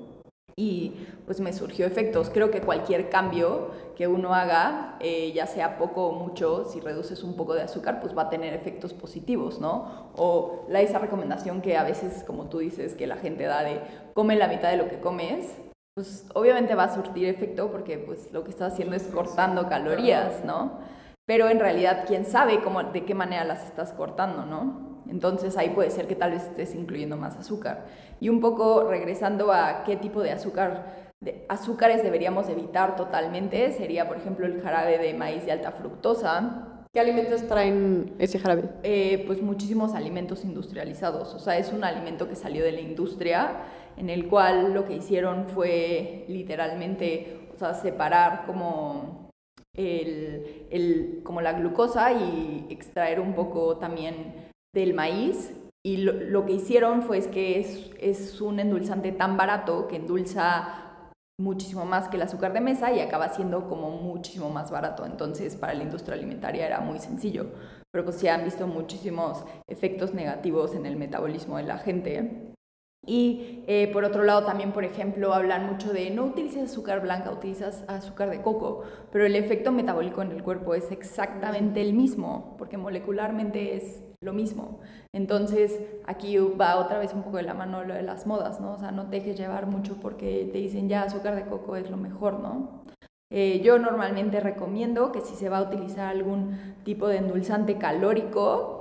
y 0.59 1.07
pues 1.25 1.39
me 1.39 1.53
surgió 1.53 1.85
efectos. 1.85 2.29
Creo 2.29 2.51
que 2.51 2.59
cualquier 2.59 3.09
cambio 3.09 3.71
que 3.95 4.07
uno 4.07 4.33
haga, 4.33 4.97
eh, 4.99 5.31
ya 5.31 5.47
sea 5.47 5.77
poco 5.77 6.07
o 6.07 6.11
mucho, 6.11 6.65
si 6.65 6.81
reduces 6.81 7.23
un 7.23 7.37
poco 7.37 7.53
de 7.53 7.61
azúcar, 7.61 8.01
pues 8.01 8.17
va 8.17 8.23
a 8.23 8.29
tener 8.29 8.53
efectos 8.53 8.93
positivos, 8.93 9.61
¿no? 9.61 10.11
O 10.17 10.65
la, 10.67 10.81
esa 10.81 10.99
recomendación 10.99 11.61
que 11.61 11.77
a 11.77 11.83
veces, 11.83 12.25
como 12.25 12.49
tú 12.49 12.57
dices, 12.57 12.93
que 12.93 13.07
la 13.07 13.15
gente 13.15 13.45
da 13.45 13.63
de 13.63 13.79
come 14.13 14.35
la 14.35 14.49
mitad 14.49 14.69
de 14.69 14.75
lo 14.75 14.89
que 14.89 14.99
comes, 14.99 15.55
pues 15.95 16.25
obviamente 16.33 16.75
va 16.75 16.83
a 16.83 16.93
surtir 16.93 17.29
efecto 17.29 17.71
porque 17.71 17.97
pues 17.97 18.29
lo 18.33 18.43
que 18.43 18.49
estás 18.49 18.73
haciendo 18.73 18.97
es 18.97 19.03
cortando 19.03 19.69
calorías, 19.69 20.43
¿no? 20.43 20.79
Pero 21.25 21.47
en 21.47 21.59
realidad, 21.59 22.03
quién 22.05 22.25
sabe 22.25 22.59
cómo, 22.61 22.83
de 22.83 23.05
qué 23.05 23.15
manera 23.15 23.45
las 23.45 23.63
estás 23.63 23.93
cortando, 23.93 24.45
¿no? 24.45 24.88
Entonces 25.09 25.57
ahí 25.57 25.69
puede 25.69 25.91
ser 25.91 26.07
que 26.07 26.15
tal 26.15 26.31
vez 26.31 26.43
estés 26.43 26.75
incluyendo 26.75 27.17
más 27.17 27.35
azúcar. 27.37 27.85
Y 28.19 28.29
un 28.29 28.39
poco 28.41 28.83
regresando 28.89 29.51
a 29.51 29.83
qué 29.83 29.95
tipo 29.95 30.21
de 30.21 30.31
azúcar, 30.31 31.11
de 31.21 31.45
azúcares 31.49 32.03
deberíamos 32.03 32.47
evitar 32.49 32.95
totalmente, 32.95 33.71
sería 33.71 34.07
por 34.07 34.17
ejemplo 34.17 34.45
el 34.45 34.61
jarabe 34.61 34.97
de 34.97 35.13
maíz 35.13 35.45
de 35.45 35.51
alta 35.51 35.71
fructosa, 35.71 36.65
¿Qué 36.91 36.99
alimentos 36.99 37.47
traen 37.47 38.15
ese 38.17 38.39
jarabe? 38.39 38.63
eh, 38.81 39.23
pues 39.27 39.43
muchísimos 39.43 39.93
alimentos 39.93 40.43
industrializados. 40.43 41.35
O 41.35 41.39
sea, 41.39 41.55
es 41.59 41.71
un 41.71 41.83
alimento 41.83 42.27
que 42.27 42.35
salió 42.35 42.63
de 42.63 42.71
la 42.71 42.79
industria, 42.81 43.57
en 43.95 44.09
el 44.09 44.27
cual 44.27 44.73
lo 44.73 44.85
que 44.85 44.95
hicieron 44.95 45.47
fue 45.49 46.25
literalmente, 46.29 47.47
o 47.53 47.57
sea, 47.59 47.75
separar 47.75 48.47
como, 48.47 49.29
el, 49.75 50.65
el- 50.71 51.21
como 51.23 51.41
la 51.41 51.53
glucosa 51.53 52.11
y 52.11 52.65
extraer 52.71 53.19
un 53.19 53.33
poco 53.35 53.77
también 53.77 54.48
del 54.73 54.93
maíz. 54.93 55.55
Y 55.85 55.97
lo, 55.97 56.13
lo 56.13 56.45
que 56.45 56.53
hicieron 56.53 57.01
fue 57.03 57.17
es 57.17 57.27
que 57.27 57.59
es, 57.59 57.91
es 57.99 58.41
un 58.41 58.59
endulzante 58.59 59.11
tan 59.11 59.37
barato 59.37 59.87
que 59.87 59.95
endulza 59.95 60.89
muchísimo 61.39 61.85
más 61.85 62.09
que 62.09 62.17
el 62.17 62.23
azúcar 62.23 62.53
de 62.53 62.59
mesa 62.59 62.91
y 62.91 62.99
acaba 62.99 63.29
siendo 63.29 63.67
como 63.67 63.89
muchísimo 63.91 64.49
más 64.49 64.71
barato. 64.71 65.05
Entonces, 65.05 65.55
para 65.55 65.73
la 65.73 65.83
industria 65.83 66.15
alimentaria 66.15 66.65
era 66.65 66.81
muy 66.81 66.99
sencillo. 66.99 67.47
Pero 67.91 68.03
pues 68.03 68.17
se 68.17 68.29
han 68.29 68.43
visto 68.43 68.67
muchísimos 68.67 69.43
efectos 69.67 70.13
negativos 70.13 70.75
en 70.75 70.85
el 70.85 70.97
metabolismo 70.97 71.57
de 71.57 71.63
la 71.63 71.77
gente. 71.77 72.48
Y 73.05 73.63
eh, 73.67 73.89
por 73.93 74.03
otro 74.03 74.23
lado 74.23 74.45
también, 74.45 74.71
por 74.71 74.83
ejemplo, 74.83 75.33
hablan 75.33 75.65
mucho 75.65 75.93
de 75.93 76.09
no 76.11 76.25
utilices 76.25 76.69
azúcar 76.69 77.01
blanca, 77.01 77.31
utilizas 77.31 77.83
azúcar 77.87 78.29
de 78.29 78.41
coco, 78.41 78.83
pero 79.11 79.25
el 79.25 79.35
efecto 79.35 79.71
metabólico 79.71 80.21
en 80.21 80.31
el 80.31 80.43
cuerpo 80.43 80.75
es 80.75 80.91
exactamente 80.91 81.81
el 81.81 81.93
mismo, 81.93 82.55
porque 82.57 82.77
molecularmente 82.77 83.75
es 83.75 84.03
lo 84.21 84.33
mismo. 84.33 84.81
Entonces, 85.13 85.79
aquí 86.05 86.37
va 86.37 86.75
otra 86.75 86.99
vez 86.99 87.13
un 87.13 87.23
poco 87.23 87.37
de 87.37 87.43
la 87.43 87.53
mano 87.53 87.85
lo 87.85 87.93
de 87.93 88.03
las 88.03 88.27
modas, 88.27 88.59
¿no? 88.59 88.73
O 88.73 88.79
sea, 88.79 88.91
no 88.91 89.09
te 89.09 89.17
dejes 89.17 89.37
llevar 89.37 89.65
mucho 89.65 89.95
porque 90.01 90.49
te 90.51 90.57
dicen 90.57 90.89
ya 90.89 91.03
azúcar 91.03 91.35
de 91.35 91.45
coco 91.45 91.77
es 91.77 91.89
lo 91.89 91.97
mejor, 91.97 92.39
¿no? 92.41 92.83
Eh, 93.31 93.61
yo 93.63 93.77
normalmente 93.77 94.39
recomiendo 94.39 95.11
que 95.11 95.21
si 95.21 95.35
se 95.35 95.49
va 95.49 95.59
a 95.59 95.61
utilizar 95.61 96.07
algún 96.07 96.57
tipo 96.83 97.07
de 97.07 97.17
endulzante 97.17 97.77
calórico, 97.77 98.78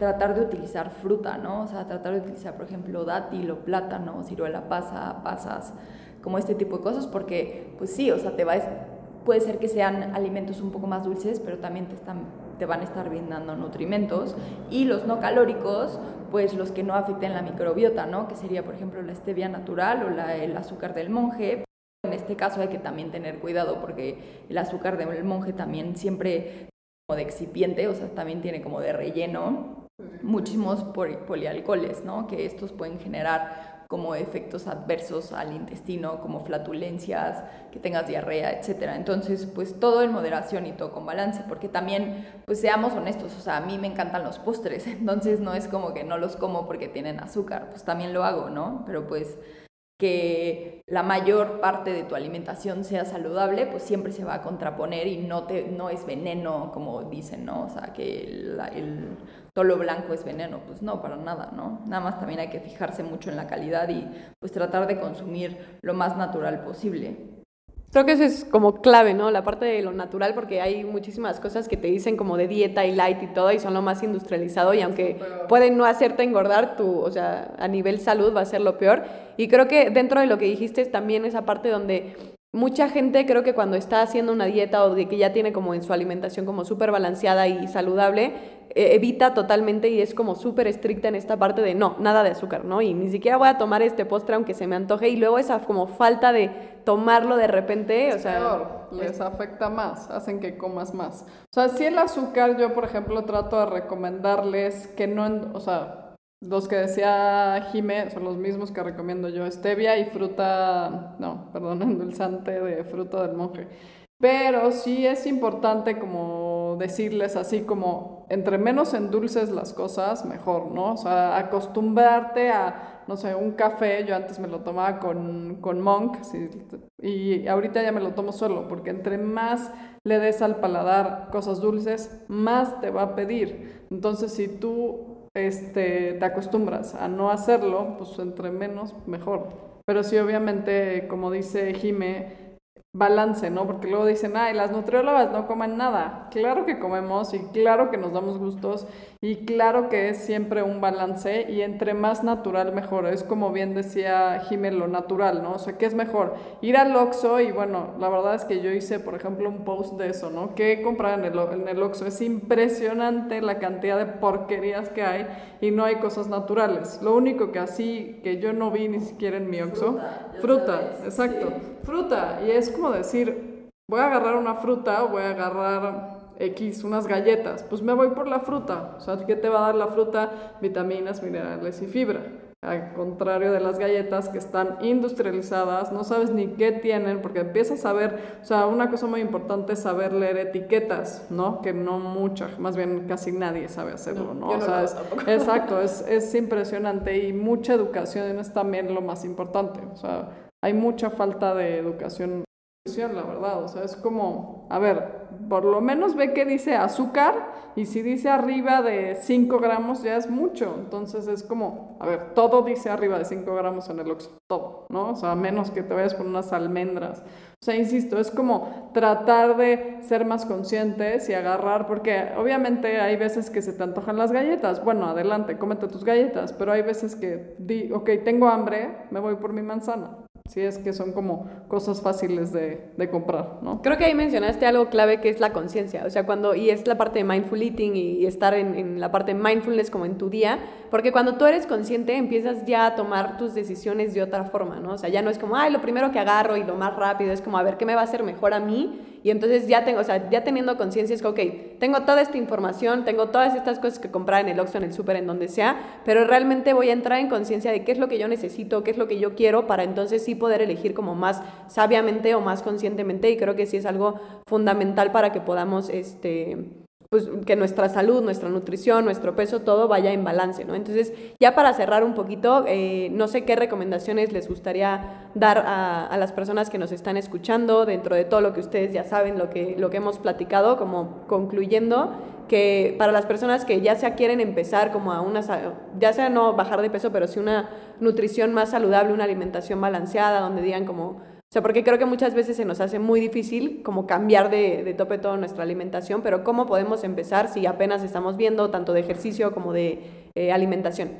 tratar 0.00 0.34
de 0.34 0.40
utilizar 0.40 0.90
fruta, 0.90 1.36
¿no? 1.36 1.64
O 1.64 1.66
sea, 1.66 1.86
tratar 1.86 2.14
de 2.14 2.20
utilizar, 2.20 2.56
por 2.56 2.64
ejemplo, 2.64 3.04
dátil 3.04 3.50
o 3.50 3.58
plátano, 3.58 4.24
ciruela 4.24 4.66
pasa, 4.66 5.22
pasas, 5.22 5.74
como 6.22 6.38
este 6.38 6.54
tipo 6.54 6.78
de 6.78 6.82
cosas, 6.82 7.06
porque, 7.06 7.74
pues 7.76 7.92
sí, 7.92 8.10
o 8.10 8.18
sea, 8.18 8.34
te 8.34 8.44
va 8.44 8.54
a, 8.54 8.62
puede 9.26 9.42
ser 9.42 9.58
que 9.58 9.68
sean 9.68 10.14
alimentos 10.14 10.62
un 10.62 10.72
poco 10.72 10.86
más 10.86 11.04
dulces, 11.04 11.38
pero 11.38 11.58
también 11.58 11.86
te, 11.86 11.96
están, 11.96 12.22
te 12.58 12.64
van 12.64 12.80
a 12.80 12.84
estar 12.84 13.10
brindando 13.10 13.54
nutrimentos. 13.56 14.34
Y 14.70 14.86
los 14.86 15.06
no 15.06 15.20
calóricos, 15.20 16.00
pues 16.30 16.54
los 16.54 16.72
que 16.72 16.82
no 16.82 16.94
afecten 16.94 17.34
la 17.34 17.42
microbiota, 17.42 18.06
¿no? 18.06 18.26
Que 18.26 18.36
sería, 18.36 18.64
por 18.64 18.74
ejemplo, 18.74 19.02
la 19.02 19.14
stevia 19.14 19.50
natural 19.50 20.02
o 20.04 20.08
la, 20.08 20.34
el 20.34 20.56
azúcar 20.56 20.94
del 20.94 21.10
monje. 21.10 21.64
En 22.06 22.14
este 22.14 22.36
caso 22.36 22.62
hay 22.62 22.68
que 22.68 22.78
también 22.78 23.10
tener 23.10 23.38
cuidado 23.38 23.82
porque 23.82 24.44
el 24.48 24.56
azúcar 24.56 24.96
del 24.96 25.24
monje 25.24 25.52
también 25.52 25.94
siempre 25.94 26.70
como 27.06 27.16
de 27.16 27.22
excipiente, 27.22 27.86
o 27.86 27.94
sea, 27.94 28.08
también 28.14 28.40
tiene 28.40 28.62
como 28.62 28.80
de 28.80 28.94
relleno 28.94 29.80
muchísimos 30.22 30.82
poli- 30.84 31.16
polialcoholes, 31.26 32.04
¿no? 32.04 32.26
Que 32.26 32.46
estos 32.46 32.72
pueden 32.72 32.98
generar 33.00 33.80
como 33.88 34.14
efectos 34.14 34.68
adversos 34.68 35.32
al 35.32 35.52
intestino, 35.52 36.20
como 36.20 36.44
flatulencias, 36.44 37.42
que 37.72 37.80
tengas 37.80 38.06
diarrea, 38.06 38.52
etcétera. 38.52 38.94
Entonces, 38.94 39.46
pues 39.46 39.80
todo 39.80 40.02
en 40.02 40.12
moderación 40.12 40.66
y 40.66 40.72
todo 40.72 40.92
con 40.92 41.06
balance, 41.06 41.42
porque 41.48 41.68
también, 41.68 42.24
pues 42.46 42.60
seamos 42.60 42.92
honestos, 42.92 43.34
o 43.36 43.40
sea, 43.40 43.56
a 43.56 43.60
mí 43.60 43.78
me 43.78 43.88
encantan 43.88 44.22
los 44.22 44.38
postres, 44.38 44.86
entonces 44.86 45.40
no 45.40 45.54
es 45.54 45.66
como 45.66 45.92
que 45.92 46.04
no 46.04 46.18
los 46.18 46.36
como 46.36 46.66
porque 46.66 46.86
tienen 46.88 47.18
azúcar, 47.20 47.68
pues 47.70 47.84
también 47.84 48.12
lo 48.14 48.22
hago, 48.24 48.48
¿no? 48.50 48.84
Pero 48.86 49.06
pues 49.08 49.36
que 49.98 50.82
la 50.86 51.02
mayor 51.02 51.60
parte 51.60 51.92
de 51.92 52.04
tu 52.04 52.14
alimentación 52.14 52.84
sea 52.84 53.04
saludable, 53.04 53.66
pues 53.66 53.82
siempre 53.82 54.12
se 54.12 54.24
va 54.24 54.34
a 54.34 54.42
contraponer 54.42 55.06
y 55.06 55.18
no, 55.18 55.44
te, 55.44 55.68
no 55.68 55.90
es 55.90 56.06
veneno, 56.06 56.70
como 56.72 57.02
dicen, 57.04 57.44
¿no? 57.44 57.64
O 57.66 57.68
sea, 57.68 57.92
que 57.92 58.20
el, 58.24 58.60
el 58.74 59.08
tolo 59.52 59.76
blanco 59.76 60.12
es 60.12 60.24
veneno, 60.24 60.60
pues 60.66 60.82
no, 60.82 61.00
para 61.02 61.16
nada, 61.16 61.50
¿no? 61.54 61.80
Nada 61.86 62.02
más 62.02 62.18
también 62.18 62.40
hay 62.40 62.48
que 62.48 62.60
fijarse 62.60 63.02
mucho 63.02 63.30
en 63.30 63.36
la 63.36 63.46
calidad 63.46 63.88
y 63.88 64.06
pues 64.38 64.52
tratar 64.52 64.86
de 64.86 65.00
consumir 65.00 65.78
lo 65.82 65.94
más 65.94 66.16
natural 66.16 66.62
posible. 66.62 67.40
Creo 67.92 68.06
que 68.06 68.12
eso 68.12 68.22
es 68.22 68.44
como 68.44 68.82
clave, 68.82 69.14
¿no? 69.14 69.32
La 69.32 69.42
parte 69.42 69.64
de 69.64 69.82
lo 69.82 69.90
natural, 69.90 70.32
porque 70.34 70.60
hay 70.60 70.84
muchísimas 70.84 71.40
cosas 71.40 71.66
que 71.66 71.76
te 71.76 71.88
dicen 71.88 72.16
como 72.16 72.36
de 72.36 72.46
dieta 72.46 72.86
y 72.86 72.94
light 72.94 73.20
y 73.20 73.26
todo, 73.26 73.50
y 73.50 73.58
son 73.58 73.74
lo 73.74 73.82
más 73.82 74.04
industrializado, 74.04 74.74
y 74.74 74.80
aunque 74.80 75.18
pueden 75.48 75.76
no 75.76 75.84
hacerte 75.84 76.22
engordar, 76.22 76.76
tu, 76.76 77.00
o 77.00 77.10
sea, 77.10 77.52
a 77.58 77.66
nivel 77.66 77.98
salud 77.98 78.34
va 78.34 78.42
a 78.42 78.44
ser 78.44 78.60
lo 78.60 78.78
peor. 78.78 79.02
Y 79.36 79.48
creo 79.48 79.66
que 79.66 79.90
dentro 79.90 80.20
de 80.20 80.26
lo 80.26 80.38
que 80.38 80.44
dijiste 80.44 80.82
es 80.82 80.92
también 80.92 81.24
esa 81.24 81.44
parte 81.44 81.68
donde 81.68 82.14
mucha 82.52 82.88
gente 82.88 83.26
creo 83.26 83.42
que 83.42 83.54
cuando 83.54 83.76
está 83.76 84.02
haciendo 84.02 84.32
una 84.32 84.44
dieta 84.44 84.84
o 84.84 84.94
de 84.94 85.08
que 85.08 85.16
ya 85.16 85.32
tiene 85.32 85.52
como 85.52 85.74
en 85.74 85.82
su 85.82 85.92
alimentación 85.92 86.46
como 86.46 86.64
súper 86.64 86.92
balanceada 86.92 87.48
y 87.48 87.66
saludable, 87.66 88.34
evita 88.74 89.34
totalmente 89.34 89.88
y 89.88 90.00
es 90.00 90.14
como 90.14 90.34
súper 90.34 90.66
estricta 90.66 91.08
en 91.08 91.14
esta 91.14 91.36
parte 91.36 91.62
de 91.62 91.74
no, 91.74 91.96
nada 91.98 92.22
de 92.22 92.30
azúcar, 92.30 92.64
¿no? 92.64 92.80
Y 92.82 92.94
ni 92.94 93.10
siquiera 93.10 93.36
voy 93.36 93.48
a 93.48 93.58
tomar 93.58 93.82
este 93.82 94.04
postre 94.04 94.34
aunque 94.34 94.54
se 94.54 94.66
me 94.66 94.76
antoje 94.76 95.08
y 95.08 95.16
luego 95.16 95.38
esa 95.38 95.58
como 95.60 95.86
falta 95.86 96.32
de 96.32 96.48
tomarlo 96.84 97.36
de 97.36 97.46
repente, 97.46 98.14
o 98.14 98.18
sea... 98.18 98.38
Peor, 98.38 98.88
les 98.92 99.20
afecta 99.20 99.68
más, 99.70 100.10
hacen 100.10 100.40
que 100.40 100.56
comas 100.56 100.94
más. 100.94 101.22
O 101.22 101.54
sea, 101.54 101.68
si 101.68 101.84
el 101.84 101.98
azúcar, 101.98 102.56
yo 102.58 102.72
por 102.72 102.84
ejemplo 102.84 103.24
trato 103.24 103.58
de 103.58 103.66
recomendarles 103.66 104.86
que 104.88 105.06
no, 105.06 105.50
o 105.52 105.60
sea, 105.60 106.14
los 106.42 106.68
que 106.68 106.76
decía 106.76 107.68
Jime 107.70 108.10
son 108.10 108.24
los 108.24 108.36
mismos 108.36 108.72
que 108.72 108.82
recomiendo 108.82 109.28
yo, 109.28 109.50
stevia 109.50 109.98
y 109.98 110.06
fruta, 110.06 111.16
no, 111.18 111.50
perdón, 111.52 111.82
endulzante 111.82 112.60
de 112.60 112.84
fruta 112.84 113.26
del 113.26 113.36
monje. 113.36 113.68
Pero 114.18 114.70
sí 114.70 115.06
es 115.06 115.26
importante 115.26 115.98
como 115.98 116.49
decirles 116.76 117.36
así 117.36 117.62
como, 117.62 118.26
entre 118.28 118.58
menos 118.58 118.94
endulces 118.94 119.50
las 119.50 119.72
cosas, 119.72 120.24
mejor, 120.24 120.70
¿no? 120.70 120.94
O 120.94 120.96
sea, 120.96 121.36
acostumbrarte 121.36 122.50
a, 122.50 123.02
no 123.06 123.16
sé, 123.16 123.34
un 123.34 123.52
café, 123.52 124.04
yo 124.06 124.14
antes 124.16 124.38
me 124.38 124.48
lo 124.48 124.60
tomaba 124.60 124.98
con, 124.98 125.56
con 125.60 125.80
Monk, 125.80 126.22
sí, 126.22 126.48
y 126.98 127.46
ahorita 127.46 127.82
ya 127.82 127.92
me 127.92 128.00
lo 128.00 128.14
tomo 128.14 128.32
solo, 128.32 128.68
porque 128.68 128.90
entre 128.90 129.18
más 129.18 129.72
le 130.04 130.18
des 130.18 130.42
al 130.42 130.56
paladar 130.56 131.28
cosas 131.30 131.60
dulces, 131.60 132.22
más 132.28 132.80
te 132.80 132.90
va 132.90 133.02
a 133.02 133.14
pedir. 133.14 133.86
Entonces, 133.90 134.32
si 134.32 134.48
tú 134.48 135.28
este, 135.34 136.14
te 136.14 136.24
acostumbras 136.24 136.94
a 136.94 137.08
no 137.08 137.30
hacerlo, 137.30 137.96
pues 137.98 138.18
entre 138.18 138.50
menos, 138.50 138.94
mejor. 139.06 139.70
Pero 139.84 140.02
sí, 140.02 140.16
obviamente, 140.18 141.06
como 141.08 141.30
dice 141.30 141.74
Jime, 141.74 142.39
balance, 142.92 143.50
¿no? 143.50 143.66
Porque 143.66 143.86
luego 143.86 144.04
dicen, 144.04 144.36
ay, 144.36 144.52
las 144.52 144.72
nutriólogas 144.72 145.30
no 145.30 145.46
comen 145.46 145.76
nada. 145.76 146.28
Claro 146.32 146.66
que 146.66 146.80
comemos 146.80 147.32
y 147.34 147.38
claro 147.38 147.88
que 147.90 147.96
nos 147.96 148.12
damos 148.12 148.38
gustos 148.38 148.86
y 149.20 149.44
claro 149.44 149.88
que 149.88 150.08
es 150.08 150.18
siempre 150.18 150.64
un 150.64 150.80
balance 150.80 151.46
y 151.48 151.62
entre 151.62 151.94
más 151.94 152.24
natural 152.24 152.72
mejor. 152.72 153.06
Es 153.06 153.22
como 153.22 153.52
bien 153.52 153.74
decía 153.74 154.40
Jimé, 154.48 154.72
lo 154.72 154.88
natural, 154.88 155.40
¿no? 155.42 155.52
O 155.52 155.58
sea, 155.60 155.78
¿qué 155.78 155.86
es 155.86 155.94
mejor? 155.94 156.34
Ir 156.62 156.76
al 156.76 156.96
Oxxo 156.96 157.38
y 157.38 157.52
bueno, 157.52 157.94
la 158.00 158.08
verdad 158.08 158.34
es 158.34 158.44
que 158.44 158.60
yo 158.60 158.72
hice, 158.72 158.98
por 158.98 159.14
ejemplo, 159.14 159.48
un 159.48 159.64
post 159.64 159.96
de 159.96 160.08
eso, 160.08 160.30
¿no? 160.30 160.56
¿Qué 160.56 160.82
comprar 160.82 161.20
en 161.20 161.26
el, 161.26 161.38
en 161.38 161.68
el 161.68 161.80
Oxxo? 161.82 162.06
Es 162.06 162.20
impresionante 162.20 163.40
la 163.40 163.60
cantidad 163.60 163.98
de 163.98 164.06
porquerías 164.06 164.88
que 164.88 165.04
hay 165.04 165.28
y 165.60 165.70
no 165.70 165.84
hay 165.84 165.96
cosas 165.96 166.26
naturales. 166.26 167.00
Lo 167.02 167.14
único 167.14 167.52
que 167.52 167.60
así, 167.60 168.20
que 168.24 168.38
yo 168.38 168.52
no 168.52 168.72
vi 168.72 168.88
ni 168.88 168.98
siquiera 168.98 169.36
en 169.36 169.48
mi 169.48 169.60
Oxxo, 169.60 169.98
fruta, 170.40 170.98
exacto, 171.04 171.52
fruta. 171.82 172.40
Y 172.46 172.50
es 172.50 172.70
como 172.70 172.90
decir, 172.90 173.68
voy 173.88 174.00
a 174.00 174.06
agarrar 174.06 174.36
una 174.36 174.54
fruta 174.54 175.02
voy 175.02 175.22
a 175.22 175.30
agarrar 175.30 176.20
X, 176.40 176.84
unas 176.84 177.06
galletas, 177.06 177.62
pues 177.62 177.82
me 177.82 177.92
voy 177.92 178.10
por 178.10 178.26
la 178.26 178.40
fruta. 178.40 178.94
O 178.96 179.00
sea, 179.00 179.24
¿qué 179.26 179.36
te 179.36 179.48
va 179.48 179.58
a 179.58 179.66
dar 179.66 179.74
la 179.74 179.88
fruta? 179.88 180.56
Vitaminas, 180.60 181.22
minerales 181.22 181.82
y 181.82 181.86
fibra. 181.86 182.22
Al 182.62 182.92
contrario 182.92 183.52
de 183.52 183.60
las 183.60 183.78
galletas 183.78 184.28
que 184.28 184.36
están 184.36 184.76
industrializadas, 184.82 185.92
no 185.92 186.04
sabes 186.04 186.30
ni 186.30 186.48
qué 186.48 186.72
tienen, 186.72 187.22
porque 187.22 187.40
empiezas 187.40 187.86
a 187.86 187.94
ver, 187.94 188.18
o 188.42 188.44
sea, 188.44 188.66
una 188.66 188.90
cosa 188.90 189.06
muy 189.06 189.20
importante 189.22 189.72
es 189.72 189.78
saber 189.78 190.12
leer 190.12 190.36
etiquetas, 190.36 191.26
¿no? 191.30 191.62
Que 191.62 191.72
no 191.72 191.98
mucha, 191.98 192.48
más 192.58 192.76
bien 192.76 193.06
casi 193.08 193.32
nadie 193.32 193.68
sabe 193.68 193.92
hacerlo, 193.92 194.34
¿no? 194.34 194.48
o 194.48 194.60
sea, 194.60 194.84
es- 194.84 194.96
exacto, 195.26 195.80
es, 195.80 196.02
es 196.06 196.34
impresionante 196.34 197.16
y 197.26 197.32
mucha 197.32 197.72
educación 197.72 198.38
es 198.38 198.52
también 198.52 198.94
lo 198.94 199.00
más 199.00 199.24
importante. 199.24 199.80
O 199.92 199.96
sea, 199.96 200.28
hay 200.62 200.74
mucha 200.74 201.08
falta 201.08 201.54
de 201.54 201.78
educación 201.78 202.44
la 203.08 203.22
verdad. 203.22 203.62
O 203.62 203.68
sea, 203.68 203.84
es 203.84 203.96
como, 203.96 204.66
a 204.70 204.78
ver, 204.78 205.20
por 205.48 205.64
lo 205.64 205.80
menos 205.80 206.14
ve 206.14 206.32
que 206.32 206.44
dice 206.44 206.74
azúcar 206.74 207.52
y 207.76 207.86
si 207.86 208.02
dice 208.02 208.28
arriba 208.28 208.82
de 208.82 209.16
5 209.20 209.58
gramos 209.58 210.02
ya 210.02 210.16
es 210.16 210.28
mucho. 210.28 210.74
Entonces 210.78 211.28
es 211.28 211.42
como, 211.42 211.96
a 212.00 212.06
ver, 212.06 212.34
todo 212.34 212.62
dice 212.62 212.90
arriba 212.90 213.18
de 213.18 213.24
5 213.24 213.54
gramos 213.54 213.88
en 213.90 214.00
el 214.00 214.10
Oxxo, 214.10 214.30
todo, 214.48 214.86
¿no? 214.88 215.10
O 215.10 215.16
sea, 215.16 215.32
a 215.32 215.36
menos 215.36 215.70
que 215.70 215.82
te 215.82 215.94
vayas 215.94 216.14
por 216.14 216.26
unas 216.26 216.52
almendras. 216.52 217.22
O 217.60 217.64
sea, 217.64 217.76
insisto, 217.76 218.18
es 218.18 218.30
como 218.30 218.90
tratar 218.94 219.56
de 219.56 219.98
ser 220.02 220.24
más 220.24 220.46
conscientes 220.46 221.28
y 221.28 221.34
agarrar, 221.34 221.86
porque 221.86 222.30
obviamente 222.38 223.00
hay 223.00 223.16
veces 223.16 223.50
que 223.50 223.60
se 223.60 223.74
te 223.74 223.82
antojan 223.82 224.16
las 224.16 224.32
galletas. 224.32 224.82
Bueno, 224.82 225.06
adelante, 225.06 225.58
cómete 225.58 225.86
tus 225.86 226.04
galletas, 226.04 226.54
pero 226.54 226.72
hay 226.72 226.82
veces 226.82 227.14
que 227.14 227.56
di, 227.58 227.92
ok, 227.92 228.10
tengo 228.24 228.48
hambre, 228.48 229.06
me 229.10 229.20
voy 229.20 229.36
por 229.36 229.52
mi 229.52 229.60
manzana. 229.60 230.16
Si 230.48 230.60
es 230.60 230.78
que 230.78 230.92
son 230.92 231.12
como 231.12 231.48
cosas 231.68 232.02
fáciles 232.02 232.52
de, 232.52 232.90
de 232.96 233.08
comprar, 233.08 233.58
¿no? 233.62 233.82
Creo 233.82 233.96
que 233.96 234.04
ahí 234.04 234.14
mencionaste 234.14 234.66
algo 234.66 234.88
clave 234.88 235.20
que 235.20 235.28
es 235.28 235.38
la 235.38 235.52
conciencia, 235.52 236.04
o 236.04 236.10
sea, 236.10 236.26
cuando, 236.26 236.54
y 236.54 236.70
es 236.70 236.86
la 236.88 236.98
parte 236.98 237.20
de 237.20 237.24
mindful 237.24 237.62
eating 237.62 237.94
y, 237.94 238.12
y 238.14 238.26
estar 238.26 238.54
en, 238.54 238.74
en 238.74 239.00
la 239.00 239.12
parte 239.12 239.32
de 239.32 239.40
mindfulness 239.40 239.90
como 239.90 240.06
en 240.06 240.18
tu 240.18 240.28
día, 240.28 240.58
porque 240.90 241.12
cuando 241.12 241.36
tú 241.36 241.46
eres 241.46 241.66
consciente 241.66 242.16
empiezas 242.16 242.64
ya 242.66 242.86
a 242.86 242.94
tomar 242.96 243.38
tus 243.38 243.54
decisiones 243.54 244.12
de 244.12 244.22
otra 244.22 244.44
forma, 244.44 244.80
¿no? 244.80 244.94
O 244.94 244.98
sea, 244.98 245.08
ya 245.08 245.22
no 245.22 245.30
es 245.30 245.38
como, 245.38 245.56
ay, 245.56 245.70
lo 245.72 245.80
primero 245.80 246.10
que 246.10 246.18
agarro 246.18 246.56
y 246.56 246.64
lo 246.64 246.74
más 246.74 246.96
rápido, 246.96 247.32
es 247.32 247.40
como, 247.40 247.56
a 247.56 247.62
ver, 247.62 247.76
¿qué 247.76 247.86
me 247.86 247.94
va 247.94 248.00
a 248.00 248.04
hacer 248.04 248.24
mejor 248.24 248.52
a 248.52 248.60
mí? 248.60 249.19
Y 249.22 249.30
entonces 249.30 249.66
ya 249.66 249.84
tengo, 249.84 250.00
o 250.00 250.04
sea, 250.04 250.30
ya 250.30 250.44
teniendo 250.44 250.76
conciencia 250.76 251.14
es 251.14 251.20
que, 251.20 251.28
ok, 251.28 251.78
tengo 251.78 252.02
toda 252.02 252.22
esta 252.22 252.38
información, 252.38 253.04
tengo 253.04 253.28
todas 253.28 253.54
estas 253.54 253.78
cosas 253.78 253.98
que 253.98 254.10
comprar 254.10 254.40
en 254.42 254.48
el 254.48 254.60
Oxxo, 254.60 254.78
en 254.78 254.84
el 254.84 254.92
súper, 254.94 255.16
en 255.16 255.26
donde 255.26 255.48
sea, 255.48 256.00
pero 256.04 256.24
realmente 256.26 256.72
voy 256.72 256.88
a 256.88 256.92
entrar 256.92 257.18
en 257.18 257.28
conciencia 257.28 257.70
de 257.70 257.84
qué 257.84 257.92
es 257.92 257.98
lo 257.98 258.08
que 258.08 258.18
yo 258.18 258.28
necesito, 258.28 258.82
qué 258.82 258.92
es 258.92 258.96
lo 258.98 259.08
que 259.08 259.18
yo 259.18 259.34
quiero, 259.34 259.66
para 259.66 259.82
entonces 259.84 260.24
sí 260.24 260.34
poder 260.34 260.62
elegir 260.62 260.94
como 260.94 261.14
más 261.14 261.42
sabiamente 261.68 262.34
o 262.34 262.40
más 262.40 262.62
conscientemente, 262.62 263.30
y 263.30 263.36
creo 263.36 263.56
que 263.56 263.66
sí 263.66 263.76
es 263.76 263.86
algo 263.86 264.20
fundamental 264.48 265.12
para 265.12 265.32
que 265.32 265.40
podamos, 265.40 265.90
este, 265.90 266.56
pues 267.10 267.28
que 267.44 267.56
nuestra 267.56 267.88
salud, 267.88 268.22
nuestra 268.22 268.48
nutrición, 268.48 269.04
nuestro 269.04 269.34
peso, 269.34 269.62
todo 269.62 269.88
vaya 269.88 270.12
en 270.12 270.22
balance, 270.22 270.64
¿no? 270.64 270.76
Entonces, 270.76 271.12
ya 271.40 271.56
para 271.56 271.74
cerrar 271.74 272.04
un 272.04 272.14
poquito, 272.14 272.64
eh, 272.68 273.08
no 273.10 273.26
sé 273.26 273.44
qué 273.44 273.56
recomendaciones 273.56 274.32
les 274.32 274.48
gustaría 274.48 275.28
dar 275.34 275.58
a, 275.58 276.06
a, 276.06 276.16
las 276.18 276.30
personas 276.30 276.70
que 276.70 276.78
nos 276.78 276.92
están 276.92 277.16
escuchando 277.16 277.84
dentro 277.84 278.14
de 278.14 278.24
todo 278.24 278.40
lo 278.40 278.52
que 278.52 278.60
ustedes 278.60 278.92
ya 278.92 279.02
saben, 279.02 279.38
lo 279.38 279.50
que, 279.50 279.74
lo 279.76 279.90
que 279.90 279.96
hemos 279.96 280.20
platicado, 280.20 280.76
como 280.76 281.26
concluyendo 281.26 282.12
que 282.46 282.94
para 282.96 283.10
las 283.10 283.26
personas 283.26 283.64
que 283.64 283.80
ya 283.80 283.96
sea 283.96 284.14
quieren 284.14 284.40
empezar 284.40 284.92
como 284.92 285.12
a 285.12 285.20
una, 285.20 285.40
ya 285.98 286.12
sea 286.12 286.28
no 286.28 286.52
bajar 286.52 286.80
de 286.80 286.90
peso, 286.90 287.10
pero 287.10 287.26
sí 287.26 287.40
una 287.40 287.70
nutrición 287.98 288.54
más 288.54 288.70
saludable, 288.70 289.12
una 289.12 289.24
alimentación 289.24 289.80
balanceada, 289.80 290.38
donde 290.38 290.62
digan 290.62 290.84
como, 290.84 291.22
o 291.50 291.52
sea, 291.52 291.62
porque 291.62 291.82
creo 291.82 291.98
que 291.98 292.04
muchas 292.06 292.32
veces 292.32 292.56
se 292.56 292.64
nos 292.64 292.80
hace 292.80 293.00
muy 293.00 293.18
difícil 293.18 293.82
como 293.82 294.06
cambiar 294.06 294.50
de, 294.50 294.94
tope 294.96 295.18
toda 295.18 295.36
nuestra 295.36 295.64
alimentación, 295.64 296.22
pero 296.22 296.44
¿cómo 296.44 296.66
podemos 296.66 297.02
empezar 297.02 297.48
si 297.48 297.66
apenas 297.66 298.04
estamos 298.04 298.36
viendo 298.36 298.70
tanto 298.70 298.92
de 298.92 299.00
ejercicio 299.00 299.52
como 299.52 299.72
de 299.72 299.98
eh, 300.36 300.52
alimentación? 300.52 301.10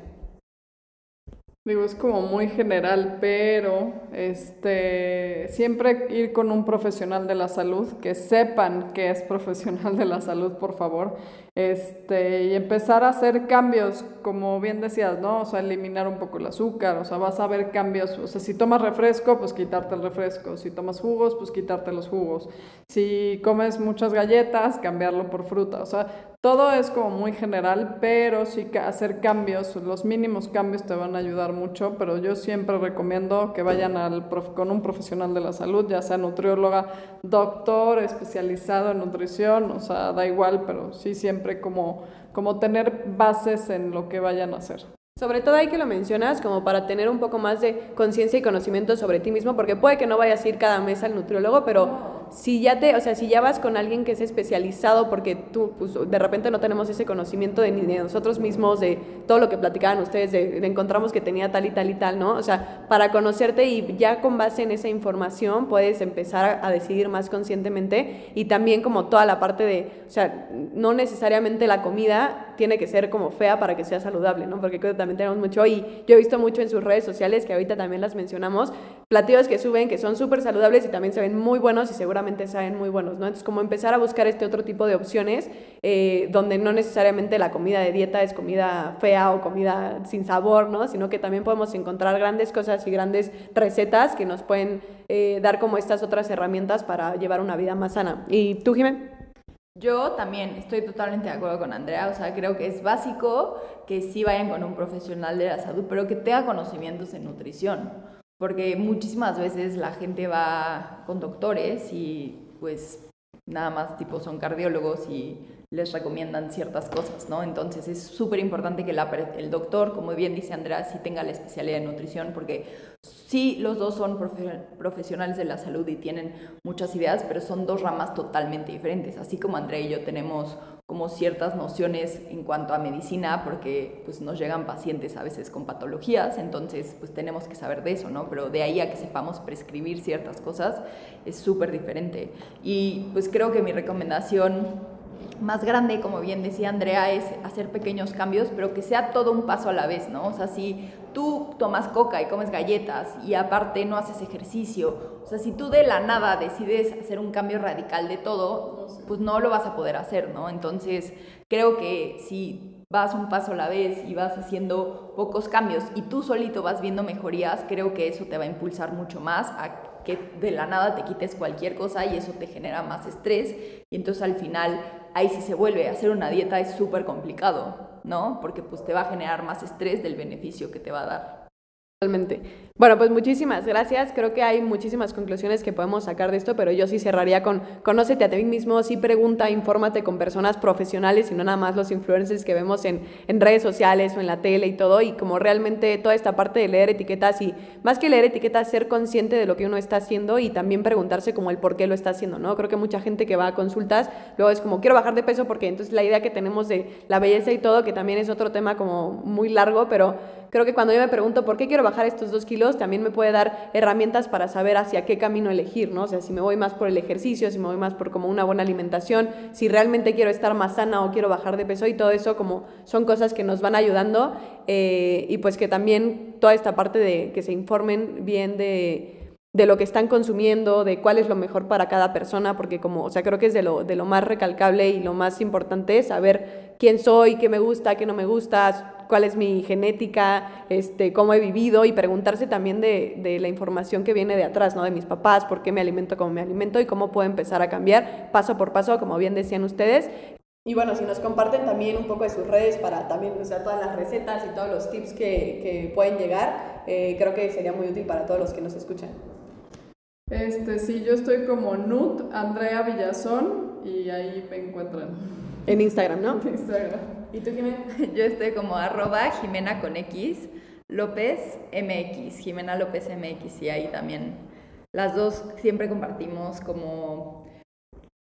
Digo, 1.71 1.85
es 1.85 1.95
como 1.95 2.21
muy 2.23 2.49
general, 2.49 3.18
pero 3.21 3.93
este, 4.12 5.47
siempre 5.51 6.09
ir 6.11 6.33
con 6.33 6.51
un 6.51 6.64
profesional 6.64 7.29
de 7.29 7.37
la 7.37 7.47
salud, 7.47 7.87
que 8.01 8.16
sepan 8.16 8.93
que 8.93 9.09
es 9.09 9.23
profesional 9.23 9.97
de 9.97 10.05
la 10.05 10.21
salud, 10.21 10.55
por 10.55 10.75
favor, 10.77 11.16
este, 11.55 12.47
y 12.47 12.55
empezar 12.55 13.05
a 13.05 13.11
hacer 13.11 13.47
cambios, 13.47 14.05
como 14.23 14.61
bien 14.61 14.81
decías, 14.81 15.21
¿no? 15.21 15.43
O 15.43 15.45
sea, 15.45 15.61
eliminar 15.61 16.09
un 16.09 16.18
poco 16.18 16.39
el 16.39 16.47
azúcar, 16.47 16.99
o 16.99 17.05
sea, 17.05 17.18
vas 17.18 17.39
a 17.39 17.47
ver 17.47 17.71
cambios, 17.71 18.18
o 18.18 18.27
sea, 18.27 18.41
si 18.41 18.53
tomas 18.55 18.83
refresco, 18.83 19.39
pues 19.39 19.53
quitarte 19.53 19.95
el 19.95 20.03
refresco, 20.03 20.57
si 20.57 20.73
tomas 20.73 20.99
jugos, 20.99 21.37
pues 21.37 21.53
quitarte 21.53 21.93
los 21.93 22.09
jugos, 22.09 22.49
si 22.89 23.41
comes 23.45 23.79
muchas 23.79 24.12
galletas, 24.12 24.79
cambiarlo 24.79 25.31
por 25.31 25.45
fruta, 25.45 25.81
o 25.81 25.87
sea, 25.87 26.30
todo 26.43 26.72
es 26.72 26.91
como 26.91 27.11
muy 27.11 27.32
general, 27.32 27.99
pero 28.01 28.47
sí 28.47 28.64
que 28.66 28.78
hacer 28.78 29.20
cambios, 29.20 29.76
los 29.76 30.07
mínimos 30.07 30.49
cambios 30.49 30.84
te 30.84 30.95
van 30.95 31.14
a 31.14 31.18
ayudar 31.18 31.53
mucho, 31.53 31.97
pero 31.99 32.16
yo 32.16 32.34
siempre 32.34 32.78
recomiendo 32.78 33.53
que 33.53 33.62
vayan 33.62 33.99
al 33.99 34.28
prof, 34.28 34.49
con 34.51 34.70
un 34.70 34.80
profesional 34.80 35.34
de 35.34 35.41
la 35.41 35.53
salud, 35.53 35.86
ya 35.86 36.01
sea 36.01 36.16
nutrióloga, 36.16 36.86
doctor 37.22 37.99
especializado 37.99 38.93
en 38.93 38.99
nutrición, 39.01 39.70
o 39.70 39.80
sea, 39.80 40.12
da 40.12 40.26
igual, 40.26 40.62
pero 40.66 40.95
sí 40.95 41.14
siempre 41.14 41.61
como, 41.61 42.05
como 42.32 42.59
tener 42.59 43.05
bases 43.18 43.68
en 43.68 43.91
lo 43.91 44.09
que 44.09 44.20
vayan 44.20 44.55
a 44.55 44.59
hacer. 44.59 44.86
Sobre 45.18 45.43
todo 45.43 45.57
hay 45.57 45.68
que 45.68 45.76
lo 45.76 45.84
mencionas 45.84 46.41
como 46.41 46.64
para 46.64 46.86
tener 46.86 47.11
un 47.11 47.18
poco 47.18 47.38
más 47.38 47.61
de 47.61 47.93
conciencia 47.95 48.38
y 48.38 48.43
conocimiento 48.43 48.97
sobre 48.97 49.20
ti 49.20 49.30
mismo, 49.30 49.55
porque 49.55 49.76
puede 49.76 49.99
que 49.99 50.07
no 50.07 50.16
vayas 50.16 50.43
a 50.43 50.49
ir 50.49 50.57
cada 50.57 50.80
mes 50.80 51.03
al 51.03 51.14
nutriólogo, 51.14 51.66
pero 51.66 52.20
si 52.31 52.61
ya 52.61 52.81
te, 52.81 52.95
o 52.97 53.01
sea, 53.01 53.14
si 53.14 53.28
ya 53.28 53.41
vas 53.41 53.59
con 53.59 53.76
alguien 53.76 54.05
que 54.05 54.12
es 54.12 54.20
especializado, 54.20 55.11
porque 55.11 55.35
tú, 55.35 55.72
pues, 55.78 55.95
de 55.95 56.18
repente 56.18 56.51
no 56.51 56.61
tenemos 56.61 56.89
ese 56.89 57.05
conocimiento 57.05 57.62
de, 57.62 57.72
de 57.72 57.99
nosotros 57.99 58.39
mismos, 58.39 58.81
de 58.81 58.99
todo 59.26 59.39
lo 59.39 59.49
que 59.49 59.59
platicaban 59.59 60.01
ustedes, 60.03 60.33
de, 60.33 60.61
de, 60.61 60.66
encontramos 60.66 61.12
que 61.12 61.20
tenía 61.20 61.51
tal 61.51 61.66
y 61.66 61.70
tal 61.70 61.91
y 61.91 61.95
tal, 61.95 62.18
¿no? 62.18 62.35
O 62.35 62.43
sea, 62.43 62.87
para 62.89 63.11
conocerte 63.11 63.64
y 63.64 63.97
ya 63.99 64.20
con 64.20 64.39
base 64.39 64.62
en 64.62 64.70
esa 64.70 64.89
información 64.89 65.66
puedes 65.66 66.01
empezar 66.01 66.45
a, 66.45 66.66
a 66.66 66.70
decidir 66.70 67.09
más 67.09 67.31
conscientemente 67.31 68.31
y 68.35 68.47
también 68.47 68.83
como 68.83 69.07
toda 69.07 69.26
la 69.26 69.41
parte 69.41 69.64
de, 69.64 69.91
o 70.07 70.11
sea, 70.11 70.49
no 70.74 70.93
necesariamente 70.93 71.66
la 71.66 71.83
comida 71.83 72.49
tiene 72.61 72.77
que 72.77 72.87
ser 72.87 73.09
como 73.09 73.31
fea 73.31 73.59
para 73.59 73.75
que 73.75 73.87
sea 73.87 74.01
saludable, 74.01 74.47
¿no? 74.47 74.61
Porque 74.61 74.79
también 74.93 75.17
tenemos 75.17 75.39
mucho 75.39 75.65
y 75.65 75.81
yo 76.07 76.15
he 76.15 76.19
visto 76.19 76.39
mucho 76.39 76.61
en 76.61 76.69
sus 76.69 76.85
redes 76.85 77.05
sociales 77.05 77.47
que 77.47 77.55
ahorita 77.55 77.75
también 77.75 78.03
las 78.03 78.15
mencionamos, 78.15 78.71
platillos 79.09 79.49
que 79.49 79.59
suben 79.59 79.89
que 79.89 79.97
son 79.97 80.15
súper 80.15 80.43
saludables 80.43 80.85
y 80.85 80.89
también 80.89 81.15
se 81.15 81.23
ven 81.23 81.39
muy 81.39 81.59
buenos 81.59 81.91
y 81.91 81.95
seguramente 81.95 82.47
saben 82.47 82.77
muy 82.77 82.91
buenos, 82.91 83.15
¿no? 83.15 83.25
Entonces, 83.25 83.45
como 83.45 83.63
empezar 83.63 83.95
a 83.95 83.97
buscar 83.97 84.27
este 84.27 84.45
otro 84.45 84.63
tipo 84.63 84.87
de 84.87 84.95
opciones 84.95 85.49
eh, 85.81 86.29
donde 86.33 86.59
no 86.59 86.75
necesariamente 86.75 87.39
la 87.39 87.51
comida 87.51 87.81
de 87.81 87.93
dieta 87.93 88.23
es 88.23 88.35
comida 88.35 88.99
fea 89.01 89.33
o 89.33 89.41
comida 89.41 90.05
sin 90.05 90.27
sabor, 90.27 90.69
¿no? 90.69 90.87
Sino 90.87 91.09
que 91.09 91.19
también 91.19 91.45
podemos 91.45 91.73
encontrar 91.73 92.19
grandes 92.19 92.53
cosas 92.53 92.87
y 92.87 92.91
grandes 92.91 93.33
recetas 93.55 94.17
que 94.17 94.27
nos 94.27 94.43
pueden 94.43 94.83
eh, 95.09 95.41
dar 95.43 95.61
como 95.61 95.79
estas 95.79 96.03
otras 96.03 96.29
herramientas 96.29 96.85
para 96.85 97.17
llevar 97.17 97.41
una 97.41 97.57
vida 97.57 97.75
más 97.75 97.95
sana. 97.95 98.27
¿Y 98.29 98.57
tú, 98.57 98.75
Jiménez? 98.75 99.20
Yo 99.79 100.12
también 100.12 100.51
estoy 100.57 100.85
totalmente 100.85 101.29
de 101.29 101.35
acuerdo 101.35 101.61
con 101.61 101.73
Andrea, 101.73 102.09
o 102.09 102.14
sea, 102.14 102.35
creo 102.35 102.57
que 102.57 102.66
es 102.66 102.83
básico 102.83 103.61
que 103.87 104.03
sí 104.03 104.25
vayan 104.25 104.49
con 104.49 104.64
un 104.64 104.75
profesional 104.75 105.39
de 105.39 105.47
la 105.47 105.59
salud, 105.61 105.85
pero 105.89 106.09
que 106.09 106.16
tenga 106.16 106.45
conocimientos 106.45 107.14
en 107.14 107.25
nutrición, 107.25 107.93
porque 108.37 108.75
muchísimas 108.75 109.39
veces 109.39 109.77
la 109.77 109.93
gente 109.93 110.27
va 110.27 111.05
con 111.07 111.21
doctores 111.21 111.93
y 111.93 112.49
pues 112.59 113.09
nada 113.47 113.71
más 113.71 113.97
tipo 113.97 114.18
son 114.18 114.39
cardiólogos 114.39 115.09
y 115.09 115.39
les 115.73 115.93
recomiendan 115.93 116.51
ciertas 116.51 116.89
cosas, 116.91 117.29
¿no? 117.29 117.45
Entonces 117.45 117.87
es 117.87 118.03
súper 118.03 118.41
importante 118.41 118.85
que 118.85 118.91
el 118.91 119.51
doctor, 119.53 119.95
como 119.95 120.12
bien 120.16 120.35
dice 120.35 120.53
Andrea, 120.53 120.83
sí 120.83 120.99
tenga 121.01 121.23
la 121.23 121.31
especialidad 121.31 121.79
de 121.79 121.87
nutrición, 121.87 122.33
porque 122.35 122.66
sí 123.03 123.57
los 123.61 123.79
dos 123.79 123.95
son 123.95 124.18
profesionales 124.79 125.37
de 125.37 125.45
la 125.45 125.59
salud 125.59 125.87
y 125.87 125.95
tienen 125.95 126.35
muchas 126.64 126.97
ideas, 126.97 127.25
pero 127.29 127.41
son 127.41 127.66
dos 127.66 127.83
ramas 127.83 128.14
totalmente 128.14 128.73
diferentes. 128.73 129.16
Así 129.16 129.39
como 129.39 129.57
Andrea 129.57 129.79
y 129.79 129.89
yo 129.91 130.01
tenemos 130.05 130.59
como 130.87 131.09
ciertas 131.09 131.55
nociones 131.55 132.21
en 132.31 132.43
cuanto 132.43 132.75
a 132.75 132.79
medicina, 132.79 133.45
porque 133.45 134.03
pues 134.05 134.21
nos 134.21 134.41
llegan 134.41 134.66
pacientes 134.66 135.16
a 135.16 135.23
veces 135.23 135.51
con 135.51 135.66
patologías, 135.66 136.37
entonces 136.37 136.97
pues 136.99 137.14
tenemos 137.14 137.47
que 137.47 137.55
saber 137.55 137.85
de 137.85 137.93
eso, 137.93 138.11
¿no? 138.11 138.29
Pero 138.29 138.51
de 138.51 138.64
ahí 138.64 138.81
a 138.81 138.91
que 138.91 138.97
sepamos 138.97 139.39
prescribir 139.39 140.01
ciertas 140.01 140.41
cosas 140.41 140.83
es 141.25 141.37
súper 141.37 141.71
diferente. 141.71 142.33
Y 142.64 143.09
pues 143.12 143.29
creo 143.29 143.53
que 143.53 143.62
mi 143.62 143.71
recomendación 143.71 144.99
más 145.41 145.64
grande, 145.64 146.01
como 146.01 146.20
bien 146.20 146.43
decía 146.43 146.68
Andrea, 146.68 147.11
es 147.11 147.24
hacer 147.45 147.70
pequeños 147.70 148.12
cambios, 148.12 148.49
pero 148.55 148.74
que 148.74 148.82
sea 148.82 149.12
todo 149.12 149.32
un 149.32 149.47
paso 149.47 149.68
a 149.68 149.72
la 149.72 149.86
vez, 149.86 150.09
¿no? 150.09 150.26
O 150.26 150.32
sea, 150.32 150.47
si 150.47 150.91
tú 151.12 151.55
tomas 151.59 151.88
coca 151.88 152.20
y 152.22 152.26
comes 152.26 152.51
galletas 152.51 153.16
y 153.24 153.34
aparte 153.34 153.84
no 153.84 153.97
haces 153.97 154.20
ejercicio, 154.22 155.20
o 155.24 155.26
sea, 155.26 155.38
si 155.38 155.53
tú 155.53 155.70
de 155.70 155.86
la 155.86 156.01
nada 156.01 156.36
decides 156.36 156.93
hacer 156.99 157.18
un 157.18 157.30
cambio 157.30 157.59
radical 157.59 158.09
de 158.09 158.18
todo, 158.18 158.86
pues 159.07 159.20
no 159.20 159.41
lo 159.41 159.51
vas 159.51 159.66
a 159.66 159.76
poder 159.76 159.97
hacer, 159.97 160.30
¿no? 160.34 160.49
Entonces, 160.49 161.12
creo 161.49 161.76
que 161.76 162.16
si 162.28 162.84
vas 162.91 163.14
un 163.14 163.28
paso 163.28 163.53
a 163.53 163.57
la 163.57 163.68
vez 163.68 164.05
y 164.07 164.14
vas 164.14 164.36
haciendo 164.36 165.14
pocos 165.16 165.49
cambios 165.49 165.84
y 165.95 166.03
tú 166.03 166.22
solito 166.22 166.62
vas 166.62 166.80
viendo 166.80 167.03
mejorías, 167.03 167.64
creo 167.68 167.95
que 167.95 168.09
eso 168.09 168.24
te 168.24 168.36
va 168.36 168.45
a 168.45 168.49
impulsar 168.49 168.93
mucho 168.93 169.20
más 169.20 169.49
a 169.51 169.91
que 170.05 170.16
de 170.41 170.51
la 170.51 170.66
nada 170.66 170.95
te 170.95 171.05
quites 171.05 171.34
cualquier 171.34 171.74
cosa 171.74 172.07
y 172.07 172.16
eso 172.16 172.32
te 172.32 172.47
genera 172.47 172.82
más 172.82 173.07
estrés 173.07 173.55
y 173.91 173.97
entonces 173.97 174.22
al 174.22 174.36
final 174.36 174.80
ahí 175.15 175.29
si 175.29 175.41
se 175.43 175.55
vuelve 175.55 175.89
hacer 175.89 176.11
una 176.11 176.31
dieta 176.31 176.61
es 176.61 176.75
súper 176.75 177.05
complicado, 177.05 177.77
¿no? 178.05 178.39
Porque 178.41 178.63
pues 178.63 178.85
te 178.85 178.93
va 178.93 179.03
a 179.03 179.11
generar 179.11 179.43
más 179.43 179.63
estrés 179.63 180.03
del 180.03 180.17
beneficio 180.17 180.71
que 180.71 180.81
te 180.81 180.91
va 180.91 181.03
a 181.03 181.07
dar. 181.07 181.39
Totalmente. 182.03 182.40
Bueno, 182.78 182.96
pues 182.96 183.11
muchísimas 183.11 183.66
gracias. 183.66 184.12
Creo 184.14 184.32
que 184.32 184.42
hay 184.42 184.62
muchísimas 184.62 185.12
conclusiones 185.12 185.62
que 185.62 185.74
podemos 185.74 186.05
sacar 186.05 186.30
de 186.30 186.38
esto, 186.38 186.57
pero 186.57 186.72
yo 186.72 186.86
sí 186.86 186.98
cerraría 186.98 187.42
con 187.42 187.61
conócete 187.82 188.24
a 188.24 188.30
ti 188.30 188.42
mismo, 188.42 188.82
sí 188.82 188.96
pregunta, 188.96 189.51
infórmate 189.51 190.03
con 190.03 190.16
personas 190.16 190.57
profesionales 190.57 191.30
y 191.30 191.34
no 191.34 191.44
nada 191.44 191.59
más 191.59 191.76
los 191.76 191.90
influencers 191.90 192.42
que 192.42 192.55
vemos 192.55 192.86
en, 192.86 193.03
en 193.28 193.38
redes 193.38 193.62
sociales 193.62 194.16
o 194.16 194.20
en 194.20 194.26
la 194.26 194.40
tele 194.40 194.66
y 194.66 194.72
todo. 194.78 195.03
Y 195.03 195.12
como 195.12 195.38
realmente 195.38 195.98
toda 195.98 196.14
esta 196.14 196.34
parte 196.36 196.61
de 196.61 196.68
leer 196.68 196.88
etiquetas 196.88 197.42
y 197.42 197.55
más 197.82 197.98
que 197.98 198.09
leer 198.09 198.24
etiquetas, 198.24 198.70
ser 198.70 198.88
consciente 198.88 199.36
de 199.36 199.44
lo 199.44 199.59
que 199.59 199.66
uno 199.66 199.76
está 199.76 199.96
haciendo 199.96 200.38
y 200.38 200.48
también 200.48 200.82
preguntarse 200.82 201.34
como 201.34 201.51
el 201.51 201.59
por 201.59 201.76
qué 201.76 201.86
lo 201.86 201.92
está 201.92 202.09
haciendo, 202.09 202.38
¿no? 202.38 202.57
Creo 202.57 202.70
que 202.70 202.76
mucha 202.76 203.03
gente 203.03 203.26
que 203.26 203.36
va 203.36 203.48
a 203.48 203.55
consultas 203.55 204.09
luego 204.38 204.51
es 204.51 204.62
como 204.62 204.80
quiero 204.80 204.94
bajar 204.94 205.14
de 205.14 205.22
peso 205.22 205.44
porque 205.44 205.68
entonces 205.68 205.92
la 205.92 206.03
idea 206.03 206.22
que 206.22 206.30
tenemos 206.30 206.66
de 206.66 207.05
la 207.09 207.18
belleza 207.18 207.53
y 207.53 207.59
todo, 207.59 207.84
que 207.84 207.92
también 207.92 208.18
es 208.18 208.30
otro 208.30 208.53
tema 208.53 208.78
como 208.78 209.12
muy 209.12 209.51
largo, 209.51 209.90
pero 209.90 210.14
creo 210.51 210.64
que 210.64 210.74
cuando 210.74 210.92
yo 210.92 211.01
me 211.01 211.09
pregunto 211.09 211.44
por 211.44 211.57
qué 211.57 211.68
quiero 211.68 211.82
bajar 211.82 212.07
estos 212.07 212.30
dos 212.30 212.44
kilos, 212.44 212.76
también 212.76 213.03
me 213.03 213.11
puede 213.11 213.32
dar 213.32 213.70
herramientas 213.72 214.28
para 214.28 214.48
saber 214.48 214.76
hacia 214.76 215.05
qué 215.05 215.18
camino 215.18 215.51
elegir, 215.51 215.92
¿no? 215.92 216.03
O 216.03 216.07
sea, 216.09 216.20
si 216.20 216.32
me 216.32 216.40
voy 216.40 216.57
más 216.57 216.74
por 216.74 216.88
el 216.88 216.98
ejercicio, 216.98 217.51
si 217.51 217.59
me 217.59 217.66
voy 217.66 217.76
más 217.76 217.94
por 217.94 218.11
como 218.11 218.28
una 218.28 218.44
buena 218.44 218.62
alimentación, 218.62 219.28
si 219.53 219.68
realmente 219.68 220.14
quiero 220.14 220.30
estar 220.30 220.55
más 220.55 220.76
sana 220.76 221.05
o 221.05 221.12
quiero 221.12 221.28
bajar 221.28 221.57
de 221.57 221.64
peso 221.64 221.86
y 221.86 221.94
todo 221.94 222.11
eso 222.11 222.36
como 222.36 222.64
son 222.84 223.05
cosas 223.05 223.32
que 223.32 223.44
nos 223.44 223.61
van 223.61 223.74
ayudando 223.74 224.34
eh, 224.66 225.26
y 225.28 225.38
pues 225.38 225.57
que 225.57 225.68
también 225.68 226.36
toda 226.40 226.55
esta 226.55 226.74
parte 226.74 226.98
de 226.98 227.32
que 227.32 227.42
se 227.42 227.53
informen 227.53 228.24
bien 228.24 228.57
de 228.57 229.20
de 229.53 229.66
lo 229.66 229.76
que 229.76 229.84
están 229.84 230.07
consumiendo, 230.07 230.84
de 230.84 231.01
cuál 231.01 231.18
es 231.18 231.28
lo 231.28 231.34
mejor 231.34 231.66
para 231.66 231.88
cada 231.88 232.12
persona, 232.12 232.57
porque 232.57 232.78
como, 232.80 233.05
o 233.05 233.11
sea, 233.11 233.22
creo 233.22 233.38
que 233.40 233.46
es 233.46 233.55
de 233.55 233.62
lo, 233.62 233.82
de 233.82 233.96
lo 233.96 234.05
más 234.05 234.22
recalcable 234.22 234.90
y 234.90 235.03
lo 235.03 235.12
más 235.12 235.40
importante 235.40 236.01
saber 236.05 236.76
quién 236.78 237.01
soy, 237.01 237.36
qué 237.36 237.48
me 237.48 237.59
gusta, 237.59 237.96
qué 237.96 238.07
no 238.07 238.14
me 238.14 238.26
gusta, 238.26 239.07
cuál 239.09 239.24
es 239.24 239.34
mi 239.34 239.64
genética, 239.64 240.64
este, 240.68 241.12
cómo 241.12 241.34
he 241.34 241.40
vivido 241.40 241.84
y 241.84 241.92
preguntarse 241.92 242.46
también 242.46 242.80
de, 242.80 243.14
de, 243.18 243.40
la 243.40 243.48
información 243.48 244.05
que 244.05 244.14
viene 244.14 244.36
de 244.36 244.44
atrás, 244.44 244.76
¿no? 244.76 244.84
De 244.84 244.92
mis 244.92 245.05
papás, 245.05 245.44
por 245.46 245.62
qué 245.62 245.72
me 245.72 245.80
alimento 245.80 246.16
como 246.16 246.30
me 246.30 246.42
alimento 246.42 246.78
y 246.78 246.86
cómo 246.86 247.11
puedo 247.11 247.28
empezar 247.28 247.61
a 247.61 247.68
cambiar 247.68 248.30
paso 248.30 248.57
por 248.57 248.72
paso, 248.72 249.01
como 249.01 249.18
bien 249.18 249.34
decían 249.34 249.64
ustedes. 249.64 250.09
Y 250.64 250.74
bueno, 250.74 250.94
si 250.94 251.05
nos 251.05 251.18
comparten 251.18 251.64
también 251.64 251.96
un 251.96 252.07
poco 252.07 252.22
de 252.22 252.30
sus 252.30 252.46
redes 252.46 252.76
para 252.78 253.09
también 253.09 253.32
usar 253.40 253.64
todas 253.64 253.80
las 253.84 253.96
recetas 253.96 254.44
y 254.46 254.55
todos 254.55 254.68
los 254.68 254.90
tips 254.90 255.14
que, 255.14 255.59
que 255.62 255.92
pueden 255.92 256.18
llegar, 256.18 256.84
eh, 256.86 257.16
creo 257.18 257.34
que 257.34 257.51
sería 257.51 257.72
muy 257.72 257.88
útil 257.88 258.07
para 258.07 258.26
todos 258.26 258.38
los 258.38 258.53
que 258.53 258.61
nos 258.61 258.74
escuchan. 258.74 259.09
Este, 260.31 260.78
sí, 260.78 261.03
yo 261.05 261.14
estoy 261.14 261.45
como 261.45 261.76
Nut 261.76 262.33
Andrea 262.33 262.83
Villazón 262.83 263.81
y 263.85 264.09
ahí 264.11 264.47
me 264.49 264.68
encuentran. 264.68 265.09
En 265.66 265.81
Instagram, 265.81 266.22
¿no? 266.22 266.41
En 266.41 266.49
Instagram. 266.55 267.01
¿Y 267.33 267.41
tú, 267.41 267.51
Jimena? 267.51 267.85
Yo 268.14 268.24
estoy 268.24 268.53
como 268.53 268.76
arroba 268.76 269.31
Jimena 269.41 269.81
con 269.81 269.97
X, 269.97 270.49
López 270.89 271.59
MX, 271.72 272.39
Jimena 272.39 272.76
López 272.76 273.09
MX, 273.09 273.62
y 273.62 273.70
ahí 273.70 273.89
también 273.89 274.35
las 274.93 275.14
dos 275.14 275.45
siempre 275.59 275.89
compartimos 275.89 276.61
como 276.61 277.47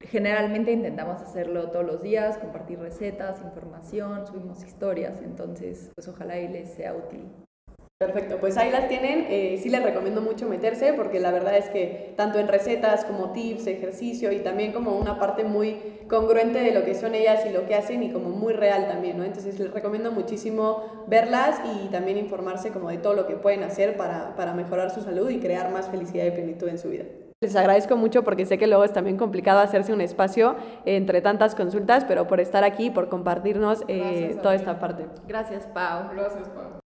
generalmente 0.01 0.73
intentamos 0.73 1.23
hacerlo 1.23 1.71
todos 1.71 1.87
los 1.87 2.03
días, 2.03 2.39
compartir 2.39 2.79
recetas, 2.79 3.43
información, 3.43 4.27
subimos 4.27 4.63
historias, 4.63 5.23
entonces 5.23 5.91
pues 5.95 6.09
ojalá 6.09 6.39
y 6.39 6.49
les 6.49 6.75
sea 6.75 6.95
útil. 6.95 7.25
Perfecto, 7.99 8.37
pues 8.39 8.57
ahí 8.57 8.71
las 8.71 8.87
tienen. 8.87 9.27
Eh, 9.29 9.59
sí 9.61 9.71
les 9.71 9.83
recomiendo 9.83 10.21
mucho 10.21 10.49
meterse 10.49 10.93
porque 10.93 11.19
la 11.19 11.33
verdad 11.33 11.57
es 11.57 11.69
que 11.69 12.15
tanto 12.17 12.39
en 12.39 12.47
recetas 12.47 13.05
como 13.05 13.33
tips, 13.33 13.67
ejercicio 13.67 14.31
y 14.31 14.39
también 14.39 14.73
como 14.73 14.97
una 14.97 15.19
parte 15.19 15.43
muy 15.43 15.81
congruente 16.09 16.61
de 16.61 16.71
lo 16.71 16.85
que 16.85 16.95
son 16.95 17.17
ellas 17.17 17.45
y 17.45 17.53
lo 17.53 17.67
que 17.67 17.75
hacen 17.75 18.05
y 18.05 18.13
como 18.13 18.29
muy 18.29 18.53
real 18.53 18.87
también, 18.87 19.19
¿no? 19.19 19.25
Entonces 19.25 19.59
les 19.59 19.73
recomiendo 19.73 20.13
muchísimo 20.13 21.05
verlas 21.09 21.61
y 21.75 21.89
también 21.89 22.19
informarse 22.19 22.71
como 22.71 22.89
de 22.89 22.99
todo 22.99 23.15
lo 23.15 23.27
que 23.27 23.35
pueden 23.35 23.65
hacer 23.65 23.97
para, 23.97 24.37
para 24.37 24.55
mejorar 24.55 24.93
su 24.93 25.01
salud 25.01 25.29
y 25.29 25.41
crear 25.41 25.73
más 25.73 25.89
felicidad 25.89 26.25
y 26.25 26.31
plenitud 26.31 26.69
en 26.69 26.79
su 26.79 26.91
vida. 26.91 27.05
Les 27.41 27.57
agradezco 27.57 27.97
mucho 27.97 28.23
porque 28.23 28.47
sé 28.47 28.59
que 28.59 28.69
luego 28.69 28.85
es 28.85 28.93
también 28.93 29.17
complicado 29.17 29.59
hacerse 29.59 29.93
un 29.93 30.03
espacio 30.03 30.55
entre 30.85 31.21
tantas 31.21 31.57
consultas, 31.57 32.05
pero 32.05 32.29
por 32.29 32.39
estar 32.39 32.63
aquí, 32.63 32.91
por 32.91 33.09
compartirnos 33.09 33.83
eh, 33.89 34.37
toda 34.41 34.55
esta 34.55 34.79
parte. 34.79 35.07
Gracias, 35.27 35.67
Pau. 35.67 36.11
Gracias, 36.15 36.49
Pau. 36.49 36.79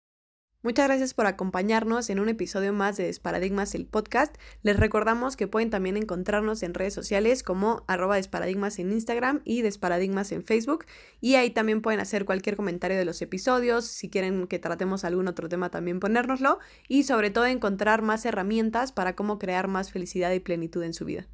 Muchas 0.65 0.87
gracias 0.87 1.13
por 1.13 1.27
acompañarnos 1.27 2.09
en 2.09 2.21
un 2.21 2.29
episodio 2.29 2.73
más 2.73 2.97
de 2.97 3.07
Desparadigmas 3.07 3.75
el 3.75 3.85
podcast. 3.85 4.37
Les 4.63 4.79
recordamos 4.79 5.35
que 5.35 5.49
pueden 5.49 5.71
también 5.71 5.97
encontrarnos 5.97 6.63
en 6.63 6.73
redes 6.73 6.95
sociales 6.95 7.43
como 7.43 7.83
arroba 7.89 8.15
Desparadigmas 8.15 8.79
en 8.79 8.93
Instagram 8.93 9.41
y 9.45 9.63
Desparadigmas 9.63 10.31
en 10.31 10.45
Facebook. 10.45 10.85
Y 11.21 11.35
ahí 11.35 11.51
también 11.51 11.83
pueden 11.83 11.99
hacer 11.99 12.25
cualquier 12.25 12.55
comentario 12.55 12.97
de 12.97 13.05
los 13.05 13.21
episodios, 13.23 13.87
si 13.87 14.09
quieren 14.09 14.47
que 14.47 14.61
tratemos 14.61 15.05
algún 15.05 15.27
otro 15.27 15.49
tema 15.49 15.69
también 15.69 15.99
ponérnoslo 15.99 16.61
y 16.87 17.03
sobre 17.03 17.31
todo 17.31 17.47
encontrar 17.47 18.03
más 18.03 18.25
herramientas 18.25 18.93
para 18.93 19.17
cómo 19.17 19.41
crear 19.41 19.67
más 19.67 19.91
felicidad 19.91 20.31
y 20.31 20.39
plenitud 20.39 20.85
en 20.85 20.95
su 20.95 21.05
vida. 21.05 21.27